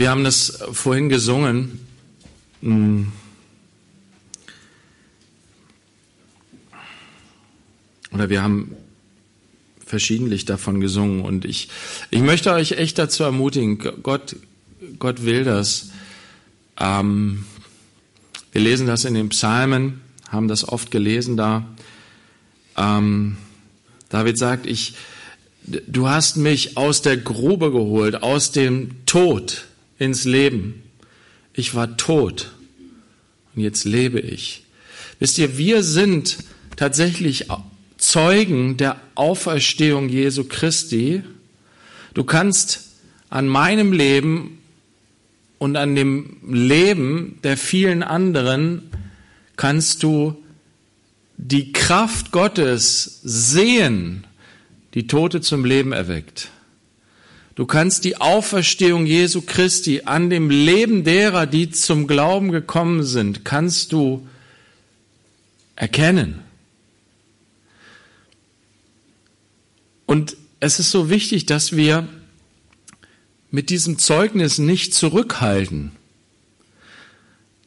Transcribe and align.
Wir 0.00 0.08
haben 0.08 0.24
das 0.24 0.60
vorhin 0.72 1.10
gesungen. 1.10 1.78
Hm. 2.62 3.12
Oder 8.10 8.30
wir 8.30 8.42
haben 8.42 8.74
verschiedentlich 9.84 10.46
davon 10.46 10.80
gesungen. 10.80 11.20
Und 11.20 11.44
ich, 11.44 11.68
ich 12.10 12.22
möchte 12.22 12.50
euch 12.50 12.72
echt 12.72 12.96
dazu 12.96 13.24
ermutigen, 13.24 13.76
Gott, 14.02 14.36
Gott 14.98 15.26
will 15.26 15.44
das. 15.44 15.90
Ähm, 16.78 17.44
wir 18.52 18.62
lesen 18.62 18.86
das 18.86 19.04
in 19.04 19.12
den 19.12 19.28
Psalmen, 19.28 20.00
haben 20.30 20.48
das 20.48 20.66
oft 20.66 20.90
gelesen 20.90 21.36
da. 21.36 21.66
Ähm, 22.74 23.36
David 24.08 24.38
sagt, 24.38 24.66
ich, 24.66 24.94
du 25.66 26.08
hast 26.08 26.38
mich 26.38 26.78
aus 26.78 27.02
der 27.02 27.18
Grube 27.18 27.70
geholt, 27.70 28.22
aus 28.22 28.50
dem 28.50 29.04
Tod 29.04 29.66
ins 30.00 30.24
Leben. 30.24 30.82
Ich 31.52 31.74
war 31.76 31.96
tot 31.96 32.52
und 33.54 33.62
jetzt 33.62 33.84
lebe 33.84 34.18
ich. 34.18 34.64
Wisst 35.20 35.38
ihr, 35.38 35.58
wir 35.58 35.84
sind 35.84 36.38
tatsächlich 36.76 37.46
Zeugen 37.98 38.78
der 38.78 39.00
Auferstehung 39.14 40.08
Jesu 40.08 40.44
Christi. 40.44 41.22
Du 42.14 42.24
kannst 42.24 42.88
an 43.28 43.46
meinem 43.46 43.92
Leben 43.92 44.58
und 45.58 45.76
an 45.76 45.94
dem 45.94 46.38
Leben 46.48 47.38
der 47.44 47.58
vielen 47.58 48.02
anderen 48.02 48.90
kannst 49.56 50.02
du 50.02 50.42
die 51.36 51.72
Kraft 51.72 52.32
Gottes 52.32 53.20
sehen, 53.22 54.26
die 54.94 55.06
Tote 55.06 55.42
zum 55.42 55.66
Leben 55.66 55.92
erweckt. 55.92 56.50
Du 57.60 57.66
kannst 57.66 58.04
die 58.06 58.16
Auferstehung 58.16 59.04
Jesu 59.04 59.42
Christi 59.42 60.04
an 60.06 60.30
dem 60.30 60.48
Leben 60.48 61.04
derer, 61.04 61.44
die 61.44 61.70
zum 61.70 62.06
Glauben 62.06 62.52
gekommen 62.52 63.02
sind, 63.02 63.44
kannst 63.44 63.92
du 63.92 64.26
erkennen. 65.76 66.40
Und 70.06 70.38
es 70.60 70.78
ist 70.80 70.90
so 70.90 71.10
wichtig, 71.10 71.44
dass 71.44 71.76
wir 71.76 72.08
mit 73.50 73.68
diesem 73.68 73.98
Zeugnis 73.98 74.56
nicht 74.56 74.94
zurückhalten, 74.94 75.92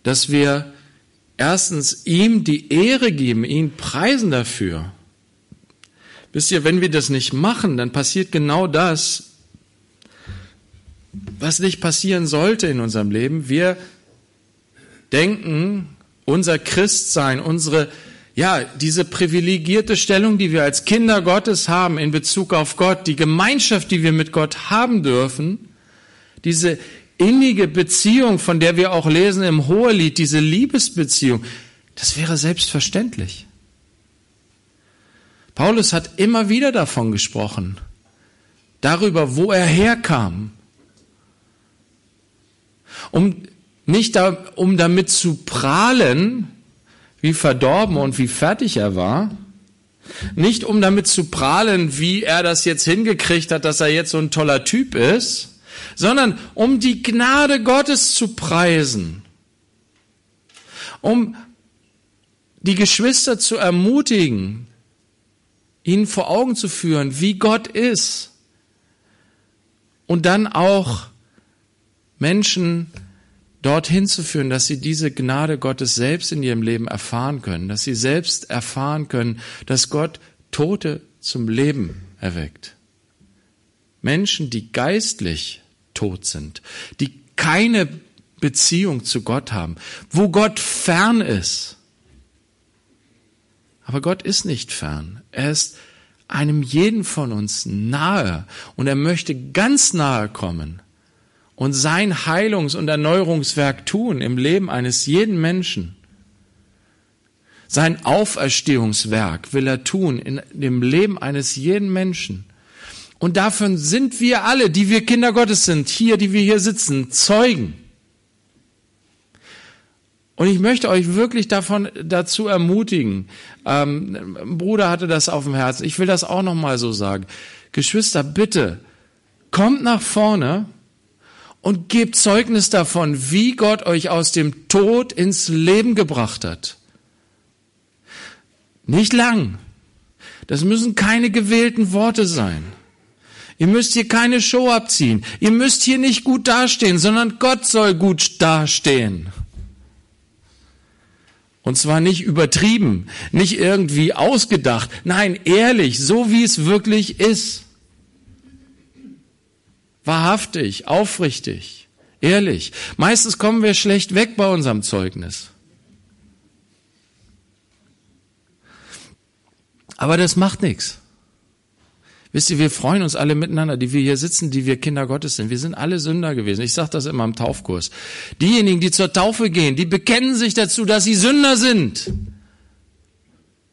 dass 0.02 0.32
wir 0.32 0.74
erstens 1.38 2.08
ihm 2.08 2.44
die 2.44 2.74
Ehre 2.74 3.12
geben, 3.12 3.44
ihn 3.44 3.76
preisen 3.78 4.32
dafür. 4.32 4.92
Wisst 6.32 6.50
ihr, 6.50 6.64
wenn 6.64 6.82
wir 6.82 6.90
das 6.90 7.10
nicht 7.10 7.32
machen, 7.32 7.78
dann 7.78 7.92
passiert 7.92 8.32
genau 8.32 8.66
das, 8.66 9.33
was 11.40 11.60
nicht 11.60 11.80
passieren 11.80 12.28
sollte 12.28 12.68
in 12.68 12.80
unserem 12.80 13.12
Leben. 13.12 13.50
Wir 13.50 13.78
denken, 15.12 15.90
unser 16.26 16.58
Christsein, 16.58 17.40
unsere 17.40 17.90
ja, 18.36 18.64
diese 18.64 19.06
privilegierte 19.06 19.96
Stellung, 19.96 20.40
die 20.40 20.52
wir 20.52 20.64
als 20.64 20.86
Kinder 20.86 21.22
Gottes 21.22 21.70
haben 21.70 22.00
in 22.00 22.10
Bezug 22.10 22.54
auf 22.54 22.78
Gott, 22.78 23.06
die 23.06 23.16
Gemeinschaft, 23.16 23.92
die 23.92 24.02
wir 24.02 24.12
mit 24.12 24.32
Gott 24.32 24.72
haben 24.72 25.04
dürfen, 25.04 25.70
diese 26.44 26.80
innige 27.20 27.68
Beziehung, 27.68 28.40
von 28.40 28.60
der 28.60 28.76
wir 28.76 28.92
auch 28.92 29.06
lesen 29.06 29.44
im 29.44 29.68
Hohelied, 29.68 30.18
diese 30.18 30.40
Liebesbeziehung, 30.40 31.44
das 31.94 32.18
wäre 32.18 32.38
selbstverständlich. 32.38 33.46
Paulus 35.54 35.94
hat 35.94 36.18
immer 36.18 36.50
wieder 36.50 36.72
davon 36.72 37.12
gesprochen, 37.12 37.78
darüber, 38.82 39.36
wo 39.36 39.52
er 39.52 39.66
herkam, 39.66 40.52
um 43.12 43.44
nicht 43.86 44.16
da, 44.16 44.38
um 44.56 44.78
damit 44.78 45.10
zu 45.10 45.36
prahlen, 45.36 46.48
wie 47.22 47.34
verdorben 47.34 47.98
und 47.98 48.18
wie 48.18 48.28
fertig 48.28 48.78
er 48.78 48.96
war. 48.96 49.32
Nicht 50.36 50.64
um 50.64 50.82
damit 50.82 51.08
zu 51.08 51.26
prahlen, 51.26 51.98
wie 51.98 52.24
er 52.24 52.44
das 52.44 52.66
jetzt 52.66 52.84
hingekriegt 52.84 53.52
hat, 53.52 53.66
dass 53.66 53.80
er 53.80 53.88
jetzt 53.88 54.12
so 54.12 54.18
ein 54.18 54.32
toller 54.32 54.66
Typ 54.66 54.96
ist, 54.96 55.60
sondern 55.96 56.38
um 56.54 56.80
die 56.80 57.02
Gnade 57.02 57.64
Gottes 57.64 58.14
zu 58.14 58.36
preisen. 58.36 59.24
Um 61.02 61.36
die 62.62 62.76
Geschwister 62.76 63.40
zu 63.40 63.58
ermutigen, 63.58 64.68
ihnen 65.84 66.08
vor 66.08 66.30
Augen 66.30 66.56
zu 66.56 66.70
führen, 66.70 67.20
wie 67.20 67.36
Gott 67.36 67.68
ist. 67.68 68.32
Und 70.06 70.26
dann 70.26 70.48
auch 70.48 71.08
Menschen 72.20 72.92
dorthin 73.64 74.08
zu 74.08 74.24
führen, 74.24 74.50
dass 74.50 74.68
sie 74.68 74.80
diese 74.80 75.10
Gnade 75.10 75.58
Gottes 75.58 75.96
selbst 75.96 76.32
in 76.32 76.44
ihrem 76.44 76.62
Leben 76.62 76.88
erfahren 76.88 77.42
können, 77.42 77.70
dass 77.70 77.82
sie 77.82 77.96
selbst 77.96 78.50
erfahren 78.50 79.08
können, 79.08 79.40
dass 79.66 79.90
Gott 79.90 80.20
Tote 80.52 81.02
zum 81.20 81.48
Leben 81.48 82.02
erweckt. 82.20 82.76
Menschen, 84.02 84.50
die 84.50 84.72
geistlich 84.72 85.62
tot 85.94 86.26
sind, 86.26 86.62
die 87.00 87.22
keine 87.36 87.88
Beziehung 88.40 89.06
zu 89.06 89.22
Gott 89.22 89.54
haben, 89.54 89.78
wo 90.10 90.30
Gott 90.30 90.60
fern 90.60 91.22
ist. 91.22 91.78
Aber 93.86 94.02
Gott 94.02 94.22
ist 94.24 94.44
nicht 94.46 94.72
fern. 94.74 95.22
Er 95.32 95.52
ist 95.52 95.78
einem 96.28 96.62
jeden 96.62 97.06
von 97.06 97.32
uns 97.32 97.66
nahe 97.66 98.46
und 98.76 98.88
er 98.88 98.96
möchte 98.96 99.34
ganz 99.52 99.94
nahe 99.94 100.28
kommen 100.28 100.83
und 101.64 101.72
sein 101.72 102.26
Heilungs- 102.26 102.76
und 102.76 102.90
Erneuerungswerk 102.90 103.86
tun 103.86 104.20
im 104.20 104.38
Leben 104.38 104.70
eines 104.70 105.06
jeden 105.06 105.40
Menschen. 105.40 105.96
Sein 107.70 108.04
Auferstehungswerk 108.06 109.54
will 109.54 109.66
er 109.68 109.86
tun 109.86 110.20
in 110.20 110.42
dem 110.52 110.82
Leben 110.82 111.18
eines 111.18 111.56
jeden 111.56 111.94
Menschen. 111.94 112.44
Und 113.18 113.38
davon 113.38 113.78
sind 113.78 114.20
wir 114.20 114.44
alle, 114.44 114.70
die 114.70 114.90
wir 114.90 115.06
Kinder 115.06 115.32
Gottes 115.32 115.64
sind, 115.64 115.88
hier, 115.88 116.18
die 116.18 116.34
wir 116.34 116.42
hier 116.42 116.60
sitzen, 116.60 117.12
Zeugen. 117.12 117.76
Und 120.36 120.48
ich 120.48 120.60
möchte 120.60 120.90
euch 120.90 121.16
wirklich 121.16 121.48
davon 121.48 121.88
dazu 122.04 122.50
ermutigen. 122.50 123.30
Ähm, 123.66 124.38
Bruder 124.58 124.90
hatte 124.90 125.08
das 125.08 125.30
auf 125.30 125.46
dem 125.46 125.56
Herzen. 125.56 125.86
Ich 125.86 125.98
will 125.98 126.08
das 126.08 126.26
auch 126.26 126.44
noch 126.44 126.56
mal 126.56 126.78
so 126.78 126.92
sagen. 126.92 127.26
Geschwister, 127.72 128.22
bitte 128.22 128.82
kommt 129.50 129.82
nach 129.82 130.02
vorne 130.02 130.66
und 131.64 131.88
gebt 131.88 132.18
Zeugnis 132.18 132.70
davon, 132.70 133.32
wie 133.32 133.56
Gott 133.56 133.86
euch 133.86 134.10
aus 134.10 134.34
dem 134.34 134.68
Tod 134.68 135.14
ins 135.14 135.48
Leben 135.48 135.96
gebracht 135.96 136.44
hat. 136.44 136.78
Nicht 138.86 139.14
lang. 139.14 139.58
Das 140.48 140.66
müssen 140.66 140.94
keine 140.94 141.32
gewählten 141.32 141.94
Worte 141.94 142.28
sein. 142.28 142.64
Ihr 143.58 143.68
müsst 143.68 143.94
hier 143.94 144.10
keine 144.10 144.42
Show 144.42 144.70
abziehen. 144.70 145.24
Ihr 145.40 145.52
müsst 145.52 145.84
hier 145.84 145.98
nicht 145.98 146.26
gut 146.26 146.50
dastehen, 146.50 147.00
sondern 147.00 147.40
Gott 147.40 147.66
soll 147.66 147.96
gut 147.96 148.42
dastehen. 148.42 149.28
Und 151.62 151.78
zwar 151.78 152.02
nicht 152.02 152.24
übertrieben, 152.24 153.08
nicht 153.32 153.58
irgendwie 153.58 154.14
ausgedacht. 154.14 154.90
Nein, 155.06 155.40
ehrlich, 155.46 155.98
so 155.98 156.30
wie 156.30 156.44
es 156.44 156.66
wirklich 156.66 157.22
ist. 157.22 157.63
Wahrhaftig, 160.06 160.88
aufrichtig, 160.88 161.88
ehrlich. 162.22 162.72
Meistens 162.98 163.38
kommen 163.38 163.64
wir 163.64 163.74
schlecht 163.74 164.16
weg 164.16 164.36
bei 164.36 164.48
unserem 164.52 164.82
Zeugnis. 164.82 165.50
Aber 169.98 170.18
das 170.18 170.36
macht 170.36 170.62
nichts. 170.62 171.00
Wisst 172.34 172.50
ihr, 172.50 172.58
wir 172.58 172.72
freuen 172.72 173.04
uns 173.04 173.16
alle 173.16 173.36
miteinander, 173.36 173.78
die 173.78 173.94
wir 173.94 174.02
hier 174.02 174.18
sitzen, 174.18 174.50
die 174.50 174.66
wir 174.66 174.78
Kinder 174.78 175.06
Gottes 175.06 175.36
sind. 175.36 175.52
Wir 175.52 175.60
sind 175.60 175.76
alle 175.76 176.00
Sünder 176.00 176.34
gewesen. 176.34 176.62
Ich 176.62 176.74
sage 176.74 176.90
das 176.90 177.06
immer 177.06 177.24
im 177.26 177.36
Taufkurs. 177.36 177.92
Diejenigen, 178.42 178.80
die 178.80 178.90
zur 178.90 179.14
Taufe 179.14 179.52
gehen, 179.52 179.76
die 179.76 179.86
bekennen 179.86 180.36
sich 180.36 180.56
dazu, 180.56 180.84
dass 180.84 181.04
sie 181.04 181.14
Sünder 181.14 181.58
sind. 181.58 182.12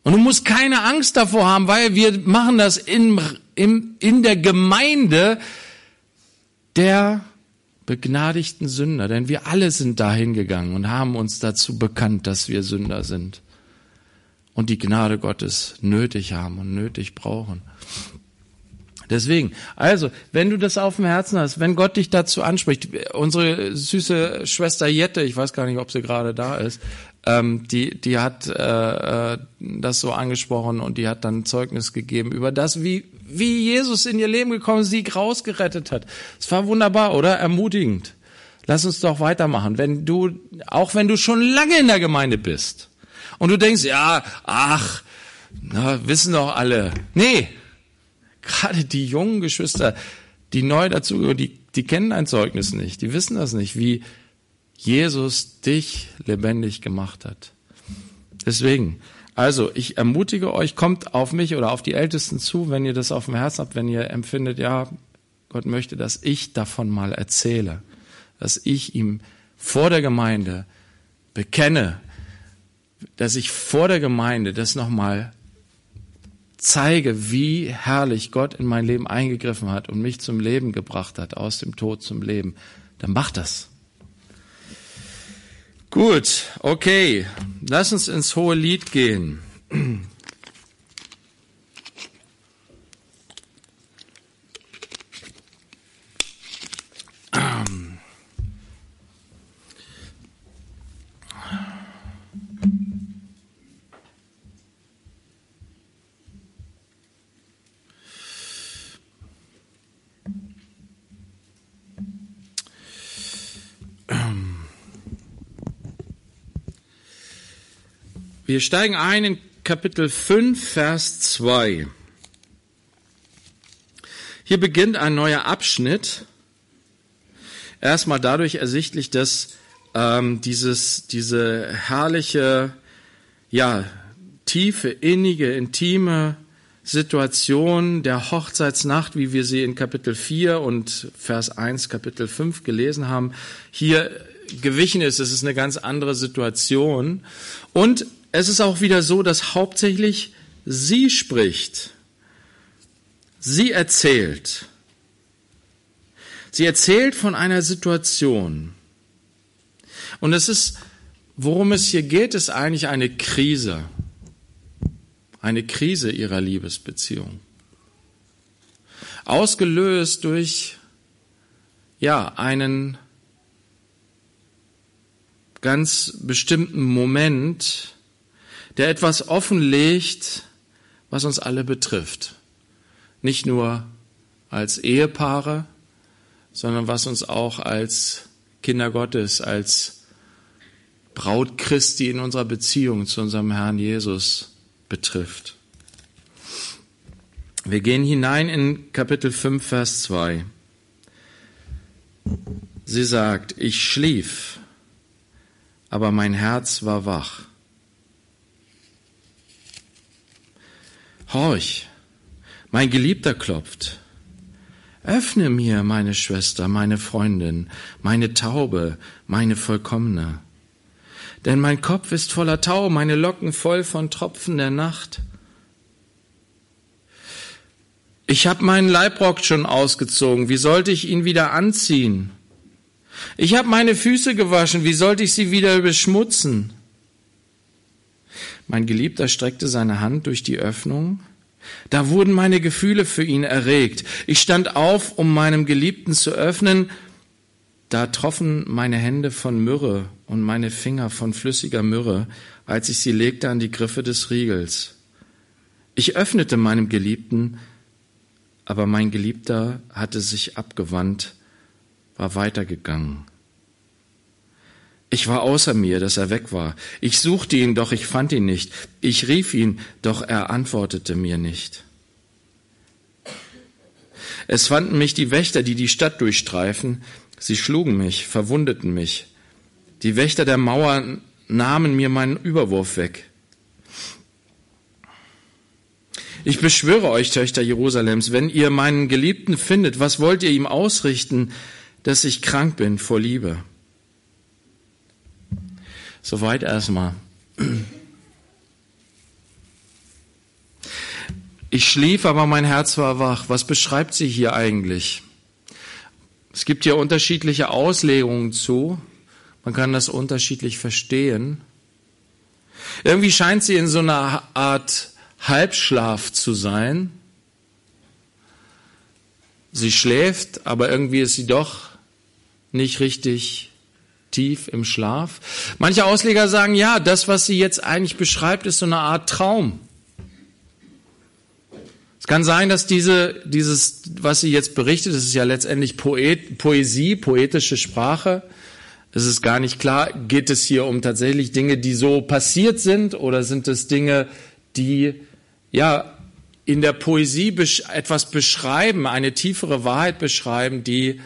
Und 0.03 0.13
du 0.13 0.19
musst 0.19 0.45
keine 0.45 0.83
Angst 0.83 1.17
davor 1.17 1.47
haben, 1.47 1.69
weil 1.69 1.95
wir 1.95 2.19
machen 2.19 2.59
das 2.59 2.77
in, 2.77 3.19
in, 3.55 3.97
in 3.99 4.23
der 4.23 4.37
Gemeinde 4.37 5.39
der 6.81 7.21
begnadigten 7.85 8.69
Sünder, 8.69 9.07
denn 9.07 9.29
wir 9.29 9.47
alle 9.47 9.71
sind 9.71 10.01
dahin 10.01 10.33
gegangen 10.33 10.75
und 10.75 10.89
haben 10.89 11.15
uns 11.15 11.39
dazu 11.39 11.79
bekannt, 11.79 12.27
dass 12.27 12.49
wir 12.49 12.63
Sünder 12.63 13.05
sind 13.05 13.43
und 14.55 14.71
die 14.71 14.79
Gnade 14.79 15.19
Gottes 15.19 15.75
nötig 15.83 16.33
haben 16.33 16.59
und 16.59 16.75
nötig 16.75 17.15
brauchen. 17.15 17.61
Deswegen, 19.11 19.53
also, 19.77 20.11
wenn 20.33 20.49
du 20.49 20.57
das 20.57 20.79
auf 20.79 20.97
dem 20.97 21.05
Herzen 21.05 21.39
hast, 21.39 21.61
wenn 21.61 21.77
Gott 21.77 21.99
dich 21.99 22.09
dazu 22.09 22.43
anspricht, 22.43 22.89
unsere 23.13 23.77
süße 23.77 24.47
Schwester 24.47 24.87
Jette, 24.87 25.21
ich 25.21 25.37
weiß 25.37 25.53
gar 25.53 25.67
nicht, 25.67 25.79
ob 25.79 25.91
sie 25.91 26.01
gerade 26.01 26.33
da 26.33 26.57
ist, 26.57 26.81
ähm, 27.27 27.69
die, 27.69 28.01
die 28.01 28.19
hat 28.19 28.47
äh, 28.47 29.33
äh 29.35 29.39
das 29.59 30.01
so 30.01 30.13
angesprochen 30.13 30.81
und 30.81 30.97
die 30.97 31.09
hat 31.09 31.27
dann 31.27 31.45
Zeugnis 31.45 31.93
gegeben 31.93 32.33
über 32.33 32.53
das, 32.53 32.83
wie, 32.83 33.05
wie 33.33 33.65
Jesus 33.65 34.07
in 34.07 34.19
ihr 34.19 34.29
Leben 34.29 34.51
gekommen 34.51 34.83
ist, 34.83 34.91
sie 34.91 35.05
rausgerettet 35.05 35.93
hat. 35.93 36.07
Es 36.39 36.51
war 36.51 36.67
wunderbar, 36.67 37.15
oder? 37.15 37.37
Ermutigend. 37.37 38.15
Lass 38.67 38.85
uns 38.85 39.01
doch 39.01 39.21
weitermachen. 39.21 39.79
Wenn 39.79 40.05
du, 40.05 40.39
auch 40.67 40.95
wenn 40.95 41.09
du 41.09 41.17
schon 41.17 41.41
lange 41.43 41.79
in 41.79 41.89
der 41.89 42.01
Gemeinde 42.01 42.39
bist 42.39 42.89
und 43.39 43.51
du 43.51 43.57
denkst, 43.57 43.85
ja, 43.85 44.23
ach, 44.45 45.03
na, 45.61 46.07
wissen 46.07 46.33
doch 46.33 46.55
alle. 46.55 46.93
Nee, 47.15 47.49
gerade 48.43 48.85
die 48.85 49.07
jungen 49.07 49.41
Geschwister, 49.41 49.95
die 50.53 50.63
neu 50.63 50.89
dazu, 50.89 51.35
die, 51.35 51.59
die 51.75 51.85
kennen 51.85 52.13
ein 52.13 52.27
Zeugnis 52.27 52.73
nicht. 52.73 53.03
Die 53.03 53.13
wissen 53.13 53.37
das 53.37 53.53
nicht, 53.53 53.77
wie 53.77 54.03
Jesus 54.77 55.61
dich 55.61 56.09
lebendig 56.25 56.81
gemacht 56.81 57.25
hat. 57.25 57.53
Deswegen, 58.47 59.01
also 59.41 59.71
ich 59.73 59.97
ermutige 59.97 60.53
euch, 60.53 60.77
kommt 60.77 61.15
auf 61.15 61.33
mich 61.33 61.57
oder 61.57 61.73
auf 61.73 61.81
die 61.81 61.95
Ältesten 61.95 62.39
zu, 62.39 62.69
wenn 62.69 62.85
ihr 62.85 62.93
das 62.93 63.11
auf 63.11 63.25
dem 63.25 63.35
Herzen 63.35 63.63
habt, 63.63 63.75
wenn 63.75 63.89
ihr 63.89 64.11
empfindet, 64.11 64.59
ja, 64.59 64.87
Gott 65.49 65.65
möchte, 65.65 65.97
dass 65.97 66.23
ich 66.23 66.53
davon 66.53 66.91
mal 66.91 67.13
erzähle, 67.15 67.81
dass 68.39 68.61
ich 68.63 68.95
ihm 68.95 69.23
vor 69.57 69.89
der 69.89 70.03
Gemeinde 70.03 70.67
bekenne, 71.33 72.03
dass 73.17 73.35
ich 73.35 73.51
vor 73.51 73.89
der 73.89 73.99
Gemeinde 73.99 74.53
das 74.53 74.75
nochmal 74.75 75.33
zeige, 76.59 77.33
wie 77.33 77.73
herrlich 77.73 78.33
Gott 78.33 78.53
in 78.53 78.67
mein 78.67 78.85
Leben 78.85 79.07
eingegriffen 79.07 79.71
hat 79.71 79.89
und 79.89 80.03
mich 80.03 80.21
zum 80.21 80.39
Leben 80.39 80.73
gebracht 80.73 81.19
hat, 81.19 81.39
aus 81.39 81.61
dem 81.61 81.77
Tod 81.77 82.03
zum 82.03 82.21
Leben, 82.21 82.57
dann 82.99 83.13
mach 83.13 83.31
das. 83.31 83.70
Gut, 85.91 86.45
okay, 86.61 87.27
lass 87.69 87.93
uns 87.93 88.07
ins 88.07 88.37
hohe 88.37 88.55
Lied 88.55 88.93
gehen. 88.93 89.41
Wir 118.51 118.59
steigen 118.59 118.97
ein 118.97 119.25
in 119.25 119.39
Kapitel 119.63 120.09
5, 120.09 120.71
Vers 120.71 121.21
2. 121.21 121.87
Hier 124.43 124.59
beginnt 124.59 124.97
ein 124.97 125.15
neuer 125.15 125.45
Abschnitt. 125.45 126.25
Erstmal 127.81 128.19
dadurch 128.19 128.57
ersichtlich, 128.57 129.11
dass 129.11 129.51
ähm, 129.95 130.41
dieses, 130.41 131.07
diese 131.07 131.73
herrliche, 131.73 132.73
ja, 133.53 133.85
tiefe, 134.47 134.89
innige, 134.89 135.53
intime 135.53 136.37
Situation 136.83 138.03
der 138.03 138.33
Hochzeitsnacht, 138.33 139.15
wie 139.15 139.33
wir 139.33 139.45
sie 139.45 139.63
in 139.63 139.77
Kapitel 139.77 140.17
4 140.17 140.61
und 140.61 141.13
Vers 141.17 141.57
1, 141.57 141.89
Kapitel 141.89 142.27
5 142.27 142.65
gelesen 142.65 143.07
haben, 143.07 143.33
hier 143.71 144.11
gewichen 144.61 145.03
ist. 145.03 145.21
Es 145.21 145.31
ist 145.31 145.45
eine 145.45 145.55
ganz 145.55 145.77
andere 145.77 146.17
Situation. 146.17 147.23
Und 147.73 148.07
es 148.33 148.49
ist 148.49 148.61
auch 148.61 148.81
wieder 148.81 149.03
so, 149.03 149.23
dass 149.23 149.55
hauptsächlich 149.55 150.35
sie 150.65 151.11
spricht. 151.11 151.91
Sie 153.41 153.73
erzählt. 153.73 154.67
Sie 156.53 156.65
erzählt 156.65 157.15
von 157.15 157.35
einer 157.35 157.63
Situation. 157.63 158.75
Und 160.21 160.33
es 160.33 160.49
ist, 160.49 160.79
worum 161.37 161.73
es 161.73 161.87
hier 161.87 162.03
geht, 162.03 162.35
ist 162.35 162.51
eigentlich 162.51 162.89
eine 162.89 163.09
Krise. 163.09 163.85
Eine 165.41 165.65
Krise 165.67 166.11
ihrer 166.11 166.41
Liebesbeziehung. 166.41 167.41
Ausgelöst 169.25 170.25
durch, 170.25 170.77
ja, 171.99 172.35
einen 172.37 172.99
ganz 175.61 176.19
bestimmten 176.21 176.83
Moment, 176.83 177.95
der 178.81 178.89
etwas 178.89 179.29
offenlegt, 179.29 180.45
was 181.11 181.27
uns 181.27 181.39
alle 181.39 181.65
betrifft. 181.65 182.37
Nicht 183.21 183.45
nur 183.45 183.87
als 184.49 184.79
Ehepaare, 184.79 185.67
sondern 186.53 186.89
was 186.89 187.07
uns 187.07 187.23
auch 187.23 187.59
als 187.59 188.31
Kinder 188.63 188.91
Gottes, 188.91 189.43
als 189.43 190.05
Braut 191.13 191.59
Christi 191.59 192.09
in 192.09 192.21
unserer 192.21 192.47
Beziehung 192.47 193.05
zu 193.05 193.21
unserem 193.21 193.53
Herrn 193.53 193.79
Jesus 193.79 194.57
betrifft. 194.89 195.57
Wir 197.65 197.83
gehen 197.83 198.03
hinein 198.03 198.49
in 198.49 198.93
Kapitel 198.95 199.31
5, 199.31 199.63
Vers 199.63 200.05
2. 200.05 200.47
Sie 202.87 203.05
sagt, 203.05 203.57
ich 203.59 203.85
schlief, 203.85 204.59
aber 205.91 206.13
mein 206.13 206.33
Herz 206.33 206.83
war 206.83 207.05
wach. 207.05 207.50
Horch, 211.33 211.87
mein 212.73 212.91
Geliebter 212.91 213.35
klopft. 213.35 214.01
Öffne 215.05 215.49
mir, 215.49 215.85
meine 215.85 216.13
Schwester, 216.13 216.67
meine 216.67 216.99
Freundin, 216.99 217.71
meine 218.03 218.35
Taube, 218.35 218.99
meine 219.29 219.55
Vollkommene. 219.55 220.41
Denn 221.45 221.61
mein 221.61 221.81
Kopf 221.81 222.11
ist 222.11 222.33
voller 222.33 222.61
Tau, 222.61 222.91
meine 222.91 223.15
Locken 223.15 223.53
voll 223.53 223.85
von 223.85 224.11
Tropfen 224.11 224.59
der 224.59 224.71
Nacht. 224.71 225.21
Ich 228.27 228.49
habe 228.49 228.65
meinen 228.65 228.89
Leibrock 228.89 229.45
schon 229.45 229.67
ausgezogen, 229.67 230.49
wie 230.49 230.57
sollte 230.57 230.91
ich 230.91 231.09
ihn 231.09 231.25
wieder 231.25 231.53
anziehen? 231.53 232.31
Ich 233.37 233.55
habe 233.55 233.69
meine 233.69 233.95
Füße 233.95 234.35
gewaschen, 234.35 234.83
wie 234.83 234.95
sollte 234.95 235.23
ich 235.23 235.33
sie 235.33 235.53
wieder 235.53 235.81
beschmutzen? 235.81 236.73
Mein 238.71 238.87
Geliebter 238.87 239.27
streckte 239.27 239.67
seine 239.67 239.99
Hand 239.99 240.29
durch 240.29 240.45
die 240.45 240.57
Öffnung. 240.57 241.19
Da 241.91 242.09
wurden 242.09 242.33
meine 242.33 242.61
Gefühle 242.61 243.05
für 243.05 243.25
ihn 243.25 243.43
erregt. 243.43 244.05
Ich 244.29 244.39
stand 244.39 244.77
auf, 244.77 245.19
um 245.19 245.35
meinem 245.35 245.67
Geliebten 245.67 246.13
zu 246.13 246.31
öffnen. 246.31 246.89
Da 247.89 248.07
troffen 248.07 248.65
meine 248.69 248.97
Hände 248.97 249.33
von 249.33 249.59
Myrrhe 249.59 250.09
und 250.27 250.41
meine 250.43 250.71
Finger 250.71 251.11
von 251.11 251.33
flüssiger 251.33 251.83
Myrrhe, 251.83 252.29
als 252.65 252.89
ich 252.89 252.99
sie 252.99 253.11
legte 253.11 253.51
an 253.51 253.59
die 253.59 253.73
Griffe 253.73 254.05
des 254.05 254.31
Riegels. 254.31 254.99
Ich 255.97 256.15
öffnete 256.15 256.57
meinem 256.57 256.89
Geliebten, 256.89 257.59
aber 258.65 258.87
mein 258.87 259.11
Geliebter 259.11 259.81
hatte 259.93 260.21
sich 260.21 260.57
abgewandt, 260.57 261.35
war 262.15 262.37
weitergegangen. 262.37 263.25
Ich 265.13 265.27
war 265.27 265.43
außer 265.43 265.75
mir, 265.75 265.99
dass 265.99 266.17
er 266.17 266.31
weg 266.31 266.53
war. 266.53 266.77
Ich 267.01 267.19
suchte 267.19 267.57
ihn, 267.57 267.75
doch 267.75 267.91
ich 267.91 268.07
fand 268.07 268.31
ihn 268.31 268.45
nicht. 268.45 268.73
Ich 269.01 269.27
rief 269.27 269.55
ihn, 269.55 269.81
doch 270.03 270.23
er 270.23 270.51
antwortete 270.51 271.17
mir 271.17 271.37
nicht. 271.37 271.83
Es 274.47 274.69
fanden 274.69 274.99
mich 274.99 275.13
die 275.13 275.33
Wächter, 275.33 275.65
die 275.65 275.75
die 275.75 275.89
Stadt 275.89 276.21
durchstreifen. 276.21 277.03
Sie 277.39 277.57
schlugen 277.57 277.97
mich, 277.97 278.27
verwundeten 278.27 278.95
mich. 278.95 279.27
Die 280.03 280.15
Wächter 280.15 280.45
der 280.45 280.59
Mauer 280.59 281.19
nahmen 281.49 281.97
mir 281.97 282.09
meinen 282.09 282.37
Überwurf 282.37 282.97
weg. 282.97 283.25
Ich 286.45 286.61
beschwöre 286.61 287.11
euch, 287.11 287.31
Töchter 287.31 287.63
Jerusalems, 287.63 288.33
wenn 288.33 288.49
ihr 288.49 288.71
meinen 288.71 289.09
Geliebten 289.09 289.59
findet, 289.59 289.99
was 289.99 290.21
wollt 290.21 290.43
ihr 290.43 290.51
ihm 290.51 290.67
ausrichten, 290.67 291.53
dass 292.03 292.25
ich 292.25 292.41
krank 292.41 292.77
bin 292.77 292.99
vor 292.99 293.21
Liebe? 293.21 293.63
Soweit 296.23 296.63
erstmal. 296.63 297.15
Ich 301.71 301.89
schlief, 301.89 302.27
aber 302.27 302.47
mein 302.47 302.65
Herz 302.65 302.99
war 302.99 303.19
wach. 303.19 303.45
Was 303.49 303.65
beschreibt 303.65 304.15
sie 304.15 304.29
hier 304.29 304.55
eigentlich? 304.55 305.23
Es 306.53 306.65
gibt 306.65 306.85
hier 306.85 306.97
unterschiedliche 306.97 307.71
Auslegungen 307.71 308.53
zu. 308.53 309.01
Man 309.65 309.75
kann 309.75 309.93
das 309.93 310.09
unterschiedlich 310.09 310.79
verstehen. 310.79 311.61
Irgendwie 313.05 313.31
scheint 313.31 313.63
sie 313.63 313.77
in 313.77 313.87
so 313.87 314.01
einer 314.01 314.43
Art 314.55 315.11
Halbschlaf 315.41 316.33
zu 316.33 316.55
sein. 316.55 317.13
Sie 319.73 319.93
schläft, 319.93 320.67
aber 320.67 320.91
irgendwie 320.91 321.21
ist 321.21 321.35
sie 321.35 321.47
doch 321.47 321.91
nicht 322.73 323.01
richtig 323.01 323.70
tief 324.31 324.69
im 324.69 324.85
Schlaf. 324.85 325.77
Manche 325.79 326.05
Ausleger 326.05 326.49
sagen, 326.49 326.75
ja, 326.75 327.01
das, 327.01 327.29
was 327.29 327.47
sie 327.47 327.59
jetzt 327.59 327.83
eigentlich 327.83 328.17
beschreibt, 328.17 328.67
ist 328.67 328.79
so 328.79 328.87
eine 328.87 328.99
Art 328.99 329.29
Traum. 329.29 329.81
Es 332.19 332.27
kann 332.27 332.45
sein, 332.45 332.69
dass 332.69 332.87
diese, 332.87 333.43
dieses, 333.47 334.03
was 334.21 334.41
sie 334.41 334.53
jetzt 334.53 334.75
berichtet, 334.75 335.15
das 335.15 335.25
ist 335.25 335.35
ja 335.35 335.45
letztendlich 335.45 335.97
Poet, 335.97 336.59
Poesie, 336.59 337.17
poetische 337.17 337.77
Sprache. 337.77 338.43
Es 339.13 339.25
ist 339.25 339.43
gar 339.43 339.59
nicht 339.59 339.81
klar, 339.81 340.13
geht 340.29 340.51
es 340.51 340.65
hier 340.65 340.85
um 340.85 341.03
tatsächlich 341.03 341.51
Dinge, 341.51 341.79
die 341.79 341.95
so 341.95 342.21
passiert 342.21 342.79
sind 342.79 343.15
oder 343.15 343.43
sind 343.43 343.67
es 343.67 343.89
Dinge, 343.89 344.29
die, 344.77 345.15
ja, 345.73 346.17
in 346.65 346.83
der 346.83 346.93
Poesie 346.93 347.57
etwas 347.93 348.31
beschreiben, 348.31 349.07
eine 349.07 349.33
tiefere 349.33 349.83
Wahrheit 349.83 350.21
beschreiben, 350.21 350.85
die 350.85 351.21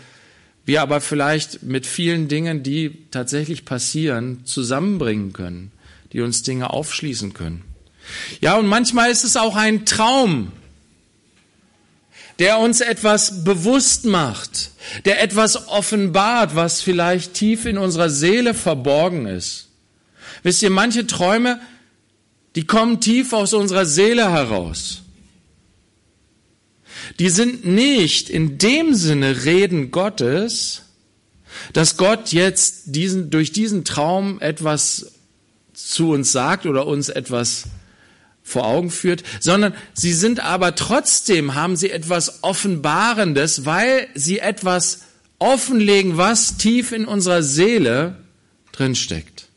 wir 0.64 0.82
aber 0.82 1.00
vielleicht 1.00 1.62
mit 1.62 1.86
vielen 1.86 2.28
Dingen, 2.28 2.62
die 2.62 3.06
tatsächlich 3.10 3.64
passieren, 3.64 4.44
zusammenbringen 4.44 5.32
können, 5.32 5.72
die 6.12 6.20
uns 6.20 6.42
Dinge 6.42 6.70
aufschließen 6.70 7.34
können. 7.34 7.62
Ja, 8.40 8.56
und 8.56 8.66
manchmal 8.66 9.10
ist 9.10 9.24
es 9.24 9.36
auch 9.36 9.56
ein 9.56 9.86
Traum, 9.86 10.52
der 12.38 12.58
uns 12.58 12.80
etwas 12.80 13.44
bewusst 13.44 14.04
macht, 14.04 14.70
der 15.04 15.22
etwas 15.22 15.68
offenbart, 15.68 16.56
was 16.56 16.82
vielleicht 16.82 17.34
tief 17.34 17.64
in 17.64 17.78
unserer 17.78 18.10
Seele 18.10 18.54
verborgen 18.54 19.26
ist. 19.26 19.68
Wisst 20.42 20.62
ihr, 20.62 20.70
manche 20.70 21.06
Träume, 21.06 21.60
die 22.56 22.66
kommen 22.66 23.00
tief 23.00 23.32
aus 23.32 23.52
unserer 23.54 23.86
Seele 23.86 24.30
heraus. 24.30 25.03
Die 27.18 27.28
sind 27.28 27.64
nicht 27.64 28.30
in 28.30 28.58
dem 28.58 28.94
Sinne 28.94 29.44
Reden 29.44 29.90
Gottes, 29.90 30.82
dass 31.72 31.96
Gott 31.96 32.32
jetzt 32.32 32.94
diesen, 32.94 33.30
durch 33.30 33.52
diesen 33.52 33.84
Traum 33.84 34.40
etwas 34.40 35.12
zu 35.72 36.10
uns 36.10 36.32
sagt 36.32 36.66
oder 36.66 36.86
uns 36.86 37.08
etwas 37.08 37.64
vor 38.42 38.66
Augen 38.66 38.90
führt, 38.90 39.24
sondern 39.40 39.74
sie 39.94 40.12
sind 40.12 40.40
aber 40.40 40.74
trotzdem, 40.74 41.54
haben 41.54 41.76
sie 41.76 41.90
etwas 41.90 42.42
Offenbarendes, 42.42 43.64
weil 43.64 44.08
sie 44.14 44.38
etwas 44.38 45.00
offenlegen, 45.38 46.16
was 46.16 46.58
tief 46.58 46.92
in 46.92 47.06
unserer 47.06 47.42
Seele 47.42 48.16
drinsteckt. 48.72 49.48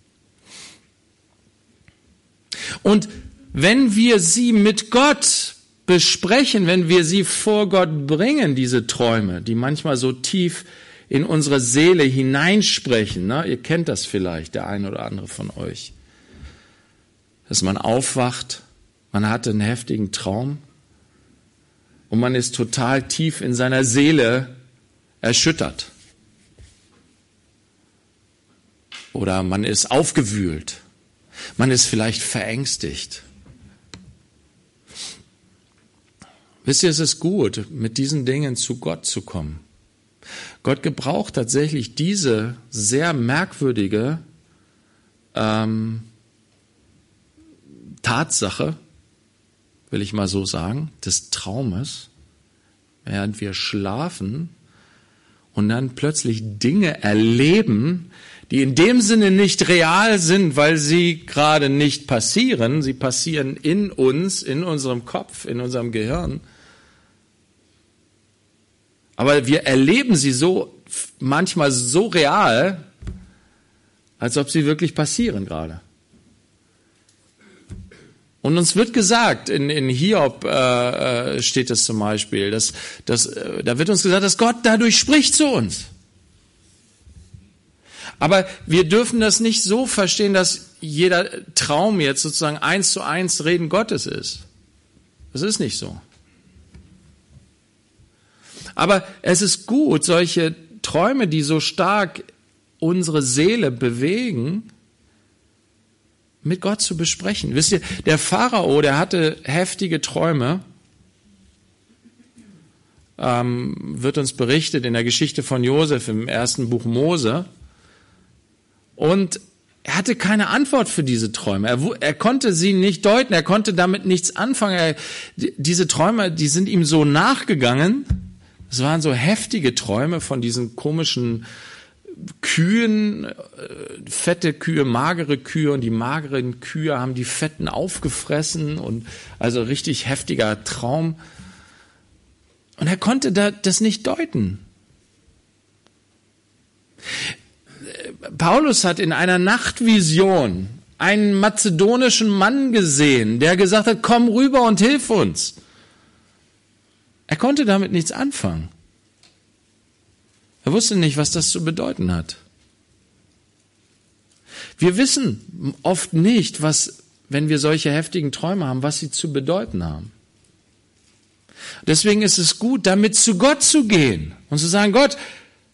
Und 2.81 3.09
wenn 3.53 3.95
wir 3.95 4.19
sie 4.19 4.53
mit 4.53 4.89
Gott 4.89 5.55
besprechen, 5.87 6.67
wenn 6.67 6.87
wir 6.87 7.03
sie 7.03 7.23
vor 7.23 7.67
Gott 7.67 8.05
bringen, 8.05 8.53
diese 8.53 8.85
Träume, 8.85 9.41
die 9.41 9.55
manchmal 9.55 9.97
so 9.97 10.11
tief 10.11 10.63
in 11.09 11.23
unsere 11.23 11.59
Seele 11.59 12.03
hineinsprechen, 12.03 13.25
ne? 13.25 13.47
ihr 13.47 13.57
kennt 13.57 13.89
das 13.89 14.05
vielleicht, 14.05 14.53
der 14.53 14.67
ein 14.67 14.85
oder 14.85 15.03
andere 15.03 15.27
von 15.27 15.49
euch, 15.49 15.93
dass 17.49 17.63
man 17.63 17.77
aufwacht 17.77 18.61
man 19.11 19.29
hatte 19.29 19.49
einen 19.49 19.61
heftigen 19.61 20.11
Traum 20.11 20.59
und 22.09 22.19
man 22.19 22.35
ist 22.35 22.55
total 22.55 23.07
tief 23.07 23.41
in 23.41 23.53
seiner 23.53 23.83
Seele 23.83 24.55
erschüttert. 25.21 25.91
Oder 29.13 29.41
man 29.41 29.63
ist 29.63 29.89
aufgewühlt. 29.89 30.81
Man 31.57 31.71
ist 31.71 31.85
vielleicht 31.85 32.21
verängstigt. 32.21 33.23
Wisst 36.67 36.83
ihr, 36.83 36.89
es 36.89 36.99
ist 36.99 37.21
gut, 37.21 37.67
mit 37.71 37.97
diesen 37.97 38.25
Dingen 38.25 38.57
zu 38.57 38.75
Gott 38.75 39.05
zu 39.05 39.21
kommen. 39.21 39.61
Gott 40.63 40.83
gebraucht 40.83 41.35
tatsächlich 41.35 41.95
diese 41.95 42.57
sehr 42.69 43.13
merkwürdige 43.13 44.19
ähm, 45.33 46.01
Tatsache, 48.01 48.75
will 49.91 50.01
ich 50.01 50.11
mal 50.11 50.27
so 50.27 50.43
sagen, 50.43 50.91
des 51.05 51.29
Traumes, 51.29 52.09
während 53.05 53.39
wir 53.39 53.53
schlafen 53.53 54.49
und 55.53 55.69
dann 55.69 55.95
plötzlich 55.95 56.41
Dinge 56.59 57.01
erleben, 57.01 58.11
die 58.51 58.61
in 58.61 58.75
dem 58.75 58.99
Sinne 58.99 59.31
nicht 59.31 59.69
real 59.69 60.19
sind, 60.19 60.57
weil 60.57 60.75
sie 60.75 61.25
gerade 61.25 61.69
nicht 61.69 62.07
passieren. 62.07 62.81
Sie 62.81 62.93
passieren 62.93 63.55
in 63.55 63.89
uns, 63.89 64.43
in 64.43 64.65
unserem 64.65 65.05
Kopf, 65.05 65.45
in 65.45 65.61
unserem 65.61 65.93
Gehirn. 65.93 66.41
Aber 69.17 69.47
wir 69.47 69.63
erleben 69.63 70.15
sie 70.15 70.31
so, 70.31 70.73
manchmal 71.19 71.71
so 71.71 72.05
real, 72.05 72.77
als 74.19 74.37
ob 74.37 74.49
sie 74.49 74.65
wirklich 74.65 74.95
passieren 74.95 75.45
gerade. 75.45 75.81
Und 78.41 78.57
uns 78.57 78.75
wird 78.75 78.93
gesagt, 78.93 79.49
in, 79.49 79.69
in 79.69 79.89
Hiob 79.89 80.45
äh, 80.45 81.37
äh, 81.37 81.41
steht 81.41 81.69
es 81.69 81.83
zum 81.83 81.99
Beispiel, 81.99 82.51
dass, 82.51 82.71
dass, 83.05 83.25
äh, 83.25 83.63
da 83.63 83.77
wird 83.77 83.89
uns 83.89 84.03
gesagt, 84.03 84.23
dass 84.23 84.37
Gott 84.37 84.57
dadurch 84.63 84.97
spricht 84.97 85.35
zu 85.35 85.47
uns. 85.47 85.85
Aber 88.19 88.47
wir 88.65 88.87
dürfen 88.87 89.19
das 89.19 89.39
nicht 89.39 89.63
so 89.63 89.85
verstehen, 89.85 90.33
dass 90.33 90.67
jeder 90.79 91.29
Traum 91.55 91.99
jetzt 91.99 92.21
sozusagen 92.21 92.57
eins 92.57 92.93
zu 92.93 93.01
eins 93.01 93.43
Reden 93.45 93.67
Gottes 93.69 94.05
ist. 94.05 94.41
Das 95.33 95.41
ist 95.41 95.59
nicht 95.59 95.77
so. 95.77 95.99
Aber 98.77 99.03
es 99.23 99.41
ist 99.41 99.65
gut, 99.65 100.03
solche 100.03 100.53
Träume, 100.83 101.27
die 101.27 101.41
so 101.41 101.59
stark 101.59 102.23
unsere 102.77 103.23
Seele 103.23 103.71
bewegen, 103.71 104.69
mit 106.43 106.61
Gott 106.61 106.79
zu 106.79 106.95
besprechen. 106.95 107.55
Wisst 107.55 107.71
ihr, 107.71 107.81
der 108.05 108.19
Pharao, 108.19 108.79
der 108.83 108.99
hatte 108.99 109.37
heftige 109.41 109.99
Träume, 109.99 110.59
ähm, 113.17 113.75
wird 113.79 114.19
uns 114.19 114.33
berichtet 114.33 114.85
in 114.85 114.93
der 114.93 115.03
Geschichte 115.03 115.41
von 115.41 115.63
Josef 115.63 116.07
im 116.07 116.27
ersten 116.27 116.69
Buch 116.69 116.85
Mose. 116.85 117.45
Und 118.95 119.41
er 119.81 119.97
hatte 119.97 120.15
keine 120.15 120.49
Antwort 120.49 120.87
für 120.87 121.03
diese 121.03 121.31
Träume. 121.31 121.67
Er, 121.67 121.79
er, 121.99 122.13
konnte 122.13 122.53
sie 122.53 122.73
nicht 122.73 123.03
deuten. 123.05 123.33
Er 123.33 123.41
konnte 123.41 123.73
damit 123.73 124.05
nichts 124.05 124.35
anfangen. 124.35 124.77
Er, 124.77 124.95
diese 125.35 125.87
Träume, 125.87 126.31
die 126.31 126.47
sind 126.47 126.69
ihm 126.69 126.85
so 126.85 127.05
nachgegangen. 127.05 128.05
Es 128.69 128.81
waren 128.81 129.01
so 129.01 129.13
heftige 129.13 129.75
Träume 129.75 130.21
von 130.21 130.41
diesen 130.41 130.75
komischen 130.75 131.45
Kühen, 132.41 133.25
äh, 133.25 133.33
fette 134.09 134.53
Kühe, 134.53 134.85
magere 134.85 135.37
Kühe 135.37 135.71
und 135.71 135.81
die 135.81 135.89
mageren 135.89 136.59
Kühe 136.59 136.99
haben 136.99 137.13
die 137.13 137.25
fetten 137.25 137.67
aufgefressen 137.67 138.77
und 138.77 139.05
also 139.39 139.61
richtig 139.61 140.07
heftiger 140.07 140.63
Traum. 140.63 141.15
Und 142.79 142.87
er 142.87 142.97
konnte 142.97 143.31
das 143.31 143.81
nicht 143.81 144.07
deuten. 144.07 144.59
Paulus 148.37 148.83
hat 148.83 148.99
in 148.99 149.11
einer 149.11 149.39
Nachtvision 149.39 150.67
einen 150.97 151.33
mazedonischen 151.33 152.29
Mann 152.29 152.71
gesehen, 152.71 153.39
der 153.39 153.55
gesagt 153.55 153.87
hat, 153.87 154.01
komm 154.01 154.27
rüber 154.29 154.63
und 154.63 154.79
hilf 154.79 155.09
uns. 155.09 155.55
Er 157.27 157.35
konnte 157.35 157.65
damit 157.65 157.91
nichts 157.91 158.11
anfangen. 158.11 158.69
Er 160.63 160.73
wusste 160.73 160.95
nicht, 160.95 161.17
was 161.17 161.31
das 161.31 161.49
zu 161.49 161.63
bedeuten 161.63 162.11
hat. 162.11 162.37
Wir 164.77 164.97
wissen 164.97 165.73
oft 165.83 166.13
nicht, 166.13 166.61
was, 166.61 167.03
wenn 167.29 167.49
wir 167.49 167.59
solche 167.59 167.91
heftigen 167.91 168.31
Träume 168.31 168.65
haben, 168.65 168.83
was 168.83 168.99
sie 168.99 169.11
zu 169.11 169.31
bedeuten 169.31 169.83
haben. 169.83 170.11
Deswegen 171.85 172.21
ist 172.21 172.37
es 172.37 172.59
gut, 172.59 172.85
damit 172.85 173.15
zu 173.15 173.37
Gott 173.37 173.63
zu 173.63 173.87
gehen 173.87 174.33
und 174.49 174.57
zu 174.57 174.67
sagen, 174.67 174.93
Gott, 174.93 175.17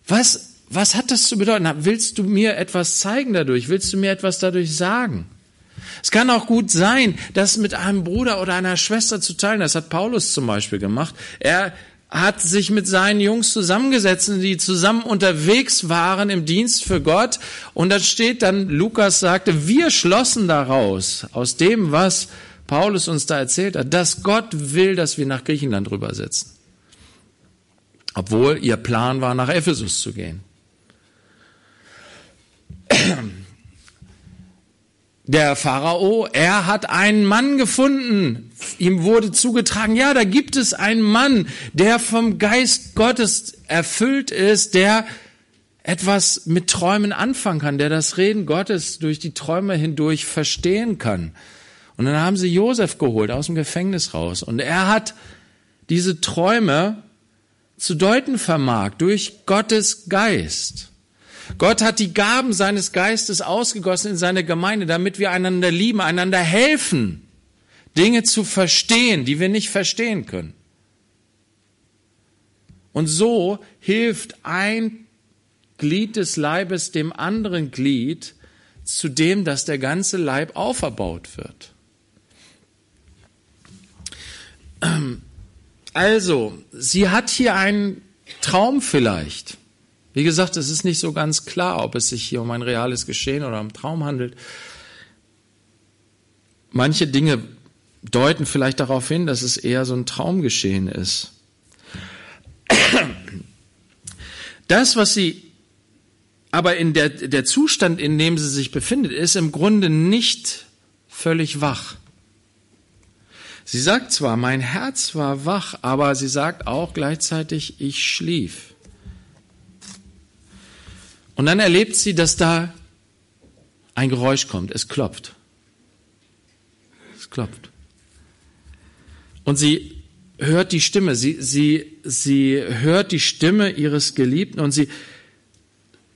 was, 0.07 0.55
was 0.69 0.95
hat 0.95 1.11
das 1.11 1.27
zu 1.27 1.37
bedeuten? 1.37 1.67
Willst 1.85 2.17
du 2.17 2.23
mir 2.23 2.57
etwas 2.57 2.99
zeigen 2.99 3.33
dadurch? 3.33 3.69
Willst 3.69 3.91
du 3.93 3.97
mir 3.97 4.11
etwas 4.11 4.39
dadurch 4.39 4.75
sagen? 4.75 5.27
Es 6.01 6.11
kann 6.11 6.29
auch 6.29 6.47
gut 6.47 6.71
sein, 6.71 7.17
das 7.33 7.57
mit 7.57 7.73
einem 7.73 8.03
Bruder 8.03 8.41
oder 8.41 8.53
einer 8.55 8.77
Schwester 8.77 9.21
zu 9.21 9.33
teilen. 9.33 9.59
Das 9.59 9.75
hat 9.75 9.89
Paulus 9.89 10.33
zum 10.33 10.47
Beispiel 10.47 10.79
gemacht. 10.79 11.15
Er 11.39 11.73
hat 12.13 12.41
sich 12.41 12.69
mit 12.69 12.87
seinen 12.87 13.19
Jungs 13.19 13.51
zusammengesetzt, 13.53 14.29
die 14.35 14.57
zusammen 14.57 15.01
unterwegs 15.01 15.89
waren 15.89 16.29
im 16.29 16.45
Dienst 16.45 16.83
für 16.83 17.01
Gott. 17.01 17.39
Und 17.73 17.89
da 17.89 17.99
steht 17.99 18.43
dann, 18.43 18.69
Lukas 18.69 19.19
sagte, 19.19 19.67
wir 19.67 19.89
schlossen 19.89 20.47
daraus, 20.47 21.25
aus 21.31 21.57
dem, 21.57 21.91
was 21.91 22.27
Paulus 22.67 23.07
uns 23.07 23.25
da 23.25 23.39
erzählt 23.39 23.75
hat, 23.75 23.93
dass 23.93 24.21
Gott 24.21 24.49
will, 24.51 24.95
dass 24.95 25.17
wir 25.17 25.25
nach 25.25 25.43
Griechenland 25.43 25.89
rübersetzen. 25.89 26.51
Obwohl 28.13 28.59
ihr 28.63 28.77
Plan 28.77 29.21
war, 29.21 29.33
nach 29.33 29.49
Ephesus 29.49 30.01
zu 30.01 30.13
gehen. 30.13 30.41
Der 35.25 35.55
Pharao, 35.55 36.27
er 36.33 36.67
hat 36.67 36.89
einen 36.89 37.23
Mann 37.23 37.57
gefunden. 37.57 38.51
Ihm 38.77 39.03
wurde 39.03 39.31
zugetragen, 39.31 39.95
ja, 39.95 40.13
da 40.13 40.25
gibt 40.25 40.57
es 40.57 40.73
einen 40.73 41.01
Mann, 41.01 41.47
der 41.71 41.99
vom 41.99 42.39
Geist 42.39 42.93
Gottes 42.95 43.53
erfüllt 43.67 44.31
ist, 44.31 44.73
der 44.73 45.05
etwas 45.81 46.45
mit 46.45 46.69
Träumen 46.69 47.13
anfangen 47.13 47.59
kann, 47.59 47.77
der 47.77 47.89
das 47.89 48.17
Reden 48.17 48.45
Gottes 48.45 48.99
durch 48.99 49.19
die 49.19 49.33
Träume 49.33 49.75
hindurch 49.75 50.25
verstehen 50.25 50.97
kann. 50.97 51.31
Und 51.95 52.05
dann 52.05 52.17
haben 52.17 52.37
sie 52.37 52.53
Josef 52.53 52.97
geholt 52.97 53.31
aus 53.31 53.45
dem 53.45 53.55
Gefängnis 53.55 54.13
raus. 54.13 54.43
Und 54.43 54.59
er 54.59 54.87
hat 54.87 55.13
diese 55.89 56.21
Träume 56.21 57.03
zu 57.77 57.95
deuten 57.95 58.37
vermag 58.37 58.91
durch 58.97 59.45
Gottes 59.45 60.09
Geist. 60.09 60.92
Gott 61.57 61.81
hat 61.81 61.99
die 61.99 62.13
Gaben 62.13 62.53
seines 62.53 62.91
Geistes 62.91 63.41
ausgegossen 63.41 64.11
in 64.11 64.17
seine 64.17 64.43
Gemeinde, 64.43 64.85
damit 64.85 65.19
wir 65.19 65.31
einander 65.31 65.71
lieben, 65.71 66.01
einander 66.01 66.39
helfen, 66.39 67.27
Dinge 67.97 68.23
zu 68.23 68.43
verstehen, 68.43 69.25
die 69.25 69.39
wir 69.39 69.49
nicht 69.49 69.69
verstehen 69.69 70.25
können. 70.25 70.53
Und 72.91 73.07
so 73.07 73.59
hilft 73.79 74.35
ein 74.43 75.05
Glied 75.77 76.15
des 76.15 76.37
Leibes 76.37 76.91
dem 76.91 77.11
anderen 77.11 77.71
Glied, 77.71 78.35
zu 78.83 79.09
dem, 79.09 79.45
dass 79.45 79.65
der 79.65 79.77
ganze 79.77 80.17
Leib 80.17 80.55
auferbaut 80.55 81.37
wird. 81.37 81.73
Also, 85.93 86.57
sie 86.71 87.09
hat 87.09 87.29
hier 87.29 87.55
einen 87.55 88.01
Traum 88.41 88.81
vielleicht. 88.81 89.57
Wie 90.13 90.23
gesagt, 90.23 90.57
es 90.57 90.69
ist 90.69 90.83
nicht 90.83 90.99
so 90.99 91.11
ganz 91.11 91.45
klar, 91.45 91.83
ob 91.83 91.95
es 91.95 92.09
sich 92.09 92.23
hier 92.23 92.41
um 92.41 92.51
ein 92.51 92.61
reales 92.61 93.05
Geschehen 93.05 93.43
oder 93.43 93.59
um 93.59 93.73
Traum 93.73 94.03
handelt. 94.03 94.35
Manche 96.71 97.07
Dinge 97.07 97.43
deuten 98.03 98.45
vielleicht 98.45 98.79
darauf 98.79 99.07
hin, 99.07 99.25
dass 99.25 99.41
es 99.41 99.57
eher 99.57 99.85
so 99.85 99.95
ein 99.95 100.05
Traumgeschehen 100.05 100.87
ist. 100.87 101.31
Das, 104.67 104.95
was 104.95 105.13
sie 105.13 105.43
aber 106.51 106.77
in 106.77 106.93
der, 106.93 107.09
der 107.09 107.45
Zustand, 107.45 107.99
in 107.99 108.17
dem 108.19 108.37
sie 108.37 108.49
sich 108.49 108.71
befindet, 108.71 109.11
ist 109.11 109.35
im 109.35 109.51
Grunde 109.51 109.89
nicht 109.89 110.67
völlig 111.07 111.61
wach. 111.61 111.95
Sie 113.65 113.79
sagt 113.79 114.11
zwar, 114.11 114.37
mein 114.37 114.59
Herz 114.59 115.15
war 115.15 115.45
wach, 115.45 115.75
aber 115.81 116.13
sie 116.15 116.27
sagt 116.27 116.67
auch 116.67 116.93
gleichzeitig, 116.93 117.81
ich 117.81 118.03
schlief. 118.03 118.75
Und 121.35 121.45
dann 121.45 121.59
erlebt 121.59 121.95
sie, 121.95 122.13
dass 122.13 122.35
da 122.35 122.73
ein 123.95 124.09
Geräusch 124.09 124.47
kommt. 124.47 124.71
Es 124.71 124.87
klopft. 124.87 125.33
Es 127.15 127.29
klopft. 127.29 127.69
Und 129.43 129.57
sie 129.57 130.03
hört 130.37 130.71
die 130.71 130.81
Stimme. 130.81 131.15
Sie, 131.15 131.41
sie, 131.41 131.97
sie 132.03 132.61
hört 132.61 133.11
die 133.11 133.19
Stimme 133.19 133.71
ihres 133.71 134.15
Geliebten 134.15 134.59
und 134.59 134.71
sie, 134.71 134.89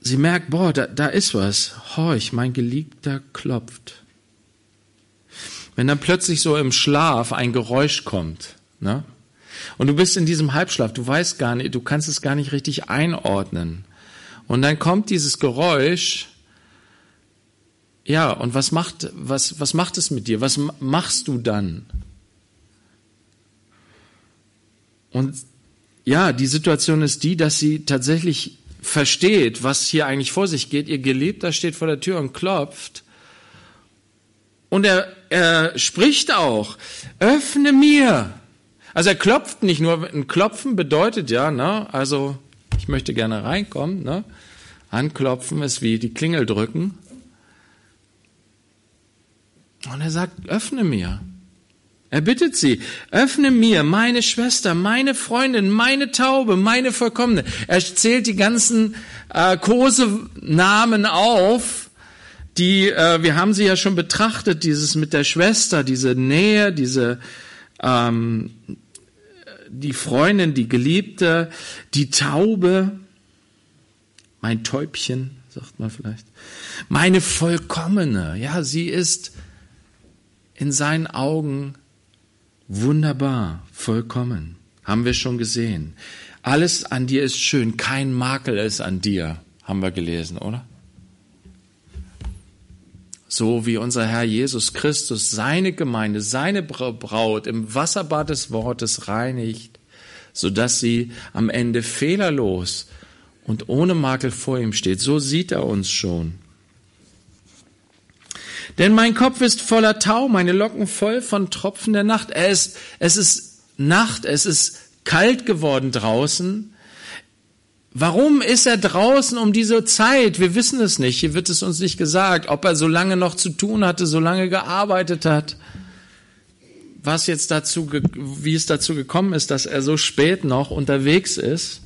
sie 0.00 0.16
merkt, 0.16 0.50
boah, 0.50 0.72
da, 0.72 0.86
da 0.86 1.06
ist 1.06 1.34
was. 1.34 1.96
Horch, 1.96 2.32
mein 2.32 2.52
Geliebter 2.52 3.22
klopft. 3.32 4.02
Wenn 5.76 5.86
dann 5.86 6.00
plötzlich 6.00 6.40
so 6.40 6.56
im 6.56 6.72
Schlaf 6.72 7.32
ein 7.32 7.52
Geräusch 7.52 8.04
kommt, 8.04 8.56
ne? 8.80 9.04
Und 9.76 9.88
du 9.88 9.94
bist 9.94 10.16
in 10.16 10.26
diesem 10.26 10.54
Halbschlaf, 10.54 10.92
du 10.92 11.06
weißt 11.06 11.38
gar 11.38 11.56
nicht, 11.56 11.74
du 11.74 11.80
kannst 11.80 12.08
es 12.08 12.22
gar 12.22 12.34
nicht 12.34 12.52
richtig 12.52 12.88
einordnen. 12.88 13.84
Und 14.48 14.62
dann 14.62 14.78
kommt 14.78 15.10
dieses 15.10 15.38
Geräusch, 15.38 16.28
ja, 18.04 18.30
und 18.30 18.54
was 18.54 18.72
macht, 18.72 19.10
was, 19.12 19.60
was 19.60 19.74
macht 19.74 19.98
es 19.98 20.10
mit 20.10 20.26
dir? 20.26 20.40
Was 20.40 20.58
machst 20.80 21.28
du 21.28 21.36
dann? 21.36 21.84
Und 25.10 25.36
ja, 26.04 26.32
die 26.32 26.46
Situation 26.46 27.02
ist 27.02 27.22
die, 27.22 27.36
dass 27.36 27.58
sie 27.58 27.84
tatsächlich 27.84 28.58
versteht, 28.80 29.62
was 29.62 29.86
hier 29.86 30.06
eigentlich 30.06 30.32
vor 30.32 30.48
sich 30.48 30.70
geht. 30.70 30.88
Ihr 30.88 30.98
Geliebter 30.98 31.52
steht 31.52 31.76
vor 31.76 31.86
der 31.86 32.00
Tür 32.00 32.18
und 32.18 32.32
klopft. 32.32 33.04
Und 34.70 34.86
er, 34.86 35.12
er 35.28 35.78
spricht 35.78 36.32
auch, 36.32 36.78
öffne 37.18 37.72
mir. 37.72 38.32
Also 38.94 39.10
er 39.10 39.16
klopft 39.16 39.62
nicht 39.62 39.80
nur, 39.80 40.08
ein 40.10 40.26
Klopfen 40.26 40.76
bedeutet 40.76 41.30
ja, 41.30 41.50
ne, 41.50 41.92
also 41.92 42.38
ich 42.78 42.88
möchte 42.88 43.12
gerne 43.12 43.44
reinkommen, 43.44 44.02
ne. 44.02 44.24
Anklopfen 44.90 45.62
ist 45.62 45.82
wie 45.82 45.98
die 45.98 46.14
Klingel 46.14 46.46
drücken. 46.46 46.98
Und 49.92 50.00
er 50.00 50.10
sagt, 50.10 50.48
öffne 50.48 50.84
mir. 50.84 51.20
Er 52.10 52.22
bittet 52.22 52.56
sie, 52.56 52.80
öffne 53.10 53.50
mir, 53.50 53.82
meine 53.82 54.22
Schwester, 54.22 54.74
meine 54.74 55.14
Freundin, 55.14 55.68
meine 55.68 56.10
Taube, 56.10 56.56
meine 56.56 56.90
Vollkommene. 56.90 57.44
Er 57.66 57.80
zählt 57.80 58.26
die 58.26 58.36
ganzen 58.36 58.94
äh, 59.32 59.58
Kosenamen 59.58 61.04
auf, 61.04 61.90
die, 62.56 62.88
äh, 62.88 63.22
wir 63.22 63.36
haben 63.36 63.52
sie 63.52 63.64
ja 63.64 63.76
schon 63.76 63.94
betrachtet, 63.94 64.64
dieses 64.64 64.94
mit 64.94 65.12
der 65.12 65.24
Schwester, 65.24 65.84
diese 65.84 66.14
Nähe, 66.14 66.72
diese, 66.72 67.20
ähm, 67.82 68.50
die 69.68 69.92
Freundin, 69.92 70.54
die 70.54 70.68
Geliebte, 70.68 71.50
die 71.92 72.08
Taube, 72.08 72.98
mein 74.40 74.64
Täubchen, 74.64 75.36
sagt 75.48 75.78
man 75.78 75.90
vielleicht, 75.90 76.26
meine 76.88 77.20
Vollkommene, 77.20 78.36
ja, 78.36 78.62
sie 78.62 78.88
ist 78.88 79.32
in 80.54 80.72
seinen 80.72 81.06
Augen 81.06 81.74
wunderbar, 82.68 83.62
vollkommen, 83.72 84.56
haben 84.84 85.04
wir 85.04 85.14
schon 85.14 85.38
gesehen. 85.38 85.94
Alles 86.42 86.84
an 86.84 87.06
dir 87.06 87.22
ist 87.22 87.36
schön, 87.36 87.76
kein 87.76 88.12
Makel 88.12 88.58
ist 88.58 88.80
an 88.80 89.00
dir, 89.00 89.40
haben 89.64 89.82
wir 89.82 89.90
gelesen, 89.90 90.38
oder? 90.38 90.64
so 93.28 93.66
wie 93.66 93.76
unser 93.76 94.06
Herr 94.06 94.22
Jesus 94.22 94.72
Christus 94.72 95.30
seine 95.30 95.72
Gemeinde, 95.72 96.20
seine 96.20 96.62
Braut 96.62 97.46
im 97.46 97.74
Wasserbad 97.74 98.30
des 98.30 98.50
Wortes 98.50 99.06
reinigt, 99.06 99.78
so 100.32 100.50
dass 100.50 100.80
sie 100.80 101.12
am 101.34 101.50
Ende 101.50 101.82
fehlerlos 101.82 102.88
und 103.48 103.70
ohne 103.70 103.94
Makel 103.94 104.30
vor 104.30 104.58
ihm 104.60 104.74
steht. 104.74 105.00
So 105.00 105.18
sieht 105.18 105.52
er 105.52 105.64
uns 105.66 105.90
schon. 105.90 106.34
Denn 108.76 108.92
mein 108.92 109.14
Kopf 109.14 109.40
ist 109.40 109.62
voller 109.62 109.98
Tau, 109.98 110.28
meine 110.28 110.52
Locken 110.52 110.86
voll 110.86 111.22
von 111.22 111.50
Tropfen 111.50 111.94
der 111.94 112.04
Nacht. 112.04 112.30
Es 112.30 112.66
ist, 112.66 112.76
es 112.98 113.16
ist 113.16 113.62
Nacht, 113.78 114.26
es 114.26 114.44
ist 114.44 114.76
kalt 115.04 115.46
geworden 115.46 115.92
draußen. 115.92 116.74
Warum 117.94 118.42
ist 118.42 118.66
er 118.66 118.76
draußen 118.76 119.38
um 119.38 119.54
diese 119.54 119.82
Zeit? 119.84 120.38
Wir 120.38 120.54
wissen 120.54 120.78
es 120.82 120.98
nicht. 120.98 121.18
Hier 121.18 121.32
wird 121.32 121.48
es 121.48 121.62
uns 121.62 121.80
nicht 121.80 121.96
gesagt, 121.96 122.50
ob 122.50 122.66
er 122.66 122.76
so 122.76 122.86
lange 122.86 123.16
noch 123.16 123.34
zu 123.34 123.48
tun 123.48 123.82
hatte, 123.82 124.06
so 124.06 124.20
lange 124.20 124.50
gearbeitet 124.50 125.24
hat. 125.24 125.56
Was 127.02 127.26
jetzt 127.26 127.50
dazu, 127.50 127.90
wie 127.90 128.54
es 128.54 128.66
dazu 128.66 128.94
gekommen 128.94 129.32
ist, 129.32 129.50
dass 129.50 129.64
er 129.64 129.80
so 129.80 129.96
spät 129.96 130.44
noch 130.44 130.70
unterwegs 130.70 131.38
ist. 131.38 131.80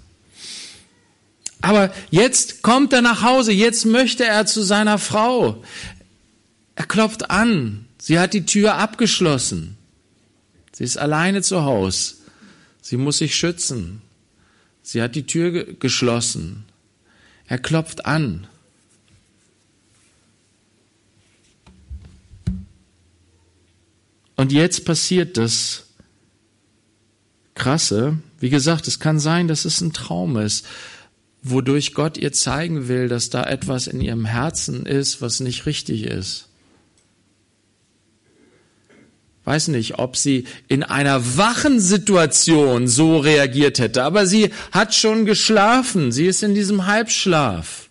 Aber 1.63 1.95
jetzt 2.11 2.63
kommt 2.63 2.93
er 2.93 3.03
nach 3.03 3.23
Hause. 3.23 3.53
Jetzt 3.53 3.87
möchte 3.87 4.25
er 4.25 4.47
zu 4.47 4.63
seiner 4.63 4.99
Frau. 4.99 5.63
Er 6.75 6.87
klopft 6.87 7.31
an. 7.31 7.87
Sie 7.99 8.19
hat 8.19 8.35
die 8.35 8.45
Tür 8.45 8.75
abgeschlossen. 8.75 9.79
Sie 10.73 10.85
ist 10.85 10.99
alleine 10.99 11.41
zu 11.41 11.63
Hause. 11.63 12.17
Sie 12.81 12.97
muss 12.97 13.19
sich 13.19 13.37
schützen. 13.37 14.03
Sie 14.83 15.01
hat 15.01 15.15
die 15.15 15.27
Tür 15.27 15.65
geschlossen. 15.75 16.65
Er 17.47 17.59
klopft 17.59 18.07
an. 18.07 18.49
Und 24.35 24.51
jetzt 24.51 24.85
passiert 24.85 25.37
das 25.37 25.85
Krasse. 27.55 28.19
Wie 28.41 28.51
gesagt, 28.51 28.89
es 28.89 28.99
kann 28.99 29.21
sein, 29.21 29.47
dass 29.47 29.65
es 29.65 29.81
ein 29.81 29.93
Traum 29.93 30.37
ist, 30.37 30.67
wodurch 31.43 31.95
Gott 31.95 32.17
ihr 32.17 32.33
zeigen 32.33 32.89
will, 32.89 33.09
dass 33.09 33.31
da 33.31 33.45
etwas 33.45 33.87
in 33.87 34.01
ihrem 34.01 34.25
Herzen 34.25 34.87
ist, 34.87 35.21
was 35.21 35.41
nicht 35.41 35.67
richtig 35.67 36.05
ist 36.05 36.49
weiß 39.45 39.69
nicht, 39.69 39.99
ob 39.99 40.17
sie 40.17 40.45
in 40.69 40.83
einer 40.83 41.37
wachen 41.37 41.81
Situation 41.81 42.87
so 42.87 43.19
reagiert 43.19 43.79
hätte, 43.79 44.05
aber 44.05 44.27
sie 44.27 44.51
hat 44.71 44.95
schon 44.95 45.27
geschlafen, 45.27 46.13
sie 46.13 46.27
ist 46.27 46.43
in 46.43 46.55
diesem 46.55 46.87
Halbschlaf. 46.87 47.89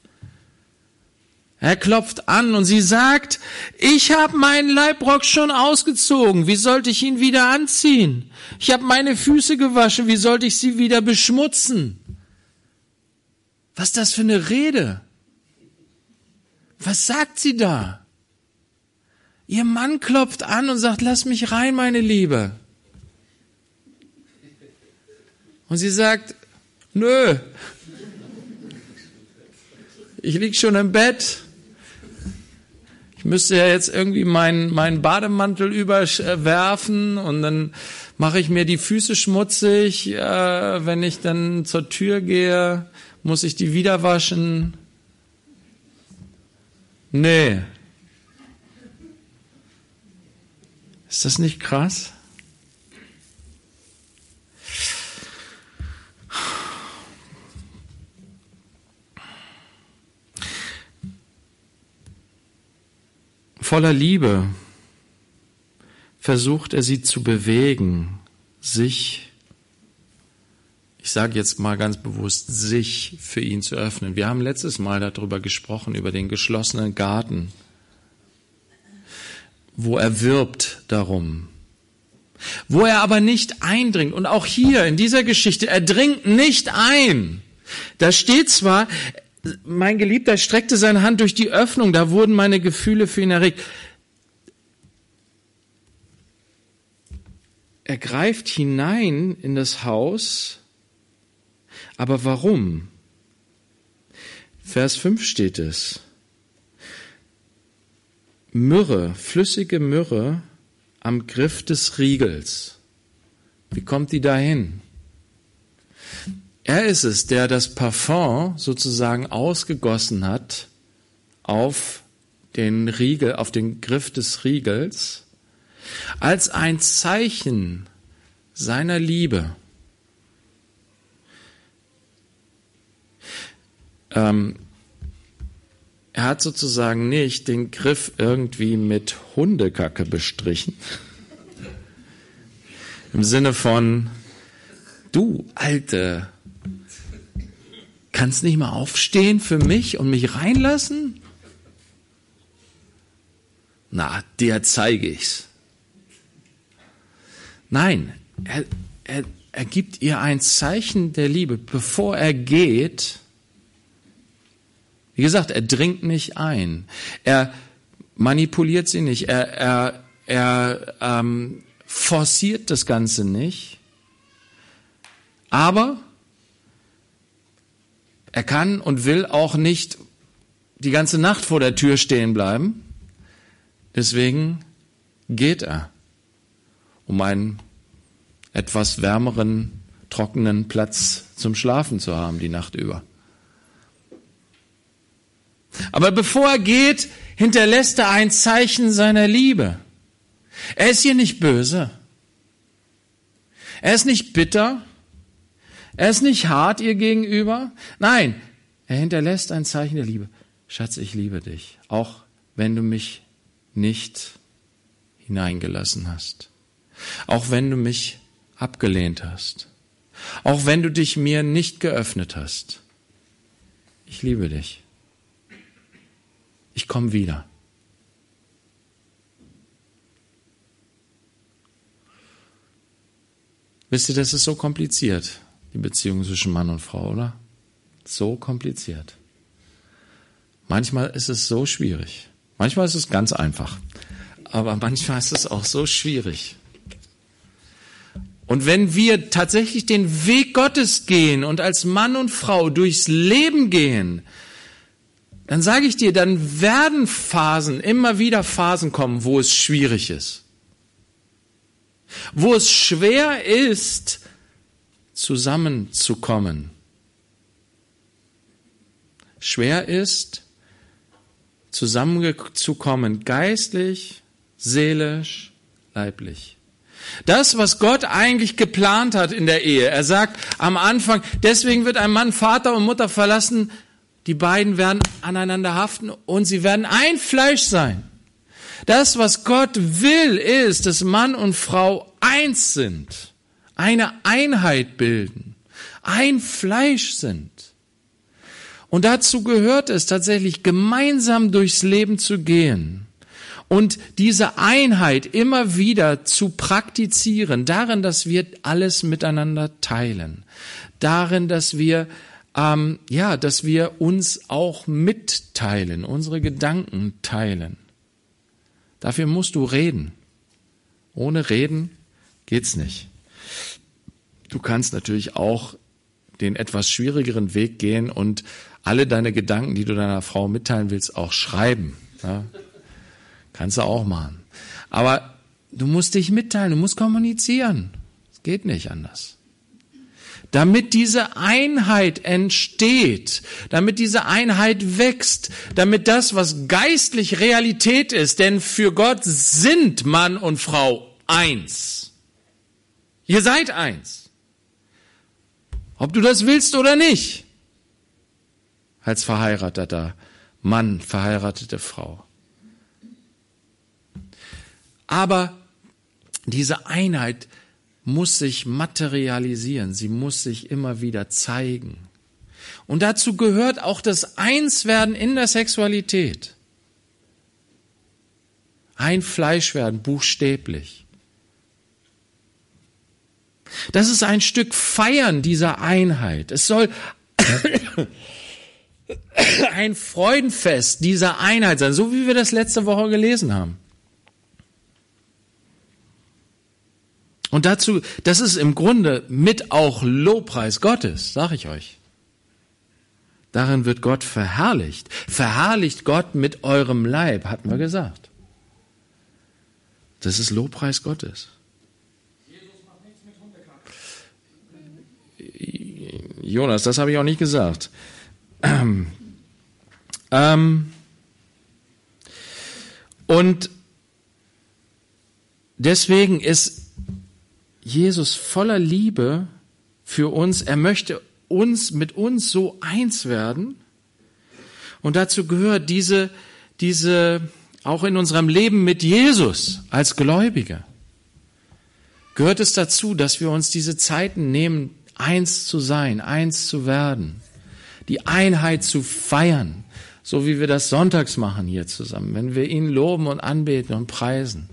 Er 1.59 1.75
klopft 1.75 2.27
an 2.27 2.55
und 2.55 2.65
sie 2.65 2.81
sagt, 2.81 3.39
ich 3.77 4.11
habe 4.11 4.35
meinen 4.35 4.69
Leibrock 4.69 5.23
schon 5.23 5.51
ausgezogen, 5.51 6.47
wie 6.47 6.55
sollte 6.55 6.89
ich 6.89 7.03
ihn 7.03 7.19
wieder 7.19 7.49
anziehen? 7.49 8.31
Ich 8.59 8.71
habe 8.71 8.83
meine 8.83 9.15
Füße 9.15 9.57
gewaschen, 9.57 10.07
wie 10.07 10.15
sollte 10.15 10.47
ich 10.47 10.57
sie 10.57 10.79
wieder 10.79 11.01
beschmutzen? 11.01 11.99
Was 13.75 13.91
das 13.91 14.13
für 14.13 14.21
eine 14.21 14.49
Rede? 14.49 15.01
Was 16.79 17.07
sagt 17.07 17.39
sie 17.39 17.55
da? 17.55 18.05
Ihr 19.47 19.63
Mann 19.63 19.99
klopft 19.99 20.43
an 20.43 20.69
und 20.69 20.77
sagt, 20.77 21.01
lass 21.01 21.25
mich 21.25 21.51
rein, 21.51 21.75
meine 21.75 21.99
Liebe. 21.99 22.51
Und 25.67 25.77
sie 25.77 25.89
sagt, 25.89 26.35
nö, 26.93 27.35
ich 30.21 30.35
lieg 30.35 30.55
schon 30.55 30.75
im 30.75 30.91
Bett. 30.91 31.41
Ich 33.17 33.25
müsste 33.25 33.55
ja 33.55 33.67
jetzt 33.67 33.89
irgendwie 33.89 34.25
meinen, 34.25 34.73
meinen 34.73 35.01
Bademantel 35.01 35.71
überwerfen 35.71 37.17
und 37.17 37.41
dann 37.41 37.73
Mache 38.21 38.39
ich 38.39 38.49
mir 38.49 38.65
die 38.65 38.77
Füße 38.77 39.15
schmutzig, 39.15 40.13
äh, 40.13 40.85
wenn 40.85 41.01
ich 41.01 41.21
dann 41.21 41.65
zur 41.65 41.89
Tür 41.89 42.21
gehe? 42.21 42.85
Muss 43.23 43.43
ich 43.43 43.55
die 43.55 43.73
wieder 43.73 44.03
waschen? 44.03 44.75
Nee. 47.11 47.61
Ist 51.09 51.25
das 51.25 51.39
nicht 51.39 51.59
krass? 51.59 52.13
Voller 63.71 63.93
Liebe 63.93 64.47
versucht 66.19 66.73
er 66.73 66.83
sie 66.83 67.01
zu 67.01 67.23
bewegen, 67.23 68.19
sich, 68.59 69.30
ich 71.03 71.11
sage 71.11 71.33
jetzt 71.33 71.59
mal 71.59 71.77
ganz 71.77 71.97
bewusst, 71.97 72.47
sich 72.47 73.17
für 73.19 73.41
ihn 73.41 73.63
zu 73.63 73.75
öffnen. 73.75 74.15
Wir 74.15 74.27
haben 74.27 74.39
letztes 74.39 74.77
Mal 74.77 74.99
darüber 74.99 75.39
gesprochen, 75.39 75.95
über 75.95 76.11
den 76.11 76.29
geschlossenen 76.29 76.93
Garten, 76.93 77.51
wo 79.75 79.97
er 79.97 80.21
wirbt 80.21 80.83
darum, 80.87 81.47
wo 82.67 82.85
er 82.85 83.01
aber 83.01 83.19
nicht 83.19 83.63
eindringt. 83.63 84.13
Und 84.13 84.27
auch 84.27 84.45
hier 84.45 84.85
in 84.85 84.95
dieser 84.95 85.23
Geschichte, 85.23 85.67
er 85.67 85.81
dringt 85.81 86.27
nicht 86.27 86.69
ein. 86.71 87.41
Da 87.97 88.11
steht 88.11 88.49
zwar, 88.49 88.87
mein 89.65 89.97
Geliebter 89.97 90.37
streckte 90.37 90.77
seine 90.77 91.01
Hand 91.01 91.19
durch 91.19 91.33
die 91.33 91.49
Öffnung, 91.49 91.93
da 91.93 92.11
wurden 92.11 92.35
meine 92.35 92.59
Gefühle 92.59 93.07
für 93.07 93.21
ihn 93.21 93.31
erregt. 93.31 93.59
Er 97.85 97.97
greift 97.97 98.47
hinein 98.47 99.35
in 99.41 99.55
das 99.55 99.83
Haus, 99.83 100.60
aber 102.01 102.23
warum? 102.23 102.87
Vers 104.63 104.95
5 104.95 105.23
steht 105.23 105.59
es. 105.59 105.99
Myrrhe, 108.51 109.13
flüssige 109.13 109.79
Myrrhe 109.79 110.41
am 110.99 111.27
Griff 111.27 111.61
des 111.61 111.99
Riegels. 111.99 112.79
Wie 113.69 113.81
kommt 113.81 114.11
die 114.13 114.19
dahin? 114.19 114.81
Er 116.63 116.87
ist 116.87 117.03
es, 117.03 117.27
der 117.27 117.47
das 117.47 117.75
Parfum 117.75 118.57
sozusagen 118.57 119.27
ausgegossen 119.27 120.25
hat 120.25 120.69
auf 121.43 122.01
den 122.55 122.87
Riegel, 122.87 123.35
auf 123.35 123.51
den 123.51 123.79
Griff 123.79 124.09
des 124.09 124.43
Riegels, 124.43 125.27
als 126.19 126.49
ein 126.49 126.79
Zeichen 126.79 127.85
seiner 128.55 128.97
Liebe. 128.97 129.55
Ähm, 134.13 134.55
er 136.13 136.23
hat 136.23 136.41
sozusagen 136.41 137.09
nicht 137.09 137.47
den 137.47 137.71
Griff 137.71 138.11
irgendwie 138.17 138.77
mit 138.77 139.15
Hundekacke 139.35 140.05
bestrichen. 140.05 140.75
Im 143.13 143.23
Sinne 143.23 143.53
von, 143.53 144.09
du 145.11 145.45
alte 145.55 146.27
kannst 148.11 148.43
nicht 148.43 148.57
mal 148.57 148.69
aufstehen 148.69 149.39
für 149.39 149.57
mich 149.57 149.97
und 149.97 150.09
mich 150.09 150.35
reinlassen? 150.35 151.21
Na, 153.89 154.23
dir 154.39 154.61
zeige 154.63 155.07
ich's. 155.07 155.47
Nein, 157.69 158.13
er, 158.43 158.65
er, 159.05 159.23
er 159.51 159.65
gibt 159.65 160.01
ihr 160.01 160.19
ein 160.19 160.39
Zeichen 160.39 161.13
der 161.13 161.29
Liebe, 161.29 161.57
bevor 161.57 162.17
er 162.17 162.33
geht. 162.33 163.20
Wie 165.21 165.25
gesagt, 165.25 165.51
er 165.51 165.61
dringt 165.61 166.01
nicht 166.01 166.37
ein. 166.37 166.85
Er 167.23 167.53
manipuliert 168.15 168.89
sie 168.89 169.01
nicht. 169.01 169.29
Er, 169.29 169.49
er, 169.49 170.03
er 170.25 170.95
ähm, 170.99 171.61
forciert 171.85 172.71
das 172.71 172.87
Ganze 172.87 173.23
nicht. 173.23 173.77
Aber 175.51 175.97
er 178.31 178.41
kann 178.41 178.81
und 178.81 179.05
will 179.05 179.27
auch 179.27 179.53
nicht 179.53 179.99
die 180.79 180.89
ganze 180.89 181.19
Nacht 181.19 181.45
vor 181.45 181.59
der 181.59 181.75
Tür 181.75 181.97
stehen 181.97 182.33
bleiben. 182.33 182.83
Deswegen 183.93 184.65
geht 185.29 185.61
er, 185.61 185.91
um 187.05 187.21
einen 187.21 187.59
etwas 188.53 189.03
wärmeren, 189.03 189.83
trockenen 190.09 190.67
Platz 190.67 191.25
zum 191.35 191.53
Schlafen 191.53 191.99
zu 191.99 192.15
haben 192.15 192.39
die 192.39 192.49
Nacht 192.49 192.73
über. 192.73 193.03
Aber 195.91 196.11
bevor 196.11 196.49
er 196.49 196.59
geht, 196.59 197.09
hinterlässt 197.35 197.99
er 197.99 198.09
ein 198.09 198.31
Zeichen 198.31 198.91
seiner 198.91 199.27
Liebe. 199.27 199.79
Er 200.75 200.89
ist 200.89 201.01
hier 201.01 201.15
nicht 201.15 201.39
böse. 201.39 201.89
Er 203.81 203.93
ist 203.93 204.05
nicht 204.05 204.33
bitter. 204.33 204.81
Er 205.97 206.09
ist 206.09 206.21
nicht 206.21 206.47
hart 206.47 206.81
ihr 206.81 206.95
gegenüber. 206.95 207.71
Nein, 207.99 208.39
er 208.87 208.97
hinterlässt 208.97 209.51
ein 209.51 209.65
Zeichen 209.65 209.95
der 209.95 210.05
Liebe. 210.05 210.29
Schatz, 210.67 210.97
ich 210.97 211.13
liebe 211.13 211.41
dich, 211.41 211.79
auch 211.87 212.23
wenn 212.55 212.75
du 212.75 212.81
mich 212.81 213.23
nicht 213.73 214.31
hineingelassen 215.17 216.07
hast. 216.07 216.49
Auch 217.27 217.49
wenn 217.49 217.69
du 217.69 217.77
mich 217.77 218.19
abgelehnt 218.55 219.23
hast. 219.23 219.67
Auch 220.43 220.65
wenn 220.65 220.83
du 220.83 220.91
dich 220.91 221.17
mir 221.17 221.43
nicht 221.43 221.79
geöffnet 221.79 222.35
hast. 222.35 222.81
Ich 224.05 224.21
liebe 224.21 224.49
dich. 224.49 224.80
Ich 226.73 226.87
komme 226.87 227.11
wieder. 227.11 227.45
Wisst 233.89 234.09
ihr, 234.09 234.15
das 234.15 234.33
ist 234.33 234.43
so 234.43 234.55
kompliziert 234.55 235.41
die 235.73 235.77
Beziehung 235.77 236.23
zwischen 236.23 236.51
Mann 236.51 236.69
und 236.69 236.79
Frau, 236.79 237.11
oder? 237.11 237.33
So 238.05 238.35
kompliziert. 238.35 239.15
Manchmal 240.67 241.09
ist 241.11 241.29
es 241.29 241.47
so 241.47 241.65
schwierig. 241.65 242.29
Manchmal 242.57 242.85
ist 242.85 242.95
es 242.95 243.09
ganz 243.09 243.33
einfach. 243.33 243.77
Aber 244.45 244.75
manchmal 244.75 245.19
ist 245.19 245.31
es 245.31 245.47
auch 245.47 245.65
so 245.65 245.85
schwierig. 245.85 246.55
Und 248.47 248.65
wenn 248.65 248.95
wir 248.95 249.29
tatsächlich 249.29 249.85
den 249.85 250.25
Weg 250.25 250.53
Gottes 250.53 251.05
gehen 251.05 251.45
und 251.45 251.61
als 251.61 251.85
Mann 251.85 252.17
und 252.17 252.29
Frau 252.29 252.69
durchs 252.69 253.07
Leben 253.07 253.69
gehen, 253.69 254.23
dann 255.51 255.61
sage 255.61 255.85
ich 255.85 255.97
dir, 255.97 256.13
dann 256.13 256.61
werden 256.61 257.07
Phasen, 257.07 257.81
immer 257.81 258.17
wieder 258.17 258.41
Phasen 258.41 258.93
kommen, 258.93 259.25
wo 259.25 259.37
es 259.37 259.53
schwierig 259.53 260.09
ist. 260.09 260.45
Wo 262.31 262.53
es 262.53 262.71
schwer 262.71 263.43
ist, 263.43 264.21
zusammenzukommen. 265.11 266.69
Schwer 269.39 269.89
ist, 269.89 270.43
zusammenzukommen, 271.69 273.25
geistlich, 273.25 274.21
seelisch, 274.55 275.51
leiblich. 275.93 276.55
Das, 277.25 277.57
was 277.57 277.77
Gott 277.77 278.05
eigentlich 278.05 278.55
geplant 278.55 279.15
hat 279.15 279.33
in 279.33 279.47
der 279.47 279.65
Ehe. 279.65 279.89
Er 279.89 280.05
sagt 280.05 280.39
am 280.59 280.77
Anfang, 280.77 281.21
deswegen 281.43 281.83
wird 281.83 281.97
ein 281.97 282.11
Mann 282.11 282.31
Vater 282.31 282.73
und 282.73 282.83
Mutter 282.83 283.09
verlassen, 283.09 283.69
die 284.27 284.33
beiden 284.33 284.77
werden 284.77 284.99
aneinander 285.21 285.75
haften 285.75 286.09
und 286.09 286.45
sie 286.45 286.63
werden 286.63 286.85
ein 286.85 287.17
Fleisch 287.17 287.63
sein. 287.63 288.03
Das, 288.85 289.17
was 289.17 289.43
Gott 289.43 289.71
will, 289.75 290.37
ist, 290.37 290.85
dass 290.85 291.03
Mann 291.03 291.35
und 291.35 291.53
Frau 291.53 292.13
eins 292.19 292.73
sind 292.73 293.31
eine 293.81 294.13
Einheit 294.23 294.97
bilden, 294.97 295.55
ein 296.03 296.39
Fleisch 296.39 297.13
sind. 297.13 297.49
Und 298.89 299.05
dazu 299.05 299.43
gehört 299.43 299.89
es 299.89 300.05
tatsächlich, 300.05 300.63
gemeinsam 300.63 301.51
durchs 301.51 301.81
Leben 301.81 302.19
zu 302.19 302.39
gehen 302.39 303.07
und 303.69 303.97
diese 304.17 304.57
Einheit 304.57 305.25
immer 305.25 305.77
wieder 305.77 306.25
zu 306.25 306.49
praktizieren, 306.49 307.65
darin, 307.65 308.03
dass 308.03 308.25
wir 308.25 308.45
alles 308.61 309.01
miteinander 309.01 309.71
teilen, 309.81 310.43
darin, 310.99 311.47
dass 311.47 311.77
wir 311.77 312.07
ähm, 312.55 312.99
ja, 313.09 313.37
dass 313.37 313.63
wir 313.63 314.01
uns 314.01 314.49
auch 314.49 314.87
mitteilen, 314.87 316.03
unsere 316.03 316.41
Gedanken 316.41 317.13
teilen. 317.21 317.77
Dafür 318.99 319.25
musst 319.25 319.55
du 319.55 319.63
reden. 319.63 320.11
Ohne 321.13 321.49
Reden 321.49 321.91
geht's 322.45 322.75
nicht. 322.75 323.07
Du 324.49 324.59
kannst 324.59 324.93
natürlich 324.93 325.35
auch 325.35 325.75
den 326.39 326.55
etwas 326.55 326.89
schwierigeren 326.89 327.53
Weg 327.53 327.79
gehen 327.79 328.09
und 328.09 328.43
alle 328.83 329.07
deine 329.07 329.31
Gedanken, 329.31 329.75
die 329.75 329.85
du 329.85 329.95
deiner 329.95 330.21
Frau 330.21 330.47
mitteilen 330.47 330.89
willst, 330.89 331.15
auch 331.15 331.31
schreiben. 331.31 331.95
Ja? 332.23 332.43
Kannst 333.53 333.77
du 333.77 333.83
auch 333.83 334.05
machen. 334.05 334.39
Aber 334.89 335.35
du 335.71 335.87
musst 335.87 336.15
dich 336.15 336.31
mitteilen, 336.31 336.71
du 336.71 336.77
musst 336.77 336.97
kommunizieren. 336.97 337.91
Geht 338.43 338.65
nicht 338.65 338.89
anders. 338.89 339.37
Damit 340.51 340.93
diese 340.93 341.37
Einheit 341.37 342.25
entsteht, 342.25 343.41
damit 343.69 343.99
diese 343.99 344.25
Einheit 344.25 344.97
wächst, 344.97 345.49
damit 345.75 346.09
das, 346.09 346.35
was 346.35 346.67
geistlich 346.67 347.39
Realität 347.39 348.11
ist, 348.11 348.39
denn 348.39 348.59
für 348.59 348.91
Gott 348.91 349.23
sind 349.23 350.05
Mann 350.05 350.35
und 350.35 350.57
Frau 350.57 351.15
eins. 351.25 352.11
Ihr 353.25 353.41
seid 353.41 353.71
eins. 353.71 354.29
Ob 355.97 356.11
du 356.11 356.19
das 356.19 356.45
willst 356.45 356.75
oder 356.75 356.97
nicht. 356.97 357.45
Als 359.01 359.23
verheirateter 359.23 360.15
Mann, 360.61 360.99
verheiratete 360.99 361.79
Frau. 361.79 362.25
Aber 365.07 365.57
diese 366.45 366.87
Einheit 366.87 367.47
muss 368.03 368.39
sich 368.39 368.65
materialisieren, 368.65 369.93
sie 369.93 370.09
muss 370.09 370.43
sich 370.43 370.71
immer 370.71 371.01
wieder 371.01 371.29
zeigen. 371.29 372.07
Und 372.87 373.01
dazu 373.01 373.35
gehört 373.35 373.81
auch 373.81 374.01
das 374.01 374.37
Einswerden 374.37 375.15
in 375.15 375.35
der 375.35 375.47
Sexualität. 375.47 376.55
Ein 378.95 379.21
Fleisch 379.21 379.73
werden, 379.73 380.01
buchstäblich. 380.01 381.05
Das 383.91 384.09
ist 384.09 384.23
ein 384.23 384.41
Stück 384.41 384.73
Feiern 384.73 385.41
dieser 385.41 385.81
Einheit. 385.81 386.51
Es 386.51 386.67
soll 386.67 386.89
ein 389.73 389.95
Freudenfest 389.95 391.03
dieser 391.03 391.39
Einheit 391.39 391.79
sein, 391.79 391.93
so 391.93 392.11
wie 392.11 392.27
wir 392.27 392.33
das 392.33 392.51
letzte 392.51 392.85
Woche 392.85 393.09
gelesen 393.09 393.53
haben. 393.53 393.77
Und 397.51 397.65
dazu, 397.65 398.01
das 398.23 398.39
ist 398.39 398.55
im 398.55 398.73
Grunde 398.75 399.25
mit 399.27 399.71
auch 399.71 400.03
Lobpreis 400.03 400.81
Gottes, 400.81 401.33
sag 401.33 401.51
ich 401.51 401.67
euch. 401.67 401.99
Darin 403.51 403.83
wird 403.83 404.01
Gott 404.01 404.23
verherrlicht. 404.23 405.13
Verherrlicht 405.13 406.05
Gott 406.05 406.33
mit 406.33 406.63
eurem 406.63 407.05
Leib, 407.05 407.45
hatten 407.45 407.69
wir 407.69 407.77
gesagt. 407.77 408.29
Das 410.21 410.39
ist 410.39 410.49
Lobpreis 410.49 411.03
Gottes. 411.03 411.49
Jonas, 416.41 416.83
das 416.83 416.97
habe 416.97 417.11
ich 417.11 417.17
auch 417.17 417.23
nicht 417.23 417.39
gesagt. 417.39 417.89
Ähm, 420.33 420.93
und 423.27 423.69
deswegen 425.77 426.39
ist 426.39 426.90
Jesus 427.93 428.35
voller 428.35 428.79
Liebe 428.79 429.47
für 430.03 430.33
uns. 430.33 430.61
Er 430.61 430.75
möchte 430.75 431.21
uns 431.47 431.91
mit 431.91 432.13
uns 432.13 432.51
so 432.51 432.77
eins 432.81 433.25
werden. 433.25 433.75
Und 435.01 435.15
dazu 435.15 435.45
gehört 435.45 435.89
diese, 435.89 436.29
diese, 436.79 437.41
auch 437.83 438.03
in 438.03 438.17
unserem 438.17 438.49
Leben 438.49 438.83
mit 438.83 439.03
Jesus 439.03 439.81
als 439.89 440.15
Gläubige, 440.15 440.83
gehört 442.35 442.59
es 442.59 442.73
dazu, 442.73 443.13
dass 443.13 443.41
wir 443.41 443.49
uns 443.49 443.69
diese 443.69 443.97
Zeiten 443.97 444.51
nehmen, 444.51 444.95
eins 445.15 445.65
zu 445.65 445.79
sein, 445.79 446.21
eins 446.21 446.67
zu 446.67 446.85
werden, 446.85 447.41
die 448.07 448.25
Einheit 448.25 448.83
zu 448.83 449.03
feiern, 449.03 449.83
so 450.23 450.45
wie 450.45 450.59
wir 450.59 450.67
das 450.67 450.89
sonntags 450.89 451.37
machen 451.37 451.67
hier 451.67 451.87
zusammen, 451.87 452.33
wenn 452.33 452.55
wir 452.55 452.67
ihn 452.67 452.89
loben 452.89 453.27
und 453.27 453.39
anbeten 453.39 453.95
und 453.95 454.07
preisen 454.07 454.69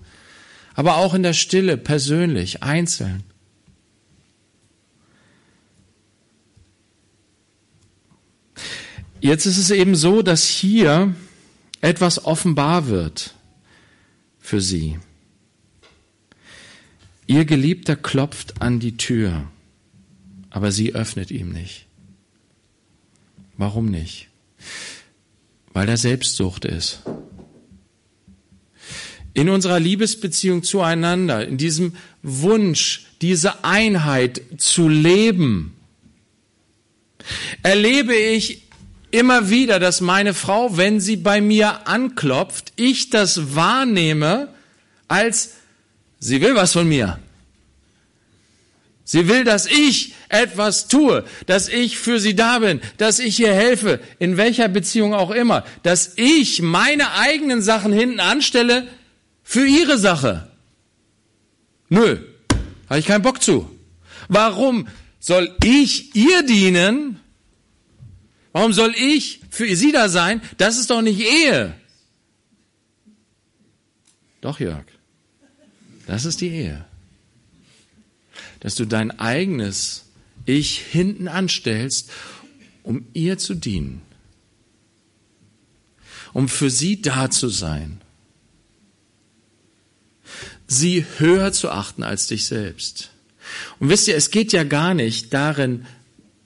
aber 0.78 0.98
auch 0.98 1.12
in 1.12 1.24
der 1.24 1.32
Stille, 1.32 1.76
persönlich, 1.76 2.62
einzeln. 2.62 3.24
Jetzt 9.18 9.46
ist 9.46 9.58
es 9.58 9.72
eben 9.72 9.96
so, 9.96 10.22
dass 10.22 10.46
hier 10.46 11.16
etwas 11.80 12.24
offenbar 12.24 12.86
wird 12.86 13.34
für 14.38 14.60
sie. 14.60 15.00
Ihr 17.26 17.44
Geliebter 17.44 17.96
klopft 17.96 18.62
an 18.62 18.78
die 18.78 18.96
Tür, 18.96 19.50
aber 20.48 20.70
sie 20.70 20.94
öffnet 20.94 21.32
ihm 21.32 21.50
nicht. 21.50 21.88
Warum 23.56 23.86
nicht? 23.86 24.28
Weil 25.72 25.88
er 25.88 25.96
Selbstsucht 25.96 26.64
ist 26.64 27.02
in 29.38 29.48
unserer 29.48 29.79
Liebesbeziehung 29.79 30.64
zueinander, 30.64 31.46
in 31.46 31.59
diesem 31.59 31.94
Wunsch, 32.24 33.07
diese 33.22 33.64
Einheit 33.64 34.40
zu 34.57 34.88
leben, 34.88 35.77
erlebe 37.62 38.16
ich 38.16 38.62
immer 39.12 39.48
wieder, 39.48 39.79
dass 39.79 40.01
meine 40.01 40.35
Frau, 40.35 40.77
wenn 40.77 40.98
sie 40.98 41.14
bei 41.14 41.40
mir 41.40 41.87
anklopft, 41.87 42.72
ich 42.74 43.11
das 43.11 43.55
wahrnehme 43.55 44.48
als, 45.07 45.51
sie 46.18 46.40
will 46.40 46.57
was 46.57 46.72
von 46.72 46.88
mir. 46.88 47.20
Sie 49.05 49.29
will, 49.29 49.44
dass 49.44 49.66
ich 49.66 50.14
etwas 50.29 50.88
tue, 50.88 51.24
dass 51.46 51.68
ich 51.68 51.96
für 51.96 52.18
sie 52.18 52.35
da 52.35 52.59
bin, 52.59 52.81
dass 52.96 53.20
ich 53.20 53.38
ihr 53.38 53.55
helfe, 53.55 54.01
in 54.18 54.37
welcher 54.37 54.66
Beziehung 54.66 55.14
auch 55.14 55.31
immer, 55.31 55.64
dass 55.85 56.14
ich 56.16 56.61
meine 56.61 57.12
eigenen 57.14 57.62
Sachen 57.62 57.92
hinten 57.92 58.18
anstelle, 58.18 58.88
für 59.48 59.66
ihre 59.66 59.96
Sache. 59.96 60.46
Nö, 61.88 62.18
habe 62.87 63.00
ich 63.00 63.06
keinen 63.06 63.22
Bock 63.22 63.42
zu. 63.42 63.70
Warum 64.28 64.88
soll 65.20 65.56
ich 65.64 66.14
ihr 66.14 66.42
dienen? 66.42 67.18
Warum 68.52 68.74
soll 68.74 68.94
ich 68.94 69.40
für 69.48 69.74
sie 69.74 69.90
da 69.90 70.11
sein? 70.11 70.42
Das 70.58 70.76
ist 70.76 70.90
doch 70.90 71.00
nicht 71.00 71.20
Ehe. 71.20 71.72
Doch, 74.42 74.61
Jörg. 74.61 74.84
Das 76.06 76.26
ist 76.26 76.42
die 76.42 76.50
Ehe. 76.50 76.84
Dass 78.61 78.74
du 78.74 78.84
dein 78.84 79.18
eigenes 79.18 80.04
Ich 80.44 80.78
hinten 80.78 81.26
anstellst, 81.26 82.11
um 82.82 83.06
ihr 83.14 83.38
zu 83.38 83.54
dienen. 83.54 84.02
Um 86.34 86.50
für 86.50 86.68
sie 86.68 87.00
da 87.00 87.30
zu 87.30 87.48
sein 87.48 88.02
sie 90.68 91.04
höher 91.16 91.52
zu 91.52 91.70
achten 91.70 92.04
als 92.04 92.28
dich 92.28 92.46
selbst. 92.46 93.11
Und 93.81 93.88
wisst 93.88 94.07
ihr, 94.07 94.16
es 94.16 94.31
geht 94.31 94.52
ja 94.52 94.62
gar 94.62 94.94
nicht 94.94 95.35
darin, 95.35 95.87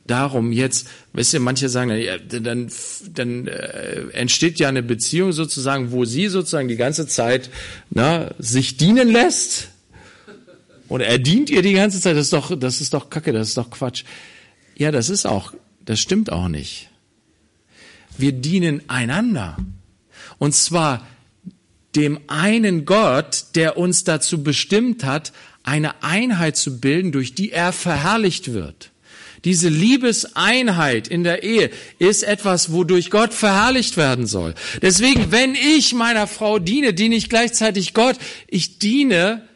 darum 0.06 0.52
jetzt, 0.52 0.88
wisst 1.12 1.34
ihr, 1.34 1.40
manche 1.40 1.68
sagen, 1.68 1.92
dann, 2.28 2.70
dann 3.12 3.46
äh, 3.48 4.08
entsteht 4.12 4.58
ja 4.58 4.68
eine 4.68 4.82
Beziehung 4.82 5.32
sozusagen, 5.32 5.92
wo 5.92 6.04
sie 6.04 6.28
sozusagen 6.28 6.68
die 6.68 6.76
ganze 6.76 7.06
Zeit 7.06 7.50
na, 7.90 8.32
sich 8.38 8.76
dienen 8.76 9.08
lässt. 9.08 9.68
Oder 10.88 11.06
er 11.06 11.18
dient 11.18 11.50
ihr 11.50 11.62
die 11.62 11.72
ganze 11.72 12.00
Zeit. 12.00 12.16
Das 12.16 12.26
ist 12.26 12.32
doch, 12.32 12.58
das 12.58 12.80
ist 12.80 12.94
doch 12.94 13.10
Kacke, 13.10 13.32
das 13.32 13.48
ist 13.48 13.56
doch 13.56 13.70
Quatsch. 13.70 14.04
Ja, 14.76 14.90
das 14.90 15.08
ist 15.08 15.26
auch, 15.26 15.52
das 15.84 16.00
stimmt 16.00 16.30
auch 16.30 16.48
nicht. 16.48 16.90
Wir 18.18 18.32
dienen 18.32 18.82
einander. 18.88 19.56
Und 20.38 20.54
zwar 20.54 21.06
dem 21.96 22.20
einen 22.26 22.84
Gott, 22.84 23.46
der 23.54 23.76
uns 23.76 24.04
dazu 24.04 24.42
bestimmt 24.42 25.04
hat, 25.04 25.32
eine 25.62 26.02
Einheit 26.02 26.56
zu 26.56 26.80
bilden, 26.80 27.12
durch 27.12 27.34
die 27.34 27.52
er 27.52 27.72
verherrlicht 27.72 28.52
wird. 28.52 28.90
Diese 29.44 29.68
Liebeseinheit 29.68 31.08
in 31.08 31.24
der 31.24 31.42
Ehe 31.42 31.70
ist 31.98 32.22
etwas, 32.22 32.70
wodurch 32.70 33.10
Gott 33.10 33.34
verherrlicht 33.34 33.96
werden 33.96 34.26
soll. 34.26 34.54
Deswegen, 34.80 35.32
wenn 35.32 35.56
ich 35.56 35.94
meiner 35.94 36.28
Frau 36.28 36.60
diene, 36.60 36.94
diene 36.94 37.16
ich 37.16 37.28
gleichzeitig 37.28 37.92
Gott. 37.92 38.16
Ich 38.46 38.78
diene 38.78 39.48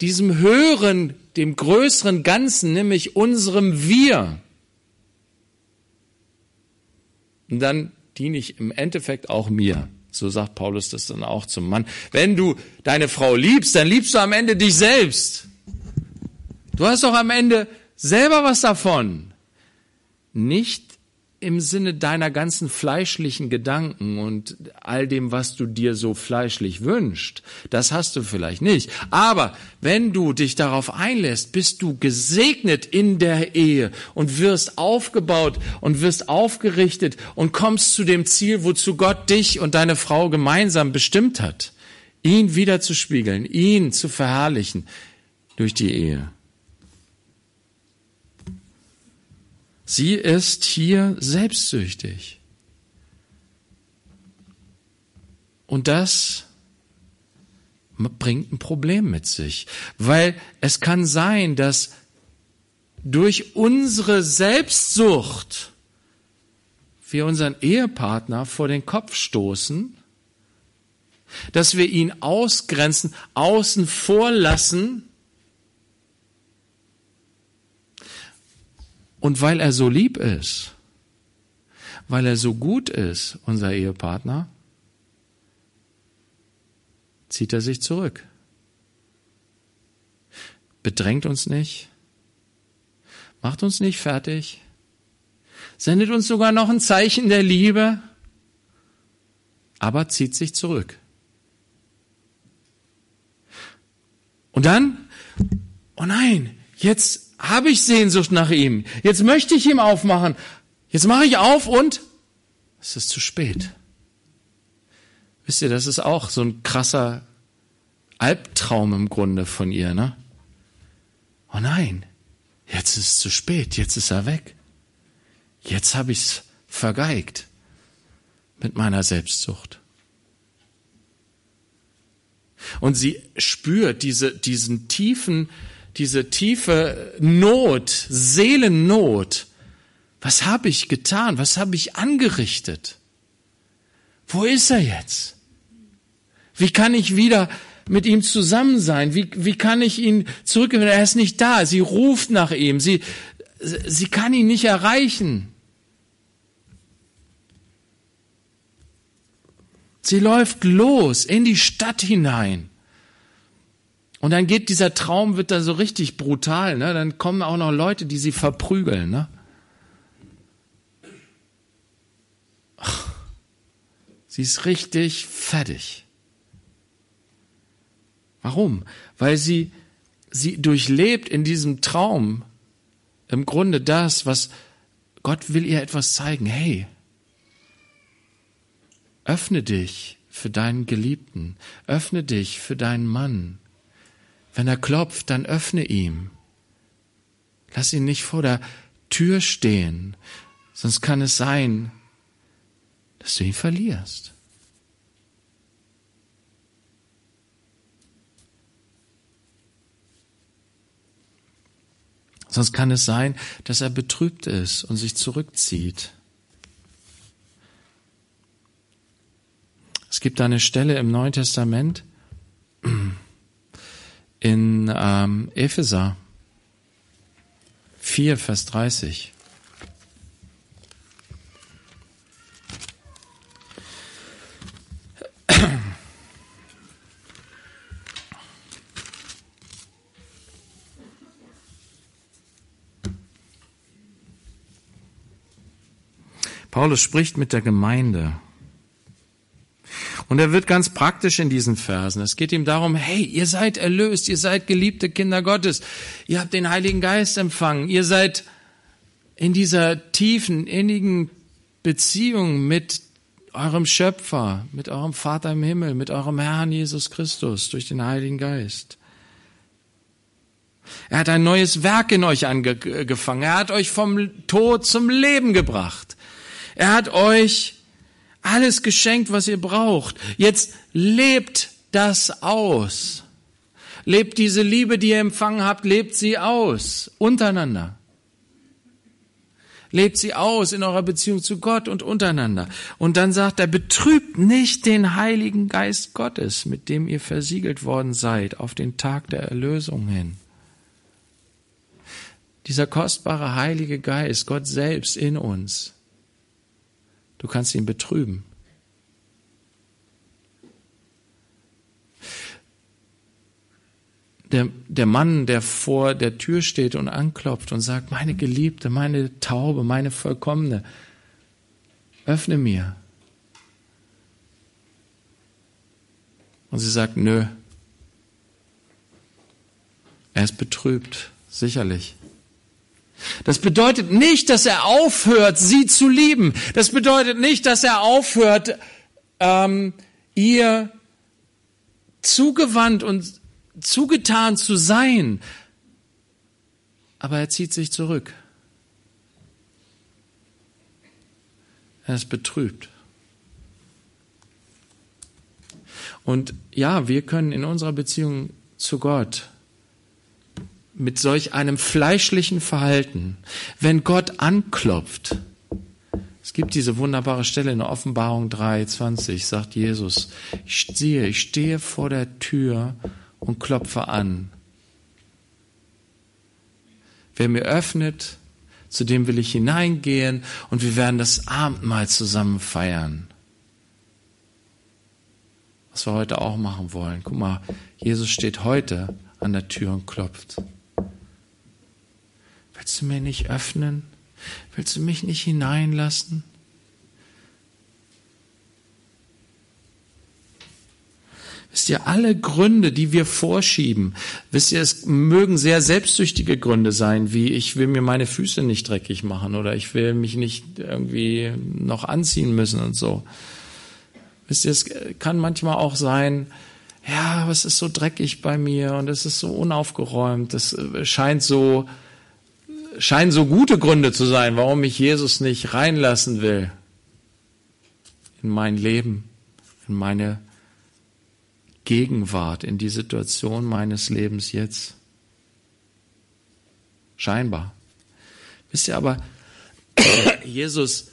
diesem 0.00 0.38
höheren, 0.38 1.14
dem 1.36 1.56
größeren 1.56 2.22
Ganzen, 2.22 2.72
nämlich 2.72 3.14
unserem 3.14 3.86
Wir. 3.86 4.38
Und 7.50 7.60
dann 7.60 7.92
diene 8.16 8.38
ich 8.38 8.58
im 8.58 8.70
Endeffekt 8.72 9.28
auch 9.28 9.50
mir. 9.50 9.88
So 10.12 10.28
sagt 10.28 10.54
Paulus 10.54 10.90
das 10.90 11.06
dann 11.06 11.24
auch 11.24 11.46
zum 11.46 11.68
Mann. 11.68 11.86
Wenn 12.12 12.36
du 12.36 12.54
deine 12.84 13.08
Frau 13.08 13.34
liebst, 13.34 13.74
dann 13.74 13.88
liebst 13.88 14.14
du 14.14 14.18
am 14.18 14.32
Ende 14.32 14.54
dich 14.56 14.74
selbst. 14.76 15.48
Du 16.76 16.86
hast 16.86 17.02
doch 17.02 17.14
am 17.14 17.30
Ende 17.30 17.66
selber 17.96 18.44
was 18.44 18.60
davon. 18.60 19.32
Nicht 20.32 20.91
im 21.42 21.60
Sinne 21.60 21.94
deiner 21.94 22.30
ganzen 22.30 22.68
fleischlichen 22.68 23.50
Gedanken 23.50 24.18
und 24.18 24.56
all 24.80 25.08
dem, 25.08 25.32
was 25.32 25.56
du 25.56 25.66
dir 25.66 25.94
so 25.94 26.14
fleischlich 26.14 26.84
wünschst. 26.84 27.42
Das 27.70 27.92
hast 27.92 28.16
du 28.16 28.22
vielleicht 28.22 28.62
nicht. 28.62 28.90
Aber 29.10 29.56
wenn 29.80 30.12
du 30.12 30.32
dich 30.32 30.54
darauf 30.54 30.94
einlässt, 30.94 31.52
bist 31.52 31.82
du 31.82 31.96
gesegnet 31.98 32.86
in 32.86 33.18
der 33.18 33.54
Ehe 33.54 33.90
und 34.14 34.38
wirst 34.38 34.78
aufgebaut 34.78 35.58
und 35.80 36.00
wirst 36.00 36.28
aufgerichtet 36.28 37.16
und 37.34 37.52
kommst 37.52 37.94
zu 37.94 38.04
dem 38.04 38.24
Ziel, 38.26 38.64
wozu 38.64 38.96
Gott 38.96 39.28
dich 39.28 39.60
und 39.60 39.74
deine 39.74 39.96
Frau 39.96 40.30
gemeinsam 40.30 40.92
bestimmt 40.92 41.40
hat. 41.40 41.72
Ihn 42.22 42.54
wieder 42.54 42.80
zu 42.80 42.94
spiegeln, 42.94 43.44
ihn 43.44 43.92
zu 43.92 44.08
verherrlichen 44.08 44.86
durch 45.56 45.74
die 45.74 45.92
Ehe. 45.92 46.30
Sie 49.94 50.14
ist 50.14 50.64
hier 50.64 51.16
selbstsüchtig. 51.18 52.40
Und 55.66 55.86
das 55.86 56.44
bringt 57.98 58.54
ein 58.54 58.58
Problem 58.58 59.10
mit 59.10 59.26
sich, 59.26 59.66
weil 59.98 60.34
es 60.62 60.80
kann 60.80 61.04
sein, 61.04 61.56
dass 61.56 61.92
durch 63.04 63.54
unsere 63.54 64.22
Selbstsucht 64.22 65.72
wir 67.10 67.26
unseren 67.26 67.56
Ehepartner 67.60 68.46
vor 68.46 68.68
den 68.68 68.86
Kopf 68.86 69.14
stoßen, 69.14 69.94
dass 71.52 71.76
wir 71.76 71.86
ihn 71.86 72.14
ausgrenzen, 72.22 73.14
außen 73.34 73.86
vor 73.86 74.30
lassen, 74.30 75.11
und 79.22 79.40
weil 79.40 79.60
er 79.60 79.72
so 79.72 79.88
lieb 79.88 80.16
ist, 80.16 80.74
weil 82.08 82.26
er 82.26 82.36
so 82.36 82.54
gut 82.54 82.90
ist, 82.90 83.38
unser 83.46 83.72
Ehepartner, 83.72 84.48
zieht 87.28 87.52
er 87.52 87.60
sich 87.60 87.80
zurück. 87.80 88.26
Bedrängt 90.82 91.24
uns 91.24 91.46
nicht, 91.46 91.88
macht 93.42 93.62
uns 93.62 93.78
nicht 93.78 94.00
fertig, 94.00 94.60
sendet 95.78 96.10
uns 96.10 96.26
sogar 96.26 96.50
noch 96.50 96.68
ein 96.68 96.80
Zeichen 96.80 97.28
der 97.28 97.44
Liebe, 97.44 98.02
aber 99.78 100.08
zieht 100.08 100.34
sich 100.34 100.52
zurück. 100.52 100.98
Und 104.50 104.66
dann, 104.66 105.08
oh 105.94 106.06
nein, 106.06 106.56
jetzt 106.76 107.31
habe 107.42 107.70
ich 107.70 107.82
Sehnsucht 107.82 108.30
nach 108.30 108.50
ihm. 108.50 108.84
Jetzt 109.02 109.22
möchte 109.22 109.54
ich 109.54 109.68
ihm 109.68 109.80
aufmachen. 109.80 110.36
Jetzt 110.88 111.06
mache 111.06 111.24
ich 111.24 111.36
auf 111.36 111.66
und 111.66 112.00
es 112.80 112.96
ist 112.96 113.08
zu 113.08 113.20
spät. 113.20 113.70
Wisst 115.44 115.60
ihr, 115.60 115.68
das 115.68 115.86
ist 115.86 115.98
auch 115.98 116.30
so 116.30 116.42
ein 116.42 116.62
krasser 116.62 117.26
Albtraum 118.18 118.94
im 118.94 119.08
Grunde 119.08 119.44
von 119.44 119.72
ihr, 119.72 119.92
ne? 119.92 120.16
Oh 121.52 121.58
nein, 121.58 122.06
jetzt 122.66 122.96
ist 122.96 123.06
es 123.06 123.18
zu 123.18 123.28
spät, 123.28 123.76
jetzt 123.76 123.96
ist 123.96 124.12
er 124.12 124.24
weg. 124.24 124.54
Jetzt 125.60 125.94
habe 125.94 126.12
ich's 126.12 126.44
vergeigt 126.68 127.48
mit 128.60 128.76
meiner 128.76 129.02
Selbstsucht. 129.02 129.80
Und 132.80 132.94
sie 132.94 133.20
spürt 133.36 134.04
diese, 134.04 134.32
diesen 134.32 134.86
tiefen, 134.86 135.48
diese 135.96 136.30
tiefe 136.30 137.14
Not, 137.20 137.90
Seelennot. 138.08 139.46
Was 140.20 140.44
habe 140.44 140.68
ich 140.68 140.88
getan? 140.88 141.38
Was 141.38 141.56
habe 141.56 141.76
ich 141.76 141.96
angerichtet? 141.96 142.98
Wo 144.26 144.44
ist 144.44 144.70
er 144.70 144.80
jetzt? 144.80 145.36
Wie 146.54 146.70
kann 146.70 146.94
ich 146.94 147.16
wieder 147.16 147.48
mit 147.88 148.06
ihm 148.06 148.22
zusammen 148.22 148.78
sein? 148.78 149.14
Wie, 149.14 149.28
wie 149.34 149.56
kann 149.56 149.82
ich 149.82 149.98
ihn 149.98 150.26
zurückgewinnen? 150.44 150.92
Er 150.92 151.02
ist 151.02 151.16
nicht 151.16 151.40
da. 151.40 151.66
Sie 151.66 151.80
ruft 151.80 152.30
nach 152.30 152.52
ihm. 152.52 152.80
Sie, 152.80 153.00
sie 153.60 154.06
kann 154.06 154.32
ihn 154.32 154.46
nicht 154.46 154.64
erreichen. 154.64 155.48
Sie 160.02 160.18
läuft 160.18 160.64
los 160.64 161.24
in 161.24 161.44
die 161.44 161.56
Stadt 161.56 162.02
hinein. 162.02 162.68
Und 164.22 164.30
dann 164.30 164.46
geht 164.46 164.68
dieser 164.68 164.94
Traum, 164.94 165.36
wird 165.36 165.50
da 165.50 165.60
so 165.60 165.72
richtig 165.72 166.16
brutal. 166.16 166.78
Ne? 166.78 166.94
Dann 166.94 167.18
kommen 167.18 167.42
auch 167.42 167.56
noch 167.56 167.72
Leute, 167.72 168.06
die 168.06 168.18
sie 168.18 168.30
verprügeln. 168.30 169.10
Ne? 169.10 169.28
Sie 174.28 174.42
ist 174.42 174.64
richtig 174.64 175.26
fertig. 175.26 176.06
Warum? 178.42 178.84
Weil 179.18 179.36
sie, 179.36 179.72
sie 180.30 180.62
durchlebt 180.62 181.28
in 181.28 181.42
diesem 181.42 181.80
Traum 181.80 182.44
im 183.26 183.44
Grunde 183.44 183.80
das, 183.80 184.24
was 184.24 184.50
Gott 185.24 185.52
will 185.52 185.66
ihr 185.66 185.82
etwas 185.82 186.14
zeigen. 186.14 186.46
Hey, 186.46 186.86
öffne 189.24 189.64
dich 189.64 190.18
für 190.28 190.48
deinen 190.48 190.86
Geliebten, 190.86 191.56
öffne 191.88 192.22
dich 192.22 192.60
für 192.60 192.76
deinen 192.76 193.08
Mann, 193.08 193.58
wenn 194.54 194.68
er 194.68 194.76
klopft, 194.76 195.30
dann 195.30 195.46
öffne 195.46 195.84
ihm. 195.84 196.30
Lass 197.74 197.92
ihn 197.92 198.04
nicht 198.04 198.22
vor 198.22 198.42
der 198.42 198.60
Tür 199.08 199.40
stehen, 199.40 200.16
sonst 200.72 201.00
kann 201.00 201.22
es 201.22 201.36
sein, 201.36 201.90
dass 203.18 203.36
du 203.36 203.44
ihn 203.44 203.52
verlierst. 203.52 204.34
Sonst 212.48 212.72
kann 212.72 212.90
es 212.90 213.06
sein, 213.06 213.34
dass 213.64 213.80
er 213.80 213.88
betrübt 213.88 214.46
ist 214.46 214.84
und 214.84 214.98
sich 214.98 215.16
zurückzieht. 215.16 216.12
Es 220.10 220.20
gibt 220.20 220.38
eine 220.42 220.60
Stelle 220.60 220.98
im 220.98 221.10
Neuen 221.10 221.32
Testament, 221.32 222.04
in 224.42 224.92
ähm, 224.92 225.52
Epheser 225.54 226.16
4, 228.00 228.36
Vers 228.36 228.64
30. 228.66 229.32
Paulus 246.72 247.00
spricht 247.00 247.36
mit 247.36 247.52
der 247.52 247.60
Gemeinde. 247.60 248.32
Und 250.32 250.38
er 250.38 250.50
wird 250.50 250.66
ganz 250.66 250.88
praktisch 250.88 251.40
in 251.40 251.50
diesen 251.50 251.76
Versen. 251.76 252.22
Es 252.22 252.36
geht 252.36 252.52
ihm 252.52 252.64
darum, 252.64 252.94
hey, 252.94 253.22
ihr 253.22 253.44
seid 253.44 253.76
erlöst, 253.76 254.30
ihr 254.30 254.38
seid 254.38 254.66
geliebte 254.66 255.10
Kinder 255.10 255.42
Gottes, 255.42 255.82
ihr 256.26 256.40
habt 256.40 256.54
den 256.54 256.70
Heiligen 256.70 257.02
Geist 257.02 257.36
empfangen, 257.36 257.90
ihr 257.90 258.02
seid 258.02 258.44
in 259.36 259.52
dieser 259.52 260.10
tiefen, 260.10 260.66
innigen 260.66 261.28
Beziehung 261.82 262.66
mit 262.66 263.02
eurem 263.52 263.84
Schöpfer, 263.84 264.64
mit 264.72 264.88
eurem 264.88 265.12
Vater 265.12 265.52
im 265.52 265.62
Himmel, 265.62 265.94
mit 265.94 266.08
eurem 266.08 266.38
Herrn 266.38 266.72
Jesus 266.72 267.10
Christus 267.10 267.68
durch 267.68 267.88
den 267.88 268.02
Heiligen 268.02 268.38
Geist. 268.38 268.96
Er 271.10 271.18
hat 271.18 271.28
ein 271.28 271.42
neues 271.42 271.82
Werk 271.82 272.10
in 272.10 272.24
euch 272.24 272.46
angefangen. 272.46 273.42
Er 273.42 273.58
hat 273.58 273.70
euch 273.70 273.90
vom 273.90 274.46
Tod 274.46 274.86
zum 274.86 275.10
Leben 275.10 275.52
gebracht. 275.52 276.16
Er 276.74 276.94
hat 276.94 277.10
euch 277.10 277.81
alles 278.42 278.82
geschenkt, 278.82 279.32
was 279.32 279.48
ihr 279.48 279.60
braucht. 279.60 280.16
Jetzt 280.36 280.74
lebt 280.92 281.70
das 281.92 282.42
aus. 282.42 283.24
Lebt 284.04 284.38
diese 284.38 284.62
Liebe, 284.62 284.98
die 284.98 285.10
ihr 285.10 285.20
empfangen 285.20 285.62
habt, 285.62 285.84
lebt 285.84 286.14
sie 286.14 286.36
aus 286.38 287.10
untereinander. 287.18 287.96
Lebt 289.92 290.16
sie 290.16 290.32
aus 290.32 290.72
in 290.72 290.82
eurer 290.82 291.02
Beziehung 291.02 291.42
zu 291.42 291.60
Gott 291.60 291.86
und 291.86 292.02
untereinander. 292.02 292.66
Und 292.96 293.18
dann 293.18 293.32
sagt 293.32 293.60
er, 293.60 293.66
betrübt 293.66 294.38
nicht 294.38 294.86
den 294.86 295.16
Heiligen 295.16 295.68
Geist 295.68 296.14
Gottes, 296.14 296.64
mit 296.64 296.88
dem 296.88 297.08
ihr 297.08 297.20
versiegelt 297.20 297.84
worden 297.84 298.14
seid 298.14 298.58
auf 298.58 298.74
den 298.74 298.96
Tag 298.96 299.28
der 299.28 299.42
Erlösung 299.42 300.08
hin. 300.08 300.36
Dieser 302.66 302.86
kostbare 302.86 303.54
Heilige 303.54 303.98
Geist, 303.98 304.46
Gott 304.46 304.66
selbst 304.66 305.16
in 305.16 305.36
uns, 305.36 305.92
Du 307.42 307.48
kannst 307.48 307.74
ihn 307.74 307.84
betrüben. 307.84 308.44
Der, 314.52 314.68
der 314.86 315.06
Mann, 315.06 315.46
der 315.46 315.60
vor 315.60 316.14
der 316.14 316.38
Tür 316.38 316.62
steht 316.62 316.94
und 316.94 317.08
anklopft 317.08 317.72
und 317.72 317.80
sagt, 317.80 318.12
meine 318.12 318.34
Geliebte, 318.34 318.90
meine 318.90 319.40
Taube, 319.40 319.82
meine 319.82 320.12
Vollkommene, 320.12 320.84
öffne 322.26 322.58
mir. 322.58 322.94
Und 326.70 326.78
sie 326.78 326.90
sagt, 326.90 327.16
nö. 327.16 327.46
Er 330.32 330.44
ist 330.44 330.58
betrübt, 330.58 331.32
sicherlich. 331.48 332.14
Das 333.44 333.58
bedeutet 333.58 334.10
nicht, 334.10 334.50
dass 334.50 334.66
er 334.66 334.84
aufhört, 334.84 335.58
sie 335.58 335.86
zu 335.86 336.08
lieben. 336.08 336.54
Das 336.74 336.90
bedeutet 336.90 337.38
nicht, 337.38 337.66
dass 337.66 337.84
er 337.84 338.02
aufhört, 338.02 338.78
ähm, 339.40 339.94
ihr 340.34 340.90
zugewandt 342.22 343.02
und 343.02 343.40
zugetan 343.80 344.56
zu 344.56 344.76
sein. 344.76 345.40
Aber 347.18 347.38
er 347.38 347.48
zieht 347.48 347.72
sich 347.72 347.92
zurück. 347.92 348.34
er 352.04 352.16
ist 352.16 352.28
betrübt. 352.28 352.88
Und 356.24 356.54
ja, 356.72 357.08
wir 357.08 357.22
können 357.22 357.52
in 357.52 357.64
unserer 357.64 357.92
Beziehung 357.92 358.50
zu 358.76 358.98
Gott 358.98 359.48
mit 361.02 361.18
solch 361.18 361.52
einem 361.52 361.78
fleischlichen 361.78 362.60
Verhalten, 362.60 363.36
wenn 363.80 364.04
Gott 364.04 364.40
anklopft, 364.40 365.36
es 366.42 366.52
gibt 366.52 366.74
diese 366.74 366.96
wunderbare 366.96 367.44
Stelle 367.44 367.72
in 367.72 367.78
der 367.78 367.88
Offenbarung 367.88 368.48
3,20, 368.48 369.44
sagt 369.44 369.74
Jesus, 369.74 370.30
ich 370.64 370.86
sehe, 370.94 371.26
ich 371.26 371.40
stehe 371.40 371.78
vor 371.78 372.08
der 372.08 372.38
Tür 372.38 372.94
und 373.38 373.58
klopfe 373.58 374.08
an. 374.08 374.50
Wer 377.36 377.48
mir 377.48 377.62
öffnet, 377.62 378.36
zu 378.88 379.04
dem 379.04 379.26
will 379.26 379.38
ich 379.38 379.52
hineingehen 379.52 380.44
und 380.70 380.82
wir 380.82 380.96
werden 380.96 381.18
das 381.18 381.48
Abendmahl 381.48 382.08
zusammen 382.08 382.60
feiern. 382.60 383.28
Was 385.90 386.06
wir 386.06 386.12
heute 386.12 386.40
auch 386.40 386.56
machen 386.56 386.92
wollen. 386.92 387.22
Guck 387.24 387.36
mal, 387.36 387.60
Jesus 387.96 388.28
steht 388.28 388.64
heute 388.64 389.14
an 389.40 389.52
der 389.52 389.68
Tür 389.68 389.92
und 389.92 390.06
klopft. 390.06 390.56
Willst 392.82 393.00
du 393.00 393.06
mir 393.06 393.20
nicht 393.20 393.48
öffnen? 393.48 394.02
Willst 394.74 394.96
du 394.96 395.00
mich 395.00 395.22
nicht 395.22 395.42
hineinlassen? 395.42 396.42
Wisst 401.70 401.88
ihr, 401.90 402.08
alle 402.08 402.36
Gründe, 402.36 402.90
die 402.90 403.12
wir 403.12 403.24
vorschieben, 403.24 404.16
wisst 404.50 404.72
ihr, 404.72 404.80
es 404.80 405.06
mögen 405.06 405.58
sehr 405.58 405.80
selbstsüchtige 405.80 406.58
Gründe 406.58 406.90
sein, 406.90 407.32
wie 407.32 407.52
ich 407.52 407.76
will 407.76 407.86
mir 407.86 408.02
meine 408.02 408.26
Füße 408.26 408.64
nicht 408.64 408.88
dreckig 408.88 409.22
machen 409.22 409.54
oder 409.54 409.76
ich 409.76 409.94
will 409.94 410.12
mich 410.12 410.34
nicht 410.34 410.80
irgendwie 410.80 411.52
noch 411.56 412.02
anziehen 412.02 412.52
müssen 412.52 412.80
und 412.80 412.94
so. 412.94 413.22
Wisst 414.48 414.64
ihr, 414.64 414.72
es 414.72 414.86
kann 415.20 415.38
manchmal 415.38 415.76
auch 415.76 415.94
sein, 415.94 416.48
ja, 417.06 417.42
aber 417.42 417.52
es 417.52 417.64
ist 417.64 417.78
so 417.78 417.88
dreckig 417.88 418.42
bei 418.42 418.58
mir 418.58 418.94
und 418.94 419.08
es 419.08 419.24
ist 419.24 419.38
so 419.38 419.52
unaufgeräumt, 419.52 420.52
es 420.52 420.76
scheint 421.04 421.44
so, 421.44 421.88
scheinen 422.98 423.32
so 423.32 423.46
gute 423.46 423.78
Gründe 423.78 424.12
zu 424.12 424.24
sein, 424.26 424.56
warum 424.56 424.84
ich 424.84 424.98
Jesus 424.98 425.40
nicht 425.40 425.74
reinlassen 425.74 426.42
will 426.42 426.70
in 428.42 428.48
mein 428.48 428.76
Leben, 428.76 429.28
in 429.88 429.94
meine 429.94 430.40
Gegenwart, 431.84 432.64
in 432.64 432.78
die 432.78 432.88
Situation 432.88 433.64
meines 433.64 434.10
Lebens 434.10 434.52
jetzt. 434.52 434.94
Scheinbar. 437.16 437.72
Wisst 438.70 438.88
ihr 438.88 438.96
aber, 438.96 439.18
Jesus, 440.44 441.08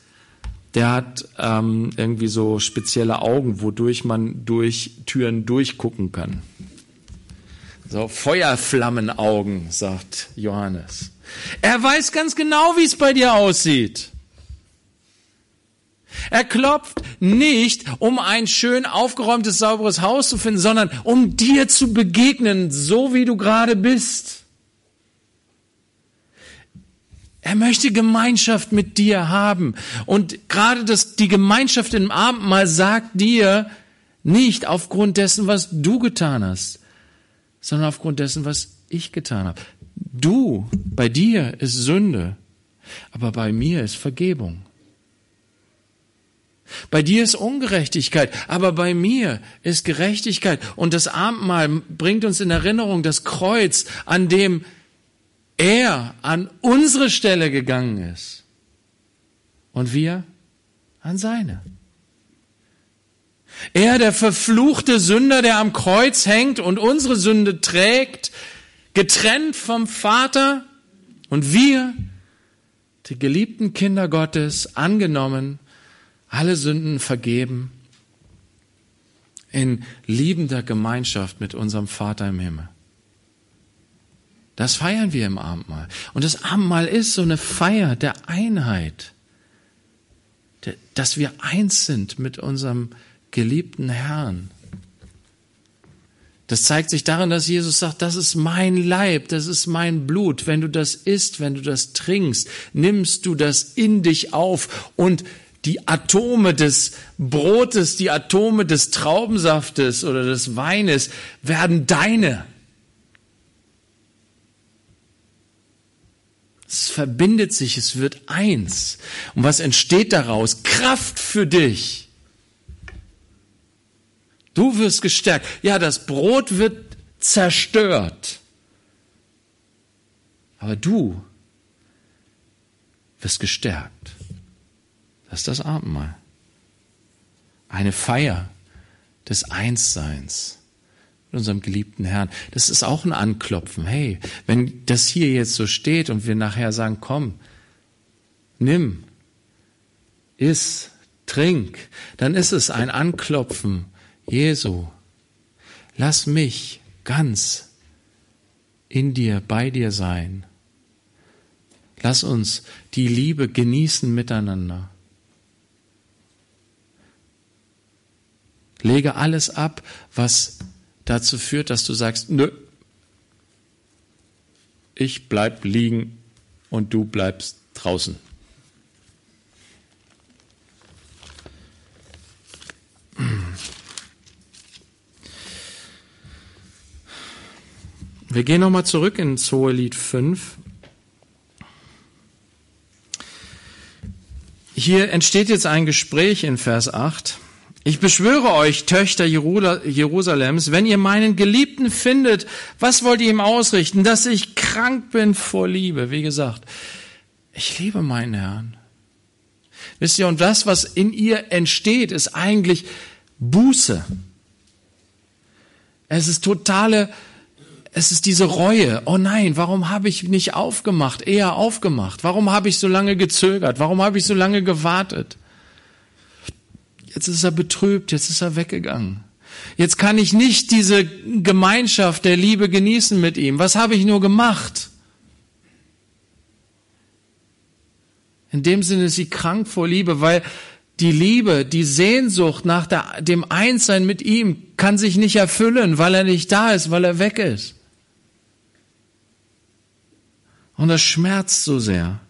der 0.73 0.91
hat 0.91 1.27
ähm, 1.38 1.91
irgendwie 1.97 2.27
so 2.27 2.59
spezielle 2.59 3.21
Augen, 3.21 3.61
wodurch 3.61 4.05
man 4.05 4.45
durch 4.45 5.01
Türen 5.05 5.45
durchgucken 5.45 6.11
kann. 6.11 6.41
So 7.89 8.07
Feuerflammenaugen, 8.07 9.71
sagt 9.71 10.30
Johannes. 10.36 11.11
Er 11.61 11.82
weiß 11.82 12.11
ganz 12.11 12.36
genau, 12.36 12.75
wie 12.77 12.86
es 12.86 12.95
bei 12.95 13.13
dir 13.13 13.34
aussieht. 13.34 14.09
Er 16.32 16.43
klopft 16.43 17.01
nicht, 17.19 17.86
um 17.99 18.19
ein 18.19 18.47
schön 18.47 18.86
aufgeräumtes, 18.86 19.57
sauberes 19.57 20.01
Haus 20.01 20.30
zu 20.30 20.38
finden, 20.38 20.59
sondern 20.59 20.91
um 21.03 21.38
dir 21.38 21.67
zu 21.67 21.93
begegnen, 21.93 22.71
so 22.71 23.13
wie 23.13 23.25
du 23.25 23.38
gerade 23.38 23.75
bist. 23.75 24.43
Er 27.41 27.55
möchte 27.55 27.91
Gemeinschaft 27.91 28.71
mit 28.71 28.97
dir 28.97 29.30
haben. 29.30 29.75
Und 30.05 30.49
gerade 30.49 30.84
das, 30.84 31.15
die 31.15 31.27
Gemeinschaft 31.27 31.93
im 31.93 32.11
Abendmahl 32.11 32.67
sagt 32.67 33.11
dir 33.13 33.69
nicht 34.23 34.67
aufgrund 34.67 35.17
dessen, 35.17 35.47
was 35.47 35.69
du 35.71 35.99
getan 35.99 36.43
hast, 36.43 36.80
sondern 37.61 37.88
aufgrund 37.88 38.19
dessen, 38.19 38.45
was 38.45 38.69
ich 38.89 39.11
getan 39.11 39.47
habe. 39.47 39.61
Du, 40.00 40.68
bei 40.74 41.10
dir 41.10 41.60
ist 41.60 41.74
Sünde, 41.74 42.36
aber 43.12 43.32
bei 43.32 43.52
mir 43.52 43.84
ist 43.84 43.95
Vergebung. 43.95 44.62
Bei 46.91 47.02
dir 47.02 47.24
ist 47.24 47.36
Ungerechtigkeit, 47.36 48.32
aber 48.47 48.72
bei 48.72 48.93
mir 48.93 49.41
ist 49.64 49.86
Gerechtigkeit. 49.86 50.60
Und 50.76 50.93
das 50.93 51.08
Abendmahl 51.08 51.68
bringt 51.68 52.26
uns 52.26 52.41
in 52.41 52.52
Erinnerung 52.52 53.04
das 53.04 53.24
Kreuz, 53.24 53.86
an 54.06 54.30
dem 54.30 54.64
er 55.58 56.14
an 56.22 56.50
unsere 56.62 57.10
Stelle 57.10 57.52
gegangen 57.52 57.97
ist. 58.14 58.43
Und 59.74 59.93
wir 59.93 60.24
an 61.02 61.18
seine. 61.18 61.62
Er, 63.74 63.97
der 63.97 64.14
verfluchte 64.14 65.00
Sünder, 65.00 65.41
der 65.41 65.58
am 65.58 65.74
Kreuz 65.74 66.26
hängt 66.26 66.60
und 66.60 66.80
unsere 66.80 67.16
Sünde 67.16 67.62
trägt, 67.62 68.32
getrennt 68.94 69.56
vom 69.56 69.88
Vater 69.88 70.66
und 71.30 71.54
wir, 71.54 71.94
die 73.08 73.18
geliebten 73.18 73.74
Kinder 73.74 74.08
Gottes, 74.08 74.76
angenommen 74.76 75.60
alle 76.28 76.56
Sünden 76.56 77.00
vergeben, 77.00 77.72
in 79.52 79.84
liebender 80.06 80.62
Gemeinschaft 80.62 81.42
mit 81.42 81.56
unserem 81.56 81.88
Vater 81.88 82.28
im 82.30 82.40
Himmel. 82.40 82.70
Das 84.56 84.76
feiern 84.76 85.14
wir 85.14 85.26
im 85.26 85.38
Abendmahl. 85.38 85.88
Und 86.14 86.24
das 86.24 86.44
Abendmahl 86.44 86.86
ist 86.86 87.14
so 87.14 87.22
eine 87.22 87.38
Feier 87.38 87.96
der 87.96 88.28
Einheit, 88.28 89.14
dass 90.94 91.18
wir 91.18 91.32
eins 91.40 91.86
sind 91.86 92.20
mit 92.20 92.38
unserem 92.38 92.90
geliebten 93.32 93.90
Herrn. 93.90 94.52
Das 96.50 96.64
zeigt 96.64 96.89
sich 96.89 97.04
darin, 97.04 97.30
dass 97.30 97.47
Jesus 97.47 97.78
sagt, 97.78 98.02
das 98.02 98.16
ist 98.16 98.34
mein 98.34 98.76
Leib, 98.76 99.28
das 99.28 99.45
ist 99.45 99.68
mein 99.68 100.08
Blut. 100.08 100.47
Wenn 100.47 100.62
du 100.62 100.68
das 100.68 100.95
isst, 100.95 101.39
wenn 101.39 101.54
du 101.54 101.62
das 101.62 101.93
trinkst, 101.93 102.50
nimmst 102.74 103.28
du 103.28 103.36
das 103.36 103.62
in 103.62 104.02
dich 104.02 104.34
auf 104.34 104.91
und 104.95 105.24
die 105.66 105.88
Atome 105.88 106.56
des 106.56 106.93
Brotes, 107.20 107.97
die 107.97 108.10
Atome 108.10 108.66
des 108.66 108.89
Traubensaftes 108.89 110.04
oder 110.04 110.24
des 110.24 110.56
Weines 110.56 111.12
werden 111.43 111.86
deine. 111.86 112.45
Es 116.68 116.89
verbindet 116.89 117.54
sich, 117.54 117.78
es 117.78 117.97
wird 117.97 118.22
eins. 118.26 118.97
Und 119.36 119.43
was 119.43 119.60
entsteht 119.60 120.14
daraus? 120.14 120.64
Kraft 120.64 121.20
für 121.20 121.45
dich. 121.45 122.09
Du 124.60 124.78
wirst 124.78 125.01
gestärkt. 125.01 125.47
Ja, 125.62 125.80
das 125.80 126.05
Brot 126.05 126.57
wird 126.57 126.97
zerstört. 127.18 128.41
Aber 130.57 130.76
du 130.76 131.24
wirst 133.22 133.39
gestärkt. 133.39 134.12
Das 135.30 135.39
ist 135.39 135.47
das 135.47 135.62
Abendmahl. 135.62 136.14
Eine 137.70 137.93
Feier 137.93 138.49
des 139.30 139.49
Einsseins 139.49 140.60
mit 141.32 141.39
unserem 141.39 141.62
geliebten 141.62 142.03
Herrn. 142.03 142.30
Das 142.51 142.70
ist 142.70 142.84
auch 142.84 143.05
ein 143.05 143.14
Anklopfen. 143.14 143.86
Hey, 143.86 144.20
wenn 144.45 144.86
das 144.86 145.07
hier 145.07 145.32
jetzt 145.32 145.53
so 145.53 145.68
steht 145.68 146.10
und 146.10 146.28
wir 146.28 146.36
nachher 146.36 146.74
sagen, 146.74 146.97
komm, 146.99 147.36
nimm, 148.57 149.05
iss, 150.36 150.89
trink, 151.28 151.80
dann 152.18 152.36
ist 152.36 152.51
es 152.51 152.70
ein 152.70 152.89
Anklopfen. 152.89 153.86
Jesu, 154.30 154.88
lass 155.97 156.27
mich 156.27 156.82
ganz 157.03 157.69
in 158.88 159.13
dir, 159.13 159.41
bei 159.47 159.69
dir 159.69 159.91
sein. 159.91 160.45
Lass 162.01 162.23
uns 162.23 162.63
die 162.93 163.07
Liebe 163.07 163.49
genießen 163.49 164.13
miteinander. 164.13 164.89
Lege 168.82 169.15
alles 169.15 169.49
ab, 169.49 169.84
was 170.13 170.59
dazu 171.05 171.38
führt, 171.38 171.69
dass 171.69 171.84
du 171.86 171.93
sagst, 171.93 172.30
nö, 172.30 172.51
ich 174.95 175.27
bleib 175.27 175.65
liegen 175.65 176.17
und 176.69 176.93
du 176.93 177.03
bleibst 177.03 177.57
draußen. 177.73 178.28
Wir 188.32 188.43
gehen 188.43 188.61
nochmal 188.61 188.86
zurück 188.86 189.17
in 189.17 189.38
Zoelied 189.38 189.95
5. 189.95 190.57
Hier 194.75 195.11
entsteht 195.11 195.49
jetzt 195.49 195.65
ein 195.65 195.88
Gespräch 195.88 196.43
in 196.43 196.59
Vers 196.59 196.93
8. 196.93 197.39
Ich 197.84 197.99
beschwöre 197.99 198.53
euch, 198.53 198.86
Töchter 198.86 199.25
Jerusalems, 199.25 200.71
wenn 200.71 200.86
ihr 200.86 200.99
meinen 200.99 201.36
Geliebten 201.38 201.89
findet, 201.89 202.45
was 202.77 203.03
wollt 203.03 203.19
ihr 203.19 203.32
ihm 203.32 203.41
ausrichten? 203.41 204.03
Dass 204.03 204.27
ich 204.27 204.53
krank 204.53 205.09
bin 205.09 205.34
vor 205.34 205.67
Liebe. 205.67 206.11
Wie 206.11 206.21
gesagt, 206.21 206.69
ich 207.51 207.80
liebe 207.80 208.03
meinen 208.03 208.36
Herrn. 208.36 208.77
Wisst 209.97 210.19
ihr, 210.19 210.27
und 210.27 210.39
das, 210.39 210.67
was 210.67 210.84
in 210.84 211.13
ihr 211.13 211.51
entsteht, 211.51 212.11
ist 212.11 212.36
eigentlich 212.36 212.86
Buße. 213.39 214.05
Es 216.09 216.27
ist 216.27 216.43
totale, 216.43 217.11
es 217.92 218.12
ist 218.12 218.26
diese 218.26 218.46
Reue. 218.46 219.02
Oh 219.06 219.18
nein, 219.18 219.58
warum 219.58 219.90
habe 219.90 220.10
ich 220.10 220.24
nicht 220.24 220.54
aufgemacht, 220.54 221.24
eher 221.24 221.56
aufgemacht? 221.56 222.24
Warum 222.24 222.52
habe 222.52 222.70
ich 222.70 222.78
so 222.78 222.88
lange 222.88 223.16
gezögert? 223.16 223.80
Warum 223.80 224.02
habe 224.02 224.20
ich 224.20 224.26
so 224.26 224.34
lange 224.34 224.64
gewartet? 224.64 225.38
Jetzt 227.06 227.28
ist 227.28 227.44
er 227.44 227.52
betrübt, 227.52 228.12
jetzt 228.12 228.30
ist 228.30 228.42
er 228.42 228.56
weggegangen. 228.56 229.24
Jetzt 229.76 229.98
kann 229.98 230.18
ich 230.18 230.34
nicht 230.34 230.72
diese 230.72 231.06
Gemeinschaft 231.06 232.26
der 232.26 232.38
Liebe 232.38 232.70
genießen 232.70 233.20
mit 233.20 233.38
ihm. 233.38 233.58
Was 233.58 233.76
habe 233.76 233.96
ich 233.96 234.06
nur 234.06 234.22
gemacht? 234.22 234.90
In 238.52 238.64
dem 238.64 238.84
Sinne 238.84 239.06
ist 239.06 239.16
sie 239.16 239.30
krank 239.30 239.68
vor 239.68 239.88
Liebe, 239.88 240.22
weil 240.22 240.44
die 241.00 241.12
Liebe, 241.12 241.66
die 241.66 241.84
Sehnsucht 241.84 242.66
nach 242.66 242.86
der, 242.86 243.22
dem 243.22 243.46
Einssein 243.50 244.06
mit 244.06 244.22
ihm 244.22 244.64
kann 244.78 244.98
sich 244.98 245.18
nicht 245.18 245.38
erfüllen, 245.38 245.98
weil 245.98 246.14
er 246.14 246.24
nicht 246.24 246.52
da 246.52 246.72
ist, 246.72 246.92
weil 246.92 247.06
er 247.06 247.20
weg 247.20 247.40
ist. 247.40 247.78
Und 250.80 250.88
das 250.88 251.01
schmerzt 251.01 251.65
so 251.65 251.77
sehr. 251.77 252.21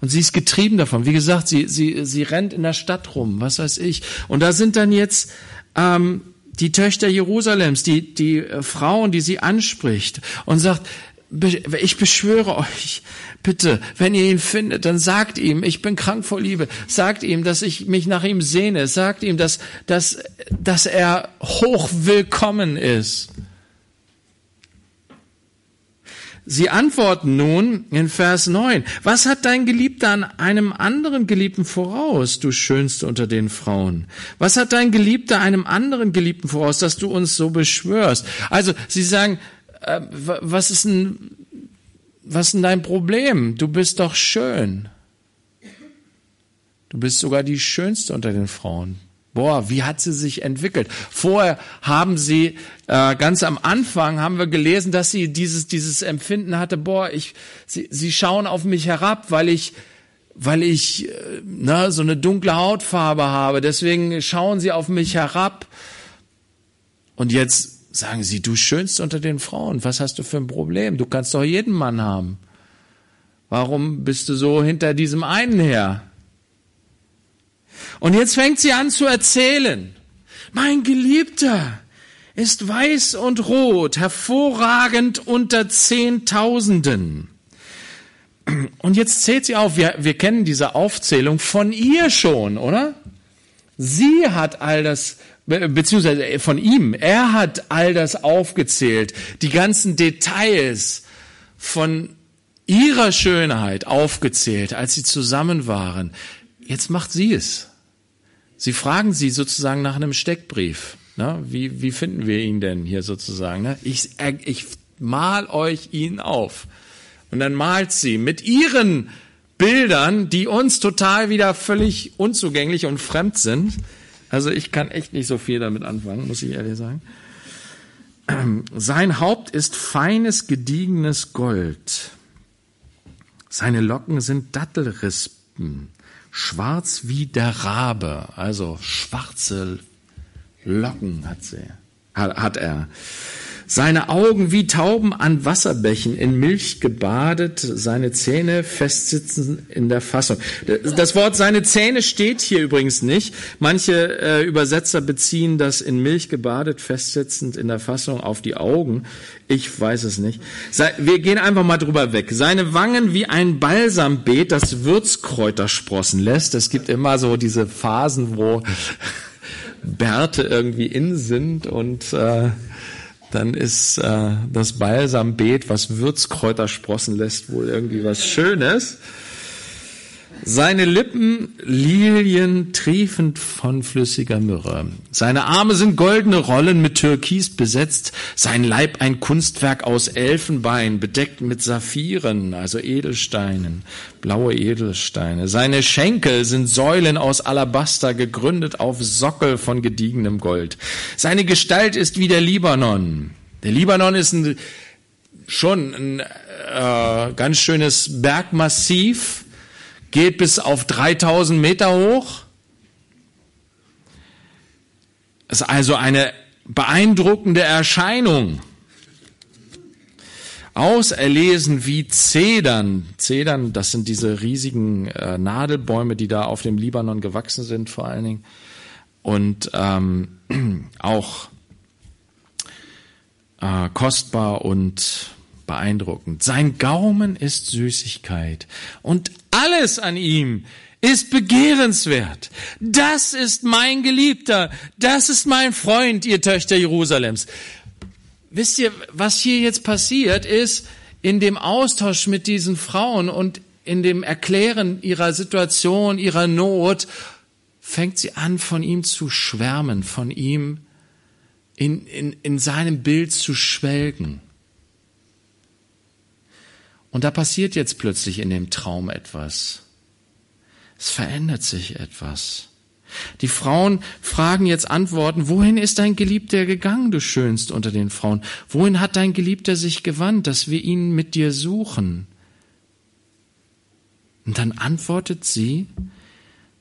Und 0.00 0.08
sie 0.08 0.20
ist 0.20 0.32
getrieben 0.32 0.78
davon. 0.78 1.04
Wie 1.04 1.12
gesagt, 1.12 1.46
sie, 1.46 1.68
sie, 1.68 2.06
sie 2.06 2.22
rennt 2.22 2.54
in 2.54 2.62
der 2.62 2.72
Stadt 2.72 3.14
rum, 3.14 3.40
was 3.40 3.58
weiß 3.58 3.78
ich. 3.78 4.02
Und 4.28 4.40
da 4.40 4.52
sind 4.52 4.76
dann 4.76 4.92
jetzt 4.92 5.30
ähm, 5.74 6.22
die 6.58 6.72
Töchter 6.72 7.08
Jerusalems, 7.08 7.82
die, 7.82 8.14
die 8.14 8.38
äh, 8.38 8.62
Frauen, 8.62 9.12
die 9.12 9.20
sie 9.20 9.40
anspricht 9.40 10.22
und 10.46 10.58
sagt, 10.58 10.88
ich 11.80 11.96
beschwöre 11.98 12.56
euch, 12.56 13.02
bitte, 13.42 13.78
wenn 13.98 14.14
ihr 14.14 14.24
ihn 14.24 14.38
findet, 14.38 14.86
dann 14.86 14.98
sagt 14.98 15.36
ihm, 15.36 15.62
ich 15.62 15.82
bin 15.82 15.94
krank 15.94 16.24
vor 16.24 16.40
Liebe. 16.40 16.68
Sagt 16.86 17.22
ihm, 17.22 17.44
dass 17.44 17.60
ich 17.60 17.86
mich 17.86 18.06
nach 18.06 18.24
ihm 18.24 18.40
sehne. 18.40 18.86
Sagt 18.86 19.22
ihm, 19.22 19.36
dass, 19.36 19.58
dass, 19.84 20.18
dass 20.50 20.86
er 20.86 21.28
hochwillkommen 21.42 22.78
ist. 22.78 23.32
Sie 26.44 26.70
antworten 26.70 27.36
nun 27.36 27.84
in 27.90 28.08
Vers 28.08 28.48
9, 28.48 28.84
was 29.04 29.26
hat 29.26 29.44
dein 29.44 29.64
Geliebter 29.64 30.08
an 30.08 30.24
einem 30.24 30.72
anderen 30.72 31.28
Geliebten 31.28 31.64
voraus, 31.64 32.40
du 32.40 32.50
Schönste 32.50 33.06
unter 33.06 33.28
den 33.28 33.48
Frauen? 33.48 34.06
Was 34.38 34.56
hat 34.56 34.72
dein 34.72 34.90
Geliebter 34.90 35.40
einem 35.40 35.66
anderen 35.66 36.12
Geliebten 36.12 36.48
voraus, 36.48 36.80
dass 36.80 36.96
du 36.96 37.08
uns 37.12 37.36
so 37.36 37.50
beschwörst? 37.50 38.26
Also, 38.50 38.72
sie 38.88 39.04
sagen, 39.04 39.38
äh, 39.82 40.00
was 40.10 40.72
ist 40.72 40.84
denn, 40.84 41.30
was 42.24 42.46
ist 42.46 42.54
denn 42.54 42.62
dein 42.62 42.82
Problem? 42.82 43.56
Du 43.56 43.68
bist 43.68 44.00
doch 44.00 44.16
schön. 44.16 44.88
Du 46.88 46.98
bist 46.98 47.20
sogar 47.20 47.44
die 47.44 47.58
Schönste 47.58 48.14
unter 48.14 48.32
den 48.32 48.48
Frauen. 48.48 48.98
Boah, 49.34 49.70
wie 49.70 49.82
hat 49.82 50.00
sie 50.00 50.12
sich 50.12 50.42
entwickelt? 50.42 50.88
Vorher 51.10 51.58
haben 51.80 52.18
sie, 52.18 52.58
äh, 52.86 53.16
ganz 53.16 53.42
am 53.42 53.58
Anfang 53.62 54.20
haben 54.20 54.38
wir 54.38 54.46
gelesen, 54.46 54.92
dass 54.92 55.10
sie 55.10 55.32
dieses, 55.32 55.66
dieses 55.66 56.02
Empfinden 56.02 56.58
hatte, 56.58 56.76
boah, 56.76 57.10
ich, 57.10 57.34
sie, 57.66 57.88
sie 57.90 58.12
schauen 58.12 58.46
auf 58.46 58.64
mich 58.64 58.86
herab, 58.86 59.30
weil 59.30 59.48
ich, 59.48 59.72
weil 60.34 60.62
ich 60.62 61.08
äh, 61.08 61.12
ne, 61.44 61.90
so 61.92 62.02
eine 62.02 62.16
dunkle 62.16 62.54
Hautfarbe 62.54 63.24
habe. 63.24 63.62
Deswegen 63.62 64.20
schauen 64.20 64.60
sie 64.60 64.70
auf 64.70 64.88
mich 64.88 65.14
herab. 65.14 65.66
Und 67.16 67.32
jetzt 67.32 67.96
sagen 67.96 68.24
sie, 68.24 68.42
du 68.42 68.54
schönst 68.54 69.00
unter 69.00 69.18
den 69.18 69.38
Frauen. 69.38 69.82
Was 69.82 70.00
hast 70.00 70.18
du 70.18 70.24
für 70.24 70.36
ein 70.36 70.46
Problem? 70.46 70.98
Du 70.98 71.06
kannst 71.06 71.32
doch 71.32 71.42
jeden 71.42 71.72
Mann 71.72 72.02
haben. 72.02 72.38
Warum 73.48 74.04
bist 74.04 74.28
du 74.28 74.34
so 74.34 74.62
hinter 74.62 74.92
diesem 74.92 75.24
einen 75.24 75.58
her? 75.58 76.02
Und 78.00 78.14
jetzt 78.14 78.34
fängt 78.34 78.60
sie 78.60 78.72
an 78.72 78.90
zu 78.90 79.06
erzählen. 79.06 79.94
Mein 80.52 80.82
Geliebter 80.82 81.80
ist 82.34 82.66
weiß 82.66 83.14
und 83.14 83.48
rot, 83.48 83.98
hervorragend 83.98 85.26
unter 85.26 85.68
Zehntausenden. 85.68 87.28
Und 88.78 88.96
jetzt 88.96 89.22
zählt 89.22 89.46
sie 89.46 89.56
auf, 89.56 89.76
wir, 89.76 89.94
wir 89.98 90.16
kennen 90.16 90.44
diese 90.44 90.74
Aufzählung 90.74 91.38
von 91.38 91.72
ihr 91.72 92.10
schon, 92.10 92.58
oder? 92.58 92.94
Sie 93.78 94.28
hat 94.28 94.60
all 94.60 94.82
das, 94.82 95.18
beziehungsweise 95.46 96.38
von 96.38 96.58
ihm, 96.58 96.94
er 96.94 97.32
hat 97.32 97.70
all 97.70 97.94
das 97.94 98.24
aufgezählt, 98.24 99.14
die 99.42 99.48
ganzen 99.48 99.96
Details 99.96 101.04
von 101.56 102.16
ihrer 102.66 103.12
Schönheit 103.12 103.86
aufgezählt, 103.86 104.74
als 104.74 104.94
sie 104.94 105.02
zusammen 105.02 105.66
waren. 105.66 106.12
Jetzt 106.60 106.90
macht 106.90 107.12
sie 107.12 107.34
es. 107.34 107.68
Sie 108.62 108.72
fragen 108.72 109.12
sie 109.12 109.30
sozusagen 109.30 109.82
nach 109.82 109.96
einem 109.96 110.12
Steckbrief. 110.12 110.96
Ne? 111.16 111.42
Wie, 111.42 111.82
wie 111.82 111.90
finden 111.90 112.28
wir 112.28 112.38
ihn 112.38 112.60
denn 112.60 112.84
hier 112.84 113.02
sozusagen? 113.02 113.64
Ne? 113.64 113.76
Ich, 113.82 114.10
ich 114.44 114.66
mal 115.00 115.46
euch 115.48 115.88
ihn 115.90 116.20
auf. 116.20 116.68
Und 117.32 117.40
dann 117.40 117.54
malt 117.54 117.90
sie 117.90 118.18
mit 118.18 118.44
ihren 118.44 119.08
Bildern, 119.58 120.30
die 120.30 120.46
uns 120.46 120.78
total 120.78 121.28
wieder 121.28 121.54
völlig 121.54 122.12
unzugänglich 122.18 122.86
und 122.86 122.98
fremd 122.98 123.36
sind. 123.36 123.74
Also 124.28 124.48
ich 124.48 124.70
kann 124.70 124.92
echt 124.92 125.12
nicht 125.12 125.26
so 125.26 125.38
viel 125.38 125.58
damit 125.58 125.82
anfangen, 125.82 126.28
muss 126.28 126.44
ich 126.44 126.52
ehrlich 126.52 126.78
sagen. 126.78 127.02
Sein 128.76 129.18
Haupt 129.18 129.50
ist 129.50 129.74
feines, 129.74 130.46
gediegenes 130.46 131.32
Gold. 131.32 132.12
Seine 133.48 133.80
Locken 133.80 134.20
sind 134.20 134.54
Dattelrispen 134.54 135.88
schwarz 136.32 137.02
wie 137.04 137.26
der 137.26 137.50
Rabe, 137.64 138.30
also 138.34 138.78
schwarze 138.80 139.78
Locken 140.64 141.28
hat 141.28 141.44
sie, 141.44 141.68
hat 142.14 142.56
er. 142.56 142.88
Seine 143.74 144.10
Augen 144.10 144.52
wie 144.52 144.66
Tauben 144.66 145.14
an 145.14 145.46
Wasserbächen 145.46 146.14
in 146.14 146.38
Milch 146.38 146.82
gebadet, 146.82 147.58
seine 147.58 148.12
Zähne 148.12 148.64
festsitzen 148.64 149.64
in 149.70 149.88
der 149.88 150.02
Fassung. 150.02 150.36
Das 150.94 151.16
Wort 151.16 151.36
seine 151.36 151.62
Zähne 151.62 152.02
steht 152.02 152.42
hier 152.42 152.60
übrigens 152.60 153.00
nicht. 153.00 153.34
Manche 153.60 154.20
äh, 154.20 154.42
Übersetzer 154.42 155.00
beziehen 155.00 155.56
das 155.56 155.80
in 155.80 156.00
Milch 156.00 156.28
gebadet, 156.28 156.82
festsitzend 156.82 157.56
in 157.56 157.68
der 157.68 157.78
Fassung 157.78 158.20
auf 158.20 158.42
die 158.42 158.56
Augen. 158.58 159.04
Ich 159.48 159.80
weiß 159.80 160.04
es 160.04 160.18
nicht. 160.18 160.42
Wir 160.98 161.20
gehen 161.20 161.38
einfach 161.38 161.64
mal 161.64 161.78
drüber 161.78 162.12
weg. 162.12 162.28
Seine 162.30 162.74
Wangen 162.74 163.14
wie 163.14 163.24
ein 163.24 163.58
Balsambeet, 163.58 164.52
das 164.52 164.84
Würzkräuter 164.84 165.66
sprossen 165.66 166.20
lässt. 166.20 166.54
Es 166.54 166.68
gibt 166.68 166.90
immer 166.90 167.18
so 167.18 167.38
diese 167.38 167.66
Phasen, 167.66 168.36
wo 168.36 168.62
Bärte 169.82 170.42
irgendwie 170.42 170.88
in 170.88 171.16
sind 171.16 171.66
und 171.66 172.12
äh, 172.12 172.50
dann 173.34 173.54
ist 173.54 173.98
äh, 173.98 174.30
das 174.52 174.74
Balsambeet, 174.74 175.68
was 175.68 175.96
Würzkräuter 175.96 176.68
sprossen 176.68 177.16
lässt, 177.16 177.50
wohl 177.52 177.68
irgendwie 177.68 178.04
was 178.04 178.24
Schönes. 178.24 178.98
Seine 180.44 180.86
Lippen 180.86 181.54
Lilien 181.64 182.72
triefend 182.72 183.38
von 183.38 183.84
flüssiger 183.84 184.40
Myrrhe. 184.40 184.88
Seine 185.12 185.44
Arme 185.44 185.76
sind 185.76 185.94
goldene 185.94 186.38
Rollen 186.38 186.82
mit 186.82 186.96
Türkis 186.96 187.50
besetzt. 187.50 188.10
Sein 188.34 188.64
Leib 188.64 189.00
ein 189.00 189.20
Kunstwerk 189.20 189.84
aus 189.84 190.08
Elfenbein, 190.08 190.98
bedeckt 190.98 191.42
mit 191.42 191.62
Saphiren, 191.62 192.54
also 192.54 192.80
Edelsteinen, 192.80 193.84
blaue 194.20 194.54
Edelsteine. 194.54 195.46
Seine 195.46 195.80
Schenkel 195.84 196.44
sind 196.44 196.66
Säulen 196.66 197.18
aus 197.18 197.40
Alabaster, 197.40 198.12
gegründet 198.12 198.80
auf 198.80 199.00
Sockel 199.00 199.58
von 199.58 199.80
gediegenem 199.80 200.38
Gold. 200.38 200.76
Seine 201.16 201.44
Gestalt 201.44 201.94
ist 201.94 202.18
wie 202.18 202.26
der 202.26 202.40
Libanon. 202.40 203.30
Der 203.62 203.70
Libanon 203.70 204.16
ist 204.16 204.32
ein, 204.32 204.58
schon 205.46 205.94
ein 205.94 206.20
äh, 206.20 207.32
ganz 207.36 207.58
schönes 207.58 208.22
Bergmassiv 208.22 209.44
geht 210.12 210.38
bis 210.38 210.58
auf 210.60 210.84
3000 210.84 211.60
Meter 211.60 211.92
hoch. 211.92 212.42
Das 215.48 215.60
ist 215.60 215.68
also 215.68 215.96
eine 215.96 216.32
beeindruckende 216.64 217.62
Erscheinung. 217.62 218.60
Auserlesen 220.74 221.84
wie 221.84 222.06
Zedern. 222.08 223.06
Zedern, 223.18 223.74
das 223.74 223.90
sind 223.90 224.08
diese 224.08 224.40
riesigen 224.40 225.08
äh, 225.08 225.36
Nadelbäume, 225.36 226.16
die 226.16 226.28
da 226.28 226.44
auf 226.44 226.62
dem 226.62 226.78
Libanon 226.78 227.20
gewachsen 227.20 227.64
sind, 227.64 227.90
vor 227.90 228.06
allen 228.06 228.24
Dingen. 228.24 228.44
Und 229.20 229.70
ähm, 229.74 230.38
auch 230.98 231.48
äh, 233.60 233.90
kostbar 233.92 234.64
und 234.64 235.30
beeindruckend. 235.72 236.42
Sein 236.42 236.76
Gaumen 236.76 237.34
ist 237.34 237.68
Süßigkeit 237.70 238.66
und 239.00 239.30
alles 239.50 239.98
an 239.98 240.18
ihm 240.18 240.66
ist 241.00 241.30
begehrenswert. 241.30 242.50
Das 242.78 243.32
ist 243.32 243.64
mein 243.64 244.02
Geliebter, 244.02 244.70
das 244.98 245.30
ist 245.30 245.46
mein 245.46 245.72
Freund, 245.72 246.26
ihr 246.26 246.42
Töchter 246.42 246.76
Jerusalems. 246.76 247.46
Wisst 248.50 248.78
ihr, 248.78 248.92
was 249.12 249.40
hier 249.40 249.60
jetzt 249.60 249.82
passiert 249.82 250.44
ist, 250.44 250.88
in 251.22 251.40
dem 251.40 251.56
Austausch 251.56 252.26
mit 252.26 252.46
diesen 252.46 252.76
Frauen 252.76 253.30
und 253.30 253.62
in 253.84 254.02
dem 254.02 254.22
Erklären 254.22 255.00
ihrer 255.00 255.32
Situation, 255.32 256.18
ihrer 256.18 256.46
Not, 256.46 257.08
fängt 257.80 258.18
sie 258.18 258.36
an, 258.36 258.58
von 258.58 258.82
ihm 258.82 259.04
zu 259.04 259.30
schwärmen, 259.30 260.02
von 260.02 260.30
ihm 260.30 260.80
in, 261.76 262.06
in, 262.06 262.36
in 262.42 262.58
seinem 262.58 263.02
Bild 263.02 263.32
zu 263.32 263.54
schwelgen. 263.54 264.40
Und 267.12 267.24
da 267.24 267.30
passiert 267.30 267.76
jetzt 267.76 267.98
plötzlich 267.98 268.40
in 268.40 268.50
dem 268.50 268.70
Traum 268.70 269.08
etwas. 269.08 269.84
Es 270.98 271.10
verändert 271.10 271.62
sich 271.62 272.00
etwas. 272.00 272.68
Die 273.42 273.48
Frauen 273.48 274.00
fragen 274.22 274.64
jetzt 274.64 274.90
Antworten, 274.90 275.48
wohin 275.48 275.76
ist 275.76 275.98
dein 275.98 276.16
Geliebter 276.16 276.64
gegangen, 276.64 277.10
du 277.10 277.20
schönst 277.20 277.70
unter 277.70 277.90
den 277.90 278.08
Frauen? 278.08 278.42
Wohin 278.68 278.98
hat 278.98 279.16
dein 279.16 279.34
Geliebter 279.34 279.76
sich 279.76 280.02
gewandt, 280.02 280.46
dass 280.46 280.68
wir 280.68 280.82
ihn 280.82 281.12
mit 281.12 281.34
dir 281.34 281.52
suchen? 281.52 282.26
Und 284.46 284.56
dann 284.56 284.72
antwortet 284.72 285.44
sie, 285.44 285.86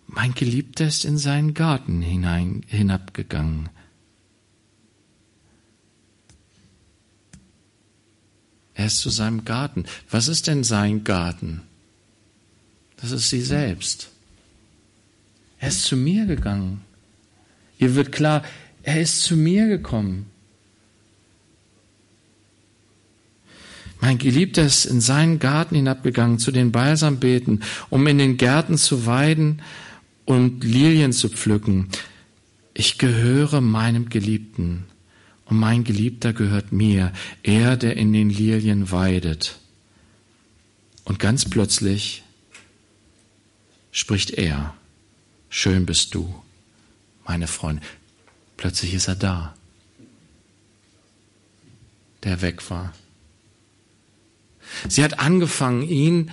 mein 0.08 0.34
Geliebter 0.34 0.88
ist 0.88 1.04
in 1.04 1.18
seinen 1.18 1.54
Garten 1.54 2.02
hinein, 2.02 2.64
hinabgegangen. 2.68 3.70
Er 8.82 8.88
ist 8.88 8.98
zu 8.98 9.12
seinem 9.12 9.46
Garten. 9.46 9.86
Was 10.10 10.28
ist 10.28 10.48
denn 10.48 10.64
sein 10.64 11.04
Garten? 11.04 11.62
Das 12.98 13.12
ist 13.12 13.30
sie 13.30 13.42
selbst. 13.42 14.10
Er 15.60 15.68
ist 15.68 15.84
zu 15.84 15.96
mir 15.96 16.26
gegangen. 16.26 16.82
Ihr 17.78 17.94
wird 17.94 18.12
klar, 18.12 18.44
er 18.82 19.00
ist 19.00 19.22
zu 19.22 19.38
mir 19.38 19.68
gekommen. 19.68 20.26
Mein 24.00 24.18
Geliebter 24.18 24.64
ist 24.64 24.86
in 24.86 25.00
seinen 25.00 25.38
Garten 25.38 25.76
hinabgegangen, 25.76 26.40
zu 26.40 26.52
den 26.52 26.72
Balsambeeten, 26.72 27.62
um 27.92 28.08
in 28.08 28.18
den 28.18 28.38
Gärten 28.38 28.80
zu 28.80 29.06
weiden 29.06 29.62
und 30.26 30.64
Lilien 30.64 31.14
zu 31.14 31.30
pflücken. 31.30 31.90
Ich 32.74 32.98
gehöre 32.98 33.62
meinem 33.62 34.10
Geliebten 34.10 34.86
und 35.52 35.60
mein 35.60 35.84
Geliebter 35.84 36.32
gehört 36.32 36.72
mir, 36.72 37.12
er, 37.44 37.76
der 37.76 37.98
in 37.98 38.14
den 38.14 38.30
Lilien 38.30 38.90
weidet. 38.90 39.60
Und 41.04 41.20
ganz 41.20 41.44
plötzlich 41.44 42.24
spricht 43.92 44.32
er. 44.32 44.74
Schön 45.50 45.86
bist 45.86 46.16
du, 46.16 46.34
meine 47.28 47.48
Freundin. 47.48 47.84
Plötzlich 48.56 48.94
ist 48.94 49.10
er 49.10 49.16
da, 49.16 49.54
der 52.24 52.42
weg 52.42 52.70
war. 52.72 52.94
Sie 54.88 55.04
hat 55.04 55.20
angefangen, 55.20 55.84
ihn 55.84 56.32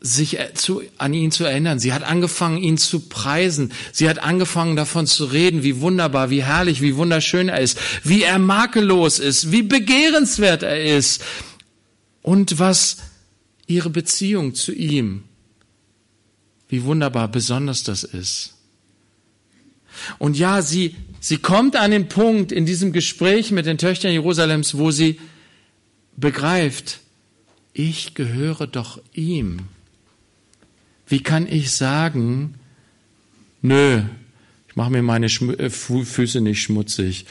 sich 0.00 0.38
zu, 0.54 0.82
an 0.98 1.14
ihn 1.14 1.30
zu 1.32 1.44
erinnern. 1.44 1.78
Sie 1.78 1.92
hat 1.92 2.02
angefangen, 2.02 2.58
ihn 2.58 2.78
zu 2.78 3.00
preisen. 3.00 3.72
Sie 3.92 4.08
hat 4.08 4.18
angefangen, 4.18 4.76
davon 4.76 5.06
zu 5.06 5.24
reden, 5.24 5.62
wie 5.62 5.80
wunderbar, 5.80 6.30
wie 6.30 6.44
herrlich, 6.44 6.82
wie 6.82 6.96
wunderschön 6.96 7.48
er 7.48 7.60
ist, 7.60 7.78
wie 8.04 8.22
er 8.22 8.38
makellos 8.38 9.18
ist, 9.18 9.52
wie 9.52 9.62
begehrenswert 9.62 10.62
er 10.62 10.96
ist 10.96 11.24
und 12.22 12.58
was 12.58 12.98
ihre 13.66 13.90
Beziehung 13.90 14.54
zu 14.54 14.72
ihm 14.72 15.24
wie 16.68 16.84
wunderbar 16.84 17.28
besonders 17.28 17.82
das 17.82 18.04
ist. 18.04 18.54
Und 20.18 20.36
ja, 20.36 20.62
sie, 20.62 20.94
sie 21.20 21.38
kommt 21.38 21.76
an 21.76 21.90
den 21.90 22.08
Punkt 22.08 22.52
in 22.52 22.66
diesem 22.66 22.92
Gespräch 22.92 23.50
mit 23.50 23.66
den 23.66 23.78
Töchtern 23.78 24.12
Jerusalems, 24.12 24.76
wo 24.76 24.90
sie 24.90 25.18
begreift, 26.16 27.00
ich 27.72 28.14
gehöre 28.14 28.66
doch 28.66 29.00
ihm. 29.12 29.68
Wie 31.06 31.22
kann 31.22 31.46
ich 31.46 31.70
sagen, 31.70 32.54
nö, 33.62 34.02
ich 34.68 34.76
mache 34.76 34.90
mir 34.90 35.02
meine 35.02 35.28
Schmu 35.28 35.52
äh, 35.52 35.70
Füße 35.70 36.40
nicht 36.40 36.62
schmutzig, 36.62 37.26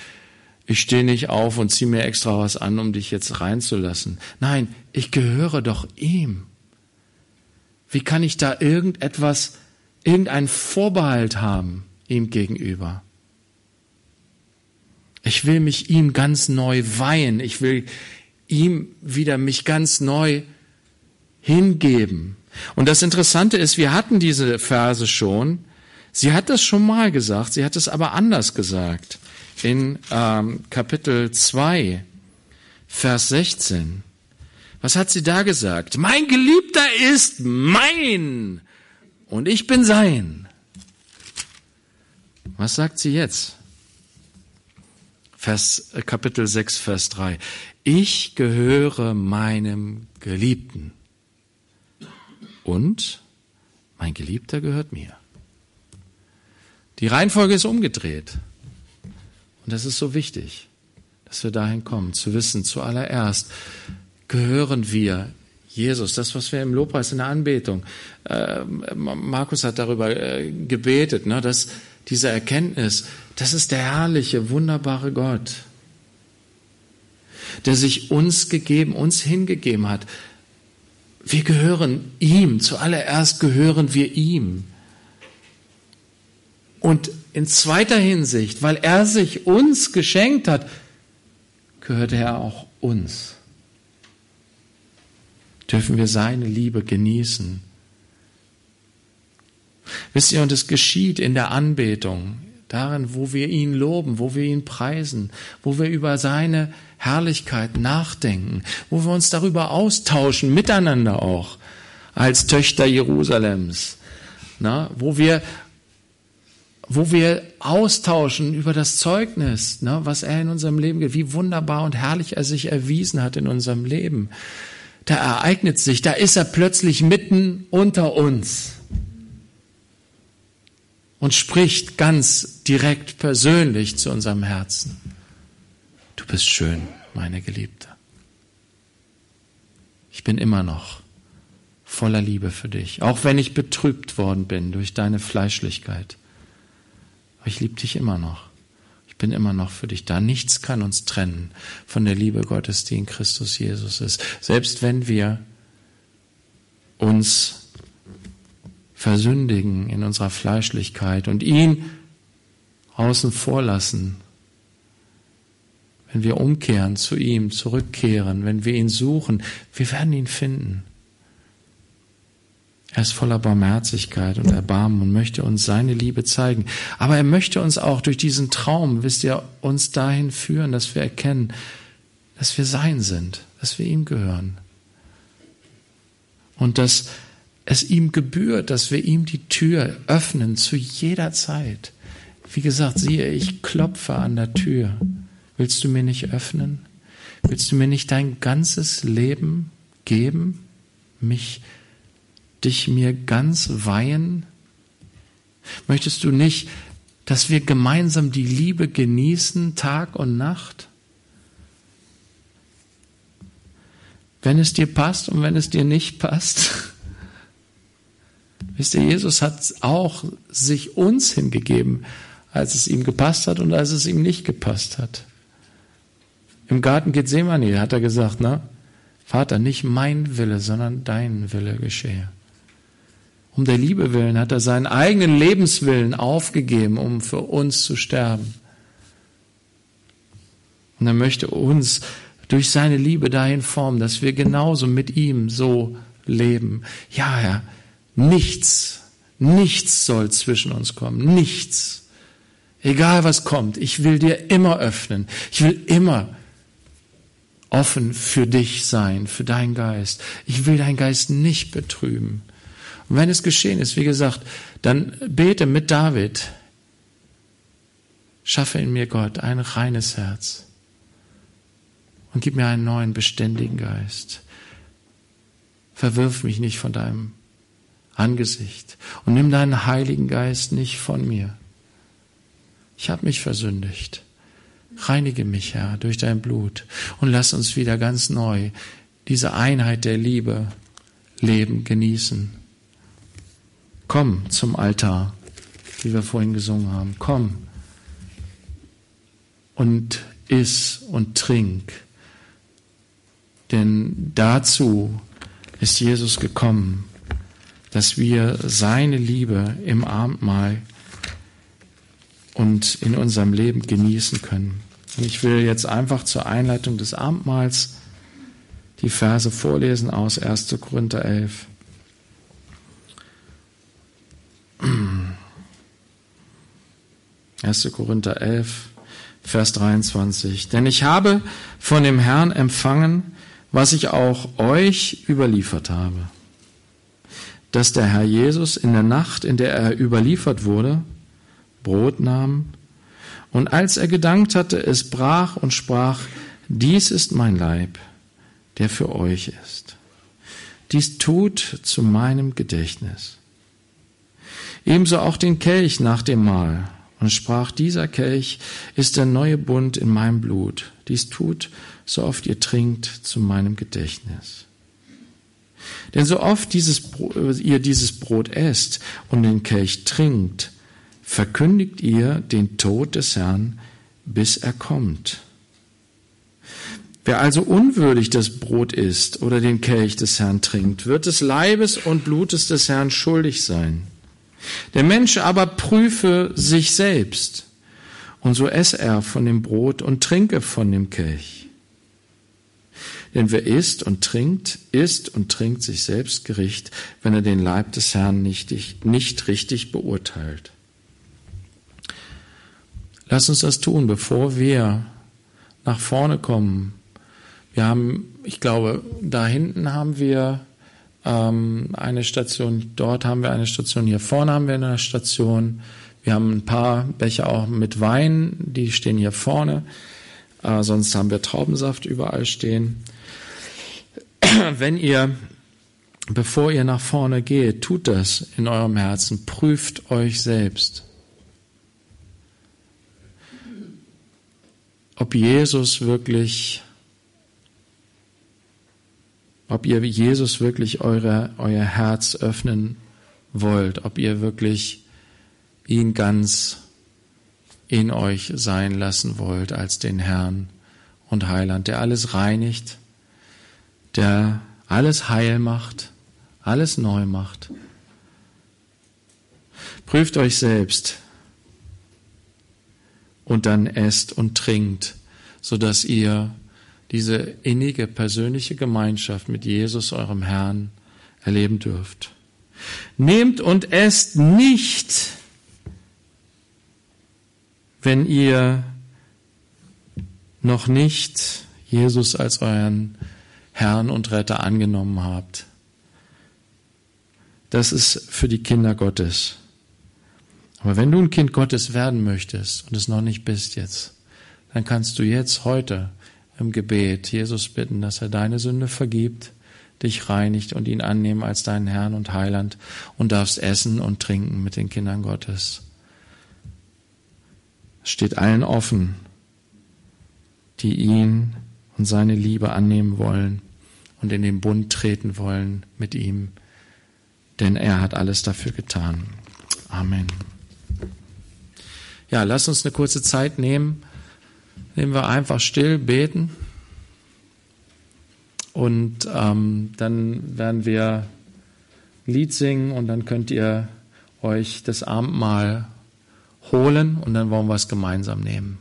ich 0.67 0.79
stehe 0.79 1.03
nicht 1.03 1.29
auf 1.29 1.57
und 1.57 1.69
ziehe 1.69 1.89
mir 1.89 2.03
extra 2.03 2.39
was 2.39 2.57
an, 2.57 2.79
um 2.79 2.91
dich 2.91 3.11
jetzt 3.11 3.39
reinzulassen. 3.39 4.17
Nein, 4.39 4.73
ich 4.93 5.11
gehöre 5.11 5.61
doch 5.61 5.87
ihm. 5.95 6.43
Wie 7.89 8.01
kann 8.01 8.23
ich 8.23 8.37
da 8.37 8.57
irgendetwas, 8.59 9.57
irgendeinen 10.03 10.47
Vorbehalt 10.47 11.39
haben 11.39 11.85
ihm 12.07 12.31
gegenüber? 12.31 13.03
Ich 15.23 15.45
will 15.45 15.59
mich 15.59 15.89
ihm 15.89 16.13
ganz 16.13 16.49
neu 16.49 16.83
weihen. 16.97 17.39
Ich 17.39 17.61
will 17.61 17.85
ihm 18.47 18.89
wieder 19.01 19.37
mich 19.37 19.65
ganz 19.65 20.01
neu 20.01 20.43
hingeben. 21.41 22.37
Und 22.75 22.87
das 22.87 23.01
Interessante 23.01 23.57
ist, 23.57 23.77
wir 23.77 23.93
hatten 23.93 24.19
diese 24.19 24.59
Verse 24.59 25.07
schon. 25.07 25.65
Sie 26.11 26.33
hat 26.33 26.49
das 26.49 26.63
schon 26.63 26.85
mal 26.85 27.11
gesagt, 27.11 27.53
sie 27.53 27.65
hat 27.65 27.75
es 27.75 27.87
aber 27.87 28.13
anders 28.13 28.53
gesagt. 28.53 29.19
In 29.63 29.99
ähm, 30.11 30.61
Kapitel 30.69 31.31
2, 31.31 32.03
Vers 32.87 33.29
16. 33.29 34.03
Was 34.81 34.95
hat 34.95 35.09
sie 35.09 35.23
da 35.23 35.43
gesagt? 35.43 35.97
Mein 35.97 36.27
Geliebter 36.27 36.85
ist 37.11 37.39
mein 37.41 38.61
und 39.27 39.47
ich 39.47 39.67
bin 39.67 39.83
sein. 39.83 40.47
Was 42.57 42.75
sagt 42.75 42.99
sie 42.99 43.11
jetzt? 43.13 43.55
Vers, 45.37 45.91
äh, 45.93 46.01
Kapitel 46.01 46.47
6, 46.47 46.77
Vers 46.77 47.09
3. 47.09 47.37
Ich 47.83 48.35
gehöre 48.35 49.13
meinem 49.13 50.07
Geliebten 50.19 50.93
und 52.65 53.21
mein 53.97 54.13
Geliebter 54.13 54.59
gehört 54.59 54.91
mir. 54.91 55.15
Die 56.99 57.07
Reihenfolge 57.07 57.53
ist 57.53 57.65
umgedreht. 57.65 58.33
Und 59.65 59.71
das 59.71 59.85
ist 59.85 59.97
so 59.97 60.13
wichtig, 60.13 60.67
dass 61.25 61.43
wir 61.43 61.51
dahin 61.51 61.83
kommen, 61.83 62.13
zu 62.13 62.33
wissen, 62.33 62.65
zuallererst, 62.65 63.51
gehören 64.27 64.91
wir 64.91 65.31
Jesus, 65.69 66.13
das, 66.13 66.33
was 66.35 66.51
wir 66.51 66.61
im 66.61 66.73
Lobpreis 66.73 67.11
in 67.11 67.17
der 67.17 67.27
Anbetung, 67.27 67.83
äh, 68.23 68.63
Markus 68.95 69.65
hat 69.65 69.77
darüber 69.77 70.15
äh, 70.15 70.49
gebetet, 70.49 71.25
ne, 71.25 71.41
dass 71.41 71.67
diese 72.07 72.29
Erkenntnis, 72.29 73.07
das 73.35 73.53
ist 73.53 73.71
der 73.71 73.79
herrliche, 73.79 74.49
wunderbare 74.49 75.11
Gott, 75.11 75.51
der 77.65 77.75
sich 77.75 78.09
uns 78.09 78.47
gegeben, 78.47 78.93
uns 78.93 79.21
hingegeben 79.21 79.89
hat. 79.89 80.05
Wir 81.25 81.43
gehören 81.43 82.11
ihm, 82.19 82.59
zuallererst 82.59 83.39
gehören 83.39 83.93
wir 83.93 84.13
ihm. 84.13 84.65
Und 86.79 87.09
in 87.33 87.47
zweiter 87.47 87.97
Hinsicht, 87.97 88.61
weil 88.61 88.77
er 88.77 89.05
sich 89.05 89.47
uns 89.47 89.91
geschenkt 89.91 90.47
hat, 90.47 90.69
gehört 91.81 92.11
er 92.11 92.37
auch 92.37 92.67
uns 92.79 93.35
dürfen 95.71 95.97
wir 95.97 96.07
seine 96.07 96.47
Liebe 96.47 96.83
genießen. 96.83 97.61
Wisst 100.13 100.31
ihr, 100.31 100.41
und 100.41 100.51
es 100.51 100.67
geschieht 100.67 101.19
in 101.19 101.33
der 101.33 101.51
Anbetung, 101.51 102.37
darin, 102.67 103.13
wo 103.13 103.33
wir 103.33 103.49
ihn 103.49 103.73
loben, 103.73 104.19
wo 104.19 104.35
wir 104.35 104.43
ihn 104.43 104.65
preisen, 104.65 105.31
wo 105.63 105.77
wir 105.77 105.89
über 105.89 106.17
seine 106.17 106.73
Herrlichkeit 106.97 107.77
nachdenken, 107.77 108.63
wo 108.89 109.03
wir 109.05 109.11
uns 109.11 109.29
darüber 109.29 109.71
austauschen, 109.71 110.53
miteinander 110.53 111.21
auch, 111.21 111.57
als 112.13 112.47
Töchter 112.47 112.85
Jerusalems, 112.85 113.97
na, 114.59 114.89
wo 114.95 115.17
wir 115.17 115.41
wo 116.87 117.11
wir 117.11 117.41
austauschen 117.59 118.53
über 118.53 118.71
das 118.71 118.97
Zeugnis, 118.97 119.81
ne, 119.81 120.01
was 120.03 120.21
er 120.21 120.41
in 120.41 120.49
unserem 120.49 120.77
Leben 120.77 120.99
gibt, 120.99 121.15
wie 121.15 121.33
wunderbar 121.33 121.83
und 121.83 121.95
herrlich 121.95 122.37
er 122.37 122.43
sich 122.43 122.71
erwiesen 122.71 123.23
hat 123.23 123.37
in 123.37 123.47
unserem 123.47 123.85
Leben. 123.85 124.29
Da 125.05 125.15
ereignet 125.15 125.79
sich, 125.79 126.03
da 126.03 126.11
ist 126.11 126.35
er 126.35 126.45
plötzlich 126.45 127.01
mitten 127.01 127.65
unter 127.71 128.13
uns 128.13 128.74
und 131.25 131.33
spricht 131.33 131.97
ganz 131.97 132.61
direkt 132.65 133.17
persönlich 133.17 133.97
zu 133.97 134.11
unserem 134.11 134.43
Herzen. 134.43 135.01
Du 136.17 136.23
bist 136.27 136.47
schön, 136.47 136.83
meine 137.15 137.41
Geliebte. 137.41 137.87
Ich 140.11 140.23
bin 140.23 140.37
immer 140.37 140.61
noch 140.61 141.01
voller 141.83 142.21
Liebe 142.21 142.51
für 142.51 142.69
dich, 142.69 143.01
auch 143.01 143.23
wenn 143.23 143.39
ich 143.39 143.55
betrübt 143.55 144.19
worden 144.19 144.45
bin 144.45 144.71
durch 144.71 144.93
deine 144.93 145.17
Fleischlichkeit. 145.17 146.17
Aber 147.39 147.47
ich 147.47 147.59
liebe 147.59 147.73
dich 147.73 147.95
immer 147.95 148.19
noch. 148.19 148.43
Ich 149.07 149.15
bin 149.15 149.31
immer 149.31 149.53
noch 149.53 149.71
für 149.71 149.87
dich 149.87 150.05
da. 150.05 150.21
Nichts 150.21 150.61
kann 150.61 150.83
uns 150.83 151.05
trennen 151.05 151.49
von 151.87 152.05
der 152.05 152.13
Liebe 152.13 152.41
Gottes, 152.41 152.83
die 152.83 152.97
in 152.97 153.07
Christus 153.07 153.57
Jesus 153.57 153.99
ist. 153.99 154.21
Selbst 154.41 154.83
wenn 154.83 155.07
wir 155.07 155.39
uns 156.99 157.64
versündigen 159.05 159.87
in 159.91 160.01
unserer 160.01 160.31
Fleischlichkeit 160.31 161.27
und 161.27 161.43
ihn 161.43 161.85
außen 162.95 163.31
vor 163.31 163.61
lassen, 163.61 164.15
wenn 166.11 166.23
wir 166.23 166.37
umkehren 166.37 166.95
zu 166.95 167.15
ihm, 167.15 167.51
zurückkehren, 167.51 168.45
wenn 168.45 168.65
wir 168.65 168.73
ihn 168.73 168.89
suchen, 168.89 169.43
wir 169.75 169.91
werden 169.91 170.11
ihn 170.11 170.25
finden. 170.25 170.85
Er 172.93 173.03
ist 173.03 173.11
voller 173.11 173.37
Barmherzigkeit 173.37 174.39
und 174.39 174.49
Erbarmen 174.49 175.03
und 175.03 175.11
möchte 175.11 175.43
uns 175.43 175.65
seine 175.65 175.93
Liebe 175.93 176.23
zeigen. 176.23 176.65
Aber 176.97 177.15
er 177.15 177.23
möchte 177.23 177.61
uns 177.61 177.77
auch 177.77 178.01
durch 178.01 178.17
diesen 178.17 178.49
Traum, 178.49 179.03
wisst 179.03 179.23
ihr, 179.23 179.43
uns 179.61 179.91
dahin 179.91 180.31
führen, 180.31 180.71
dass 180.71 180.95
wir 180.95 181.03
erkennen, 181.03 181.53
dass 182.39 182.57
wir 182.57 182.65
sein 182.65 183.01
sind, 183.01 183.41
dass 183.61 183.77
wir 183.77 183.85
ihm 183.85 184.03
gehören. 184.03 184.57
Und 186.57 186.79
dass 186.79 187.09
es 187.65 187.83
ihm 187.83 188.11
gebührt, 188.11 188.69
dass 188.69 188.91
wir 188.91 189.03
ihm 189.03 189.25
die 189.25 189.47
Tür 189.47 189.97
öffnen 190.07 190.55
zu 190.55 190.75
jeder 190.75 191.31
Zeit. 191.31 191.91
Wie 192.53 192.61
gesagt, 192.61 192.99
siehe, 192.99 193.31
ich 193.31 193.63
klopfe 193.63 194.15
an 194.15 194.35
der 194.35 194.53
Tür. 194.53 194.95
Willst 195.57 195.83
du 195.83 195.89
mir 195.89 196.03
nicht 196.03 196.31
öffnen? 196.31 196.85
Willst 197.43 197.71
du 197.71 197.75
mir 197.75 197.87
nicht 197.87 198.11
dein 198.11 198.39
ganzes 198.39 199.03
Leben 199.03 199.71
geben? 200.05 200.59
Mich, 201.19 201.61
dich 202.63 202.87
mir 202.87 203.13
ganz 203.13 203.69
weihen? 203.69 204.45
Möchtest 205.87 206.23
du 206.23 206.31
nicht, 206.31 206.69
dass 207.25 207.49
wir 207.49 207.61
gemeinsam 207.61 208.31
die 208.31 208.45
Liebe 208.45 208.87
genießen, 208.87 209.75
Tag 209.75 210.15
und 210.15 210.37
Nacht? 210.37 210.87
Wenn 214.43 214.59
es 214.59 214.73
dir 214.73 214.85
passt 214.85 215.29
und 215.29 215.41
wenn 215.41 215.55
es 215.55 215.71
dir 215.71 215.83
nicht 215.83 216.19
passt. 216.19 216.91
Wisst 218.77 218.95
ihr, 218.95 219.03
Jesus 219.03 219.41
hat 219.41 219.73
auch 219.81 220.25
sich 220.49 220.97
uns 220.97 221.31
hingegeben, 221.31 222.05
als 222.51 222.75
es 222.75 222.87
ihm 222.87 223.03
gepasst 223.03 223.47
hat 223.47 223.59
und 223.59 223.73
als 223.73 223.91
es 223.91 224.05
ihm 224.05 224.21
nicht 224.21 224.45
gepasst 224.45 224.97
hat. 224.97 225.25
Im 226.67 226.81
Garten 226.81 227.11
Gethsemane 227.11 227.79
hat 227.79 227.93
er 227.93 227.99
gesagt, 227.99 228.41
ne? 228.41 228.61
Vater, 229.25 229.59
nicht 229.59 229.83
mein 229.83 230.37
Wille, 230.37 230.59
sondern 230.59 231.03
dein 231.03 231.51
Wille 231.51 231.77
geschehe. 231.77 232.29
Um 233.55 233.65
der 233.65 233.77
Liebe 233.77 234.13
willen 234.13 234.37
hat 234.37 234.51
er 234.51 234.59
seinen 234.59 234.85
eigenen 234.85 235.37
Lebenswillen 235.37 236.13
aufgegeben, 236.13 236.97
um 236.97 237.21
für 237.21 237.39
uns 237.39 237.83
zu 237.83 237.95
sterben. 237.95 238.53
Und 240.99 241.07
er 241.07 241.13
möchte 241.13 241.47
uns 241.47 242.01
durch 242.47 242.69
seine 242.69 242.97
Liebe 242.97 243.29
dahin 243.29 243.61
formen, 243.61 243.99
dass 243.99 244.21
wir 244.21 244.33
genauso 244.33 244.87
mit 244.87 245.15
ihm 245.15 245.49
so 245.49 245.95
leben. 246.25 246.83
Ja, 247.11 247.37
Herr, 247.37 247.63
nichts, 248.15 249.01
nichts 249.39 250.05
soll 250.05 250.31
zwischen 250.31 250.71
uns 250.71 250.95
kommen, 250.95 251.35
nichts. 251.35 252.07
Egal 252.81 253.23
was 253.23 253.43
kommt, 253.43 253.77
ich 253.77 254.03
will 254.03 254.19
dir 254.19 254.51
immer 254.51 254.77
öffnen. 254.77 255.27
Ich 255.51 255.61
will 255.61 255.81
immer 255.87 256.35
offen 257.69 258.13
für 258.13 258.47
dich 258.47 258.85
sein, 258.85 259.27
für 259.27 259.43
deinen 259.43 259.73
Geist. 259.73 260.21
Ich 260.45 260.65
will 260.65 260.77
deinen 260.77 260.97
Geist 260.97 261.29
nicht 261.29 261.71
betrüben. 261.71 262.43
Und 263.09 263.17
wenn 263.17 263.29
es 263.29 263.43
geschehen 263.43 263.79
ist, 263.79 263.95
wie 263.95 264.03
gesagt, 264.03 264.41
dann 264.81 265.17
bete 265.27 265.65
mit 265.65 265.91
David. 265.91 266.51
Schaffe 268.43 268.77
in 268.77 268.93
mir 268.93 269.07
Gott 269.07 269.39
ein 269.39 269.59
reines 269.59 270.17
Herz 270.17 270.67
und 272.33 272.41
gib 272.41 272.55
mir 272.55 272.67
einen 272.67 272.83
neuen 272.83 273.13
beständigen 273.13 273.77
Geist. 273.77 274.41
Verwirf 275.95 276.43
mich 276.43 276.59
nicht 276.59 276.77
von 276.77 276.93
deinem 276.93 277.31
Angesicht 278.15 278.97
und 279.25 279.33
nimm 279.33 279.51
deinen 279.51 279.85
Heiligen 279.85 280.27
Geist 280.27 280.71
nicht 280.71 280.97
von 280.97 281.27
mir. 281.27 281.55
Ich 282.97 283.09
habe 283.09 283.25
mich 283.25 283.41
versündigt. 283.41 284.23
Reinige 284.97 285.43
mich, 285.43 285.73
Herr, 285.73 285.97
durch 285.97 286.17
dein 286.17 286.41
Blut 286.41 286.85
und 287.19 287.29
lass 287.29 287.53
uns 287.53 287.75
wieder 287.75 287.97
ganz 287.97 288.29
neu 288.29 288.71
diese 289.27 289.53
Einheit 289.53 290.05
der 290.05 290.17
Liebe 290.17 290.67
leben, 291.39 291.83
genießen. 291.83 292.51
Komm 294.07 294.49
zum 294.49 294.75
Altar, 294.75 295.33
wie 296.01 296.13
wir 296.13 296.23
vorhin 296.23 296.53
gesungen 296.53 296.91
haben. 296.91 297.15
Komm 297.19 297.65
und 299.75 300.23
iss 300.47 300.99
und 301.09 301.37
trink. 301.37 301.91
Denn 303.71 304.31
dazu 304.35 305.19
ist 305.81 305.99
Jesus 305.99 306.39
gekommen, 306.39 307.03
dass 307.95 308.17
wir 308.17 308.59
seine 308.61 309.15
Liebe 309.15 309.77
im 309.85 310.03
Abendmahl 310.03 310.81
und 312.53 312.95
in 312.95 313.15
unserem 313.15 313.53
Leben 313.53 313.83
genießen 313.83 314.41
können. 314.41 314.81
Und 315.15 315.25
ich 315.25 315.43
will 315.43 315.61
jetzt 315.61 315.85
einfach 315.85 316.23
zur 316.25 316.45
Einleitung 316.45 316.97
des 316.97 317.13
Abendmahls 317.13 317.95
die 318.99 319.07
Verse 319.07 319.49
vorlesen 319.49 320.09
aus 320.09 320.37
1. 320.37 320.75
Korinther 320.81 321.23
11. 321.23 321.67
Erste 327.63 327.91
Korinther 327.91 328.41
11, 328.41 328.89
Vers 329.41 329.71
23. 329.71 330.67
Denn 330.67 330.85
ich 330.85 331.03
habe 331.03 331.41
von 331.79 332.03
dem 332.03 332.19
Herrn 332.19 332.51
empfangen, 332.51 333.37
was 333.71 333.93
ich 333.93 334.09
auch 334.09 334.59
euch 334.59 335.23
überliefert 335.29 335.89
habe. 335.89 336.27
Dass 337.75 337.91
der 337.91 338.05
Herr 338.05 338.23
Jesus 338.23 338.77
in 338.77 338.93
der 338.93 339.03
Nacht, 339.03 339.43
in 339.43 339.57
der 339.57 339.73
er 339.73 339.99
überliefert 339.99 340.63
wurde, 340.63 341.03
Brot 341.83 342.21
nahm 342.21 342.67
und 343.51 343.67
als 343.73 343.97
er 343.97 344.07
gedankt 344.07 344.55
hatte, 344.55 344.77
es 344.77 345.09
brach 345.09 345.57
und 345.57 345.73
sprach, 345.73 346.21
dies 346.69 347.11
ist 347.11 347.33
mein 347.33 347.57
Leib, 347.57 347.99
der 348.77 348.87
für 348.87 349.13
euch 349.13 349.51
ist. 349.61 349.97
Dies 350.93 351.17
tut 351.17 351.81
zu 351.83 352.01
meinem 352.01 352.55
Gedächtnis. 352.55 353.39
Ebenso 354.85 355.19
auch 355.19 355.35
den 355.35 355.59
Kelch 355.59 355.99
nach 355.99 356.21
dem 356.21 356.45
Mahl 356.45 356.89
und 357.19 357.29
sprach, 357.29 357.71
dieser 357.71 358.07
Kelch 358.07 358.59
ist 358.95 359.17
der 359.17 359.25
neue 359.25 359.57
Bund 359.57 359.97
in 359.97 360.07
meinem 360.07 360.39
Blut. 360.39 360.93
Dies 361.09 361.29
tut, 361.29 361.69
so 362.05 362.23
oft 362.23 362.47
ihr 362.47 362.61
trinkt, 362.61 363.03
zu 363.03 363.41
meinem 363.41 363.75
Gedächtnis. 363.75 364.63
Denn 366.13 366.25
so 366.25 366.39
oft 366.39 366.73
dieses, 366.73 367.01
ihr 367.59 367.79
dieses 367.79 368.19
Brot 368.19 368.49
esst 368.49 368.99
und 369.29 369.43
den 369.43 369.63
Kelch 369.63 370.03
trinkt, 370.05 370.71
verkündigt 371.23 372.01
ihr 372.01 372.35
den 372.35 372.77
Tod 372.77 373.15
des 373.15 373.35
Herrn, 373.35 373.79
bis 374.25 374.57
er 374.57 374.73
kommt. 374.73 375.41
Wer 377.25 377.41
also 377.41 377.63
unwürdig 377.63 378.29
das 378.29 378.59
Brot 378.59 378.93
isst 378.93 379.41
oder 379.41 379.59
den 379.59 379.81
Kelch 379.81 380.15
des 380.15 380.39
Herrn 380.39 380.61
trinkt, 380.61 381.07
wird 381.07 381.25
des 381.25 381.41
Leibes 381.41 381.97
und 381.97 382.23
Blutes 382.23 382.67
des 382.67 382.87
Herrn 382.87 383.09
schuldig 383.09 383.63
sein. 383.63 384.03
Der 384.93 385.03
Mensch 385.03 385.37
aber 385.37 385.65
prüfe 385.65 386.51
sich 386.55 386.91
selbst, 386.91 387.65
und 388.41 388.53
so 388.53 388.67
esse 388.67 388.99
er 388.99 389.23
von 389.23 389.45
dem 389.45 389.63
Brot 389.63 390.03
und 390.03 390.23
trinke 390.23 390.61
von 390.61 390.91
dem 390.91 391.09
Kelch. 391.09 391.64
Denn 393.35 393.51
wer 393.51 393.67
isst 393.67 394.01
und 394.01 394.23
trinkt, 394.23 394.79
isst 394.93 395.29
und 395.29 395.51
trinkt 395.51 395.83
sich 395.83 396.03
selbst 396.03 396.45
Gericht, 396.45 396.89
wenn 397.21 397.33
er 397.33 397.41
den 397.41 397.59
Leib 397.59 397.91
des 397.91 398.15
Herrn 398.15 398.41
nicht, 398.41 398.73
nicht 399.05 399.47
richtig 399.49 399.91
beurteilt. 399.91 400.71
Lass 403.27 403.49
uns 403.49 403.59
das 403.59 403.81
tun, 403.81 404.07
bevor 404.07 404.57
wir 404.57 405.05
nach 405.83 405.99
vorne 405.99 406.37
kommen. 406.37 406.93
Wir 407.73 407.85
haben, 407.85 408.33
ich 408.43 408.61
glaube, 408.61 409.03
da 409.21 409.45
hinten 409.45 409.91
haben 409.91 410.17
wir 410.17 410.61
ähm, 411.25 411.89
eine 411.93 412.23
Station, 412.23 412.91
dort 412.95 413.25
haben 413.25 413.43
wir 413.43 413.51
eine 413.51 413.67
Station, 413.67 414.05
hier 414.05 414.21
vorne 414.21 414.53
haben 414.53 414.67
wir 414.67 414.75
eine 414.75 414.97
Station. 414.97 415.81
Wir 416.23 416.33
haben 416.33 416.51
ein 416.51 416.65
paar 416.65 417.03
Becher 417.03 417.49
auch 417.49 417.67
mit 417.67 417.99
Wein, 417.99 418.55
die 418.59 418.91
stehen 418.91 419.17
hier 419.17 419.33
vorne. 419.33 419.83
Äh, 420.63 420.83
sonst 420.83 421.13
haben 421.15 421.29
wir 421.29 421.41
Traubensaft 421.41 422.05
überall 422.05 422.45
stehen. 422.45 423.03
Wenn 424.77 424.97
ihr, 424.97 425.35
bevor 426.27 426.71
ihr 426.71 426.83
nach 426.83 427.01
vorne 427.01 427.41
geht, 427.41 427.81
tut 427.81 428.07
das 428.07 428.47
in 428.57 428.67
eurem 428.67 428.97
Herzen, 428.97 429.45
prüft 429.45 430.11
euch 430.11 430.41
selbst. 430.41 431.05
ob 435.15 435.33
Jesus 435.33 436.01
wirklich, 436.01 436.83
ob 439.67 439.85
ihr 439.85 439.99
Jesus 440.01 440.59
wirklich 440.59 441.01
eure, 441.01 441.51
euer 441.57 441.83
Herz 441.83 442.35
öffnen 442.35 442.97
wollt, 443.53 444.03
ob 444.05 444.17
ihr 444.17 444.41
wirklich 444.41 445.03
ihn 445.87 446.13
ganz 446.13 446.77
in 447.87 448.11
euch 448.11 448.51
sein 448.55 448.97
lassen 448.97 449.37
wollt 449.37 449.71
als 449.71 449.99
den 449.99 450.19
Herrn 450.19 450.69
und 451.29 451.47
Heiland, 451.47 451.87
der 451.87 451.99
alles 451.99 452.33
reinigt, 452.33 452.97
der 454.15 454.61
alles 454.87 455.29
heil 455.29 455.59
macht, 455.59 456.11
alles 456.61 456.97
neu 456.97 457.25
macht. 457.25 457.69
Prüft 460.05 460.37
euch 460.37 460.57
selbst, 460.57 461.17
und 463.45 463.67
dann 463.67 463.85
esst 463.87 464.33
und 464.33 464.57
trinkt, 464.57 465.15
so 465.61 465.77
dass 465.77 466.03
ihr 466.03 466.53
diese 467.11 467.35
innige 467.35 468.07
persönliche 468.07 468.75
Gemeinschaft 468.75 469.47
mit 469.47 469.63
Jesus, 469.63 470.11
eurem 470.11 470.41
Herrn, 470.41 470.89
erleben 471.43 471.79
dürft. 471.79 472.31
Nehmt 473.17 473.61
und 473.61 473.93
esst 473.93 474.35
nicht, 474.35 475.29
wenn 478.01 478.25
ihr 478.25 478.83
noch 480.61 480.87
nicht 480.87 481.63
Jesus 481.87 482.35
als 482.35 482.61
euren 482.61 483.15
Herrn 483.77 484.09
und 484.09 484.31
Retter 484.31 484.63
angenommen 484.63 485.21
habt. 485.21 485.65
Das 487.69 487.91
ist 487.91 488.25
für 488.29 488.47
die 488.47 488.63
Kinder 488.63 488.95
Gottes. 488.95 489.57
Aber 490.79 490.95
wenn 490.95 491.11
du 491.11 491.19
ein 491.19 491.29
Kind 491.29 491.51
Gottes 491.51 491.93
werden 491.93 492.23
möchtest 492.23 492.87
und 492.87 492.95
es 492.95 493.09
noch 493.09 493.19
nicht 493.19 493.43
bist 493.43 493.75
jetzt, 493.75 494.13
dann 494.73 494.85
kannst 494.85 495.19
du 495.19 495.23
jetzt 495.23 495.65
heute 495.65 496.09
im 496.57 496.71
Gebet 496.71 497.33
Jesus 497.33 497.67
bitten, 497.67 497.99
dass 497.99 498.21
er 498.21 498.29
deine 498.29 498.59
Sünde 498.59 498.87
vergibt, 498.87 499.51
dich 500.01 500.29
reinigt 500.29 500.71
und 500.71 500.87
ihn 500.87 501.01
annehmen 501.01 501.43
als 501.43 501.63
deinen 501.63 501.87
Herrn 501.87 502.13
und 502.13 502.31
Heiland 502.31 502.77
und 503.17 503.33
darfst 503.33 503.57
essen 503.57 503.99
und 503.99 504.21
trinken 504.21 504.63
mit 504.63 504.77
den 504.77 504.87
Kindern 504.87 505.21
Gottes. 505.21 505.81
Es 508.05 508.09
steht 508.09 508.37
allen 508.37 508.63
offen, 508.63 509.15
die 510.79 510.95
ihn 510.95 511.57
und 511.97 512.05
seine 512.05 512.35
Liebe 512.35 512.71
annehmen 512.71 513.17
wollen 513.17 513.61
und 514.25 514.33
in 514.33 514.41
den 514.41 514.59
Bund 514.59 514.91
treten 514.91 515.37
wollen 515.37 515.85
mit 515.99 516.15
ihm, 516.15 516.47
denn 517.59 517.75
er 517.75 518.01
hat 518.01 518.15
alles 518.15 518.41
dafür 518.41 518.71
getan. 518.71 519.27
Amen. 519.87 520.25
Ja, 522.31 522.41
lass 522.41 522.67
uns 522.67 522.83
eine 522.83 522.91
kurze 522.91 523.21
Zeit 523.21 523.59
nehmen. 523.59 524.01
Nehmen 524.95 525.13
wir 525.13 525.29
einfach 525.29 525.59
still, 525.59 525.99
beten. 525.99 526.49
Und 528.73 529.29
ähm, 529.31 529.91
dann 529.95 530.57
werden 530.57 530.85
wir 530.85 531.27
Lied 532.25 532.51
singen 532.51 532.93
und 532.93 533.05
dann 533.05 533.25
könnt 533.25 533.51
ihr 533.51 533.87
euch 534.41 534.81
das 534.81 535.03
Abendmahl 535.03 535.87
holen 536.71 537.17
und 537.17 537.35
dann 537.35 537.51
wollen 537.51 537.67
wir 537.67 537.75
es 537.75 537.87
gemeinsam 537.87 538.41
nehmen. 538.41 538.79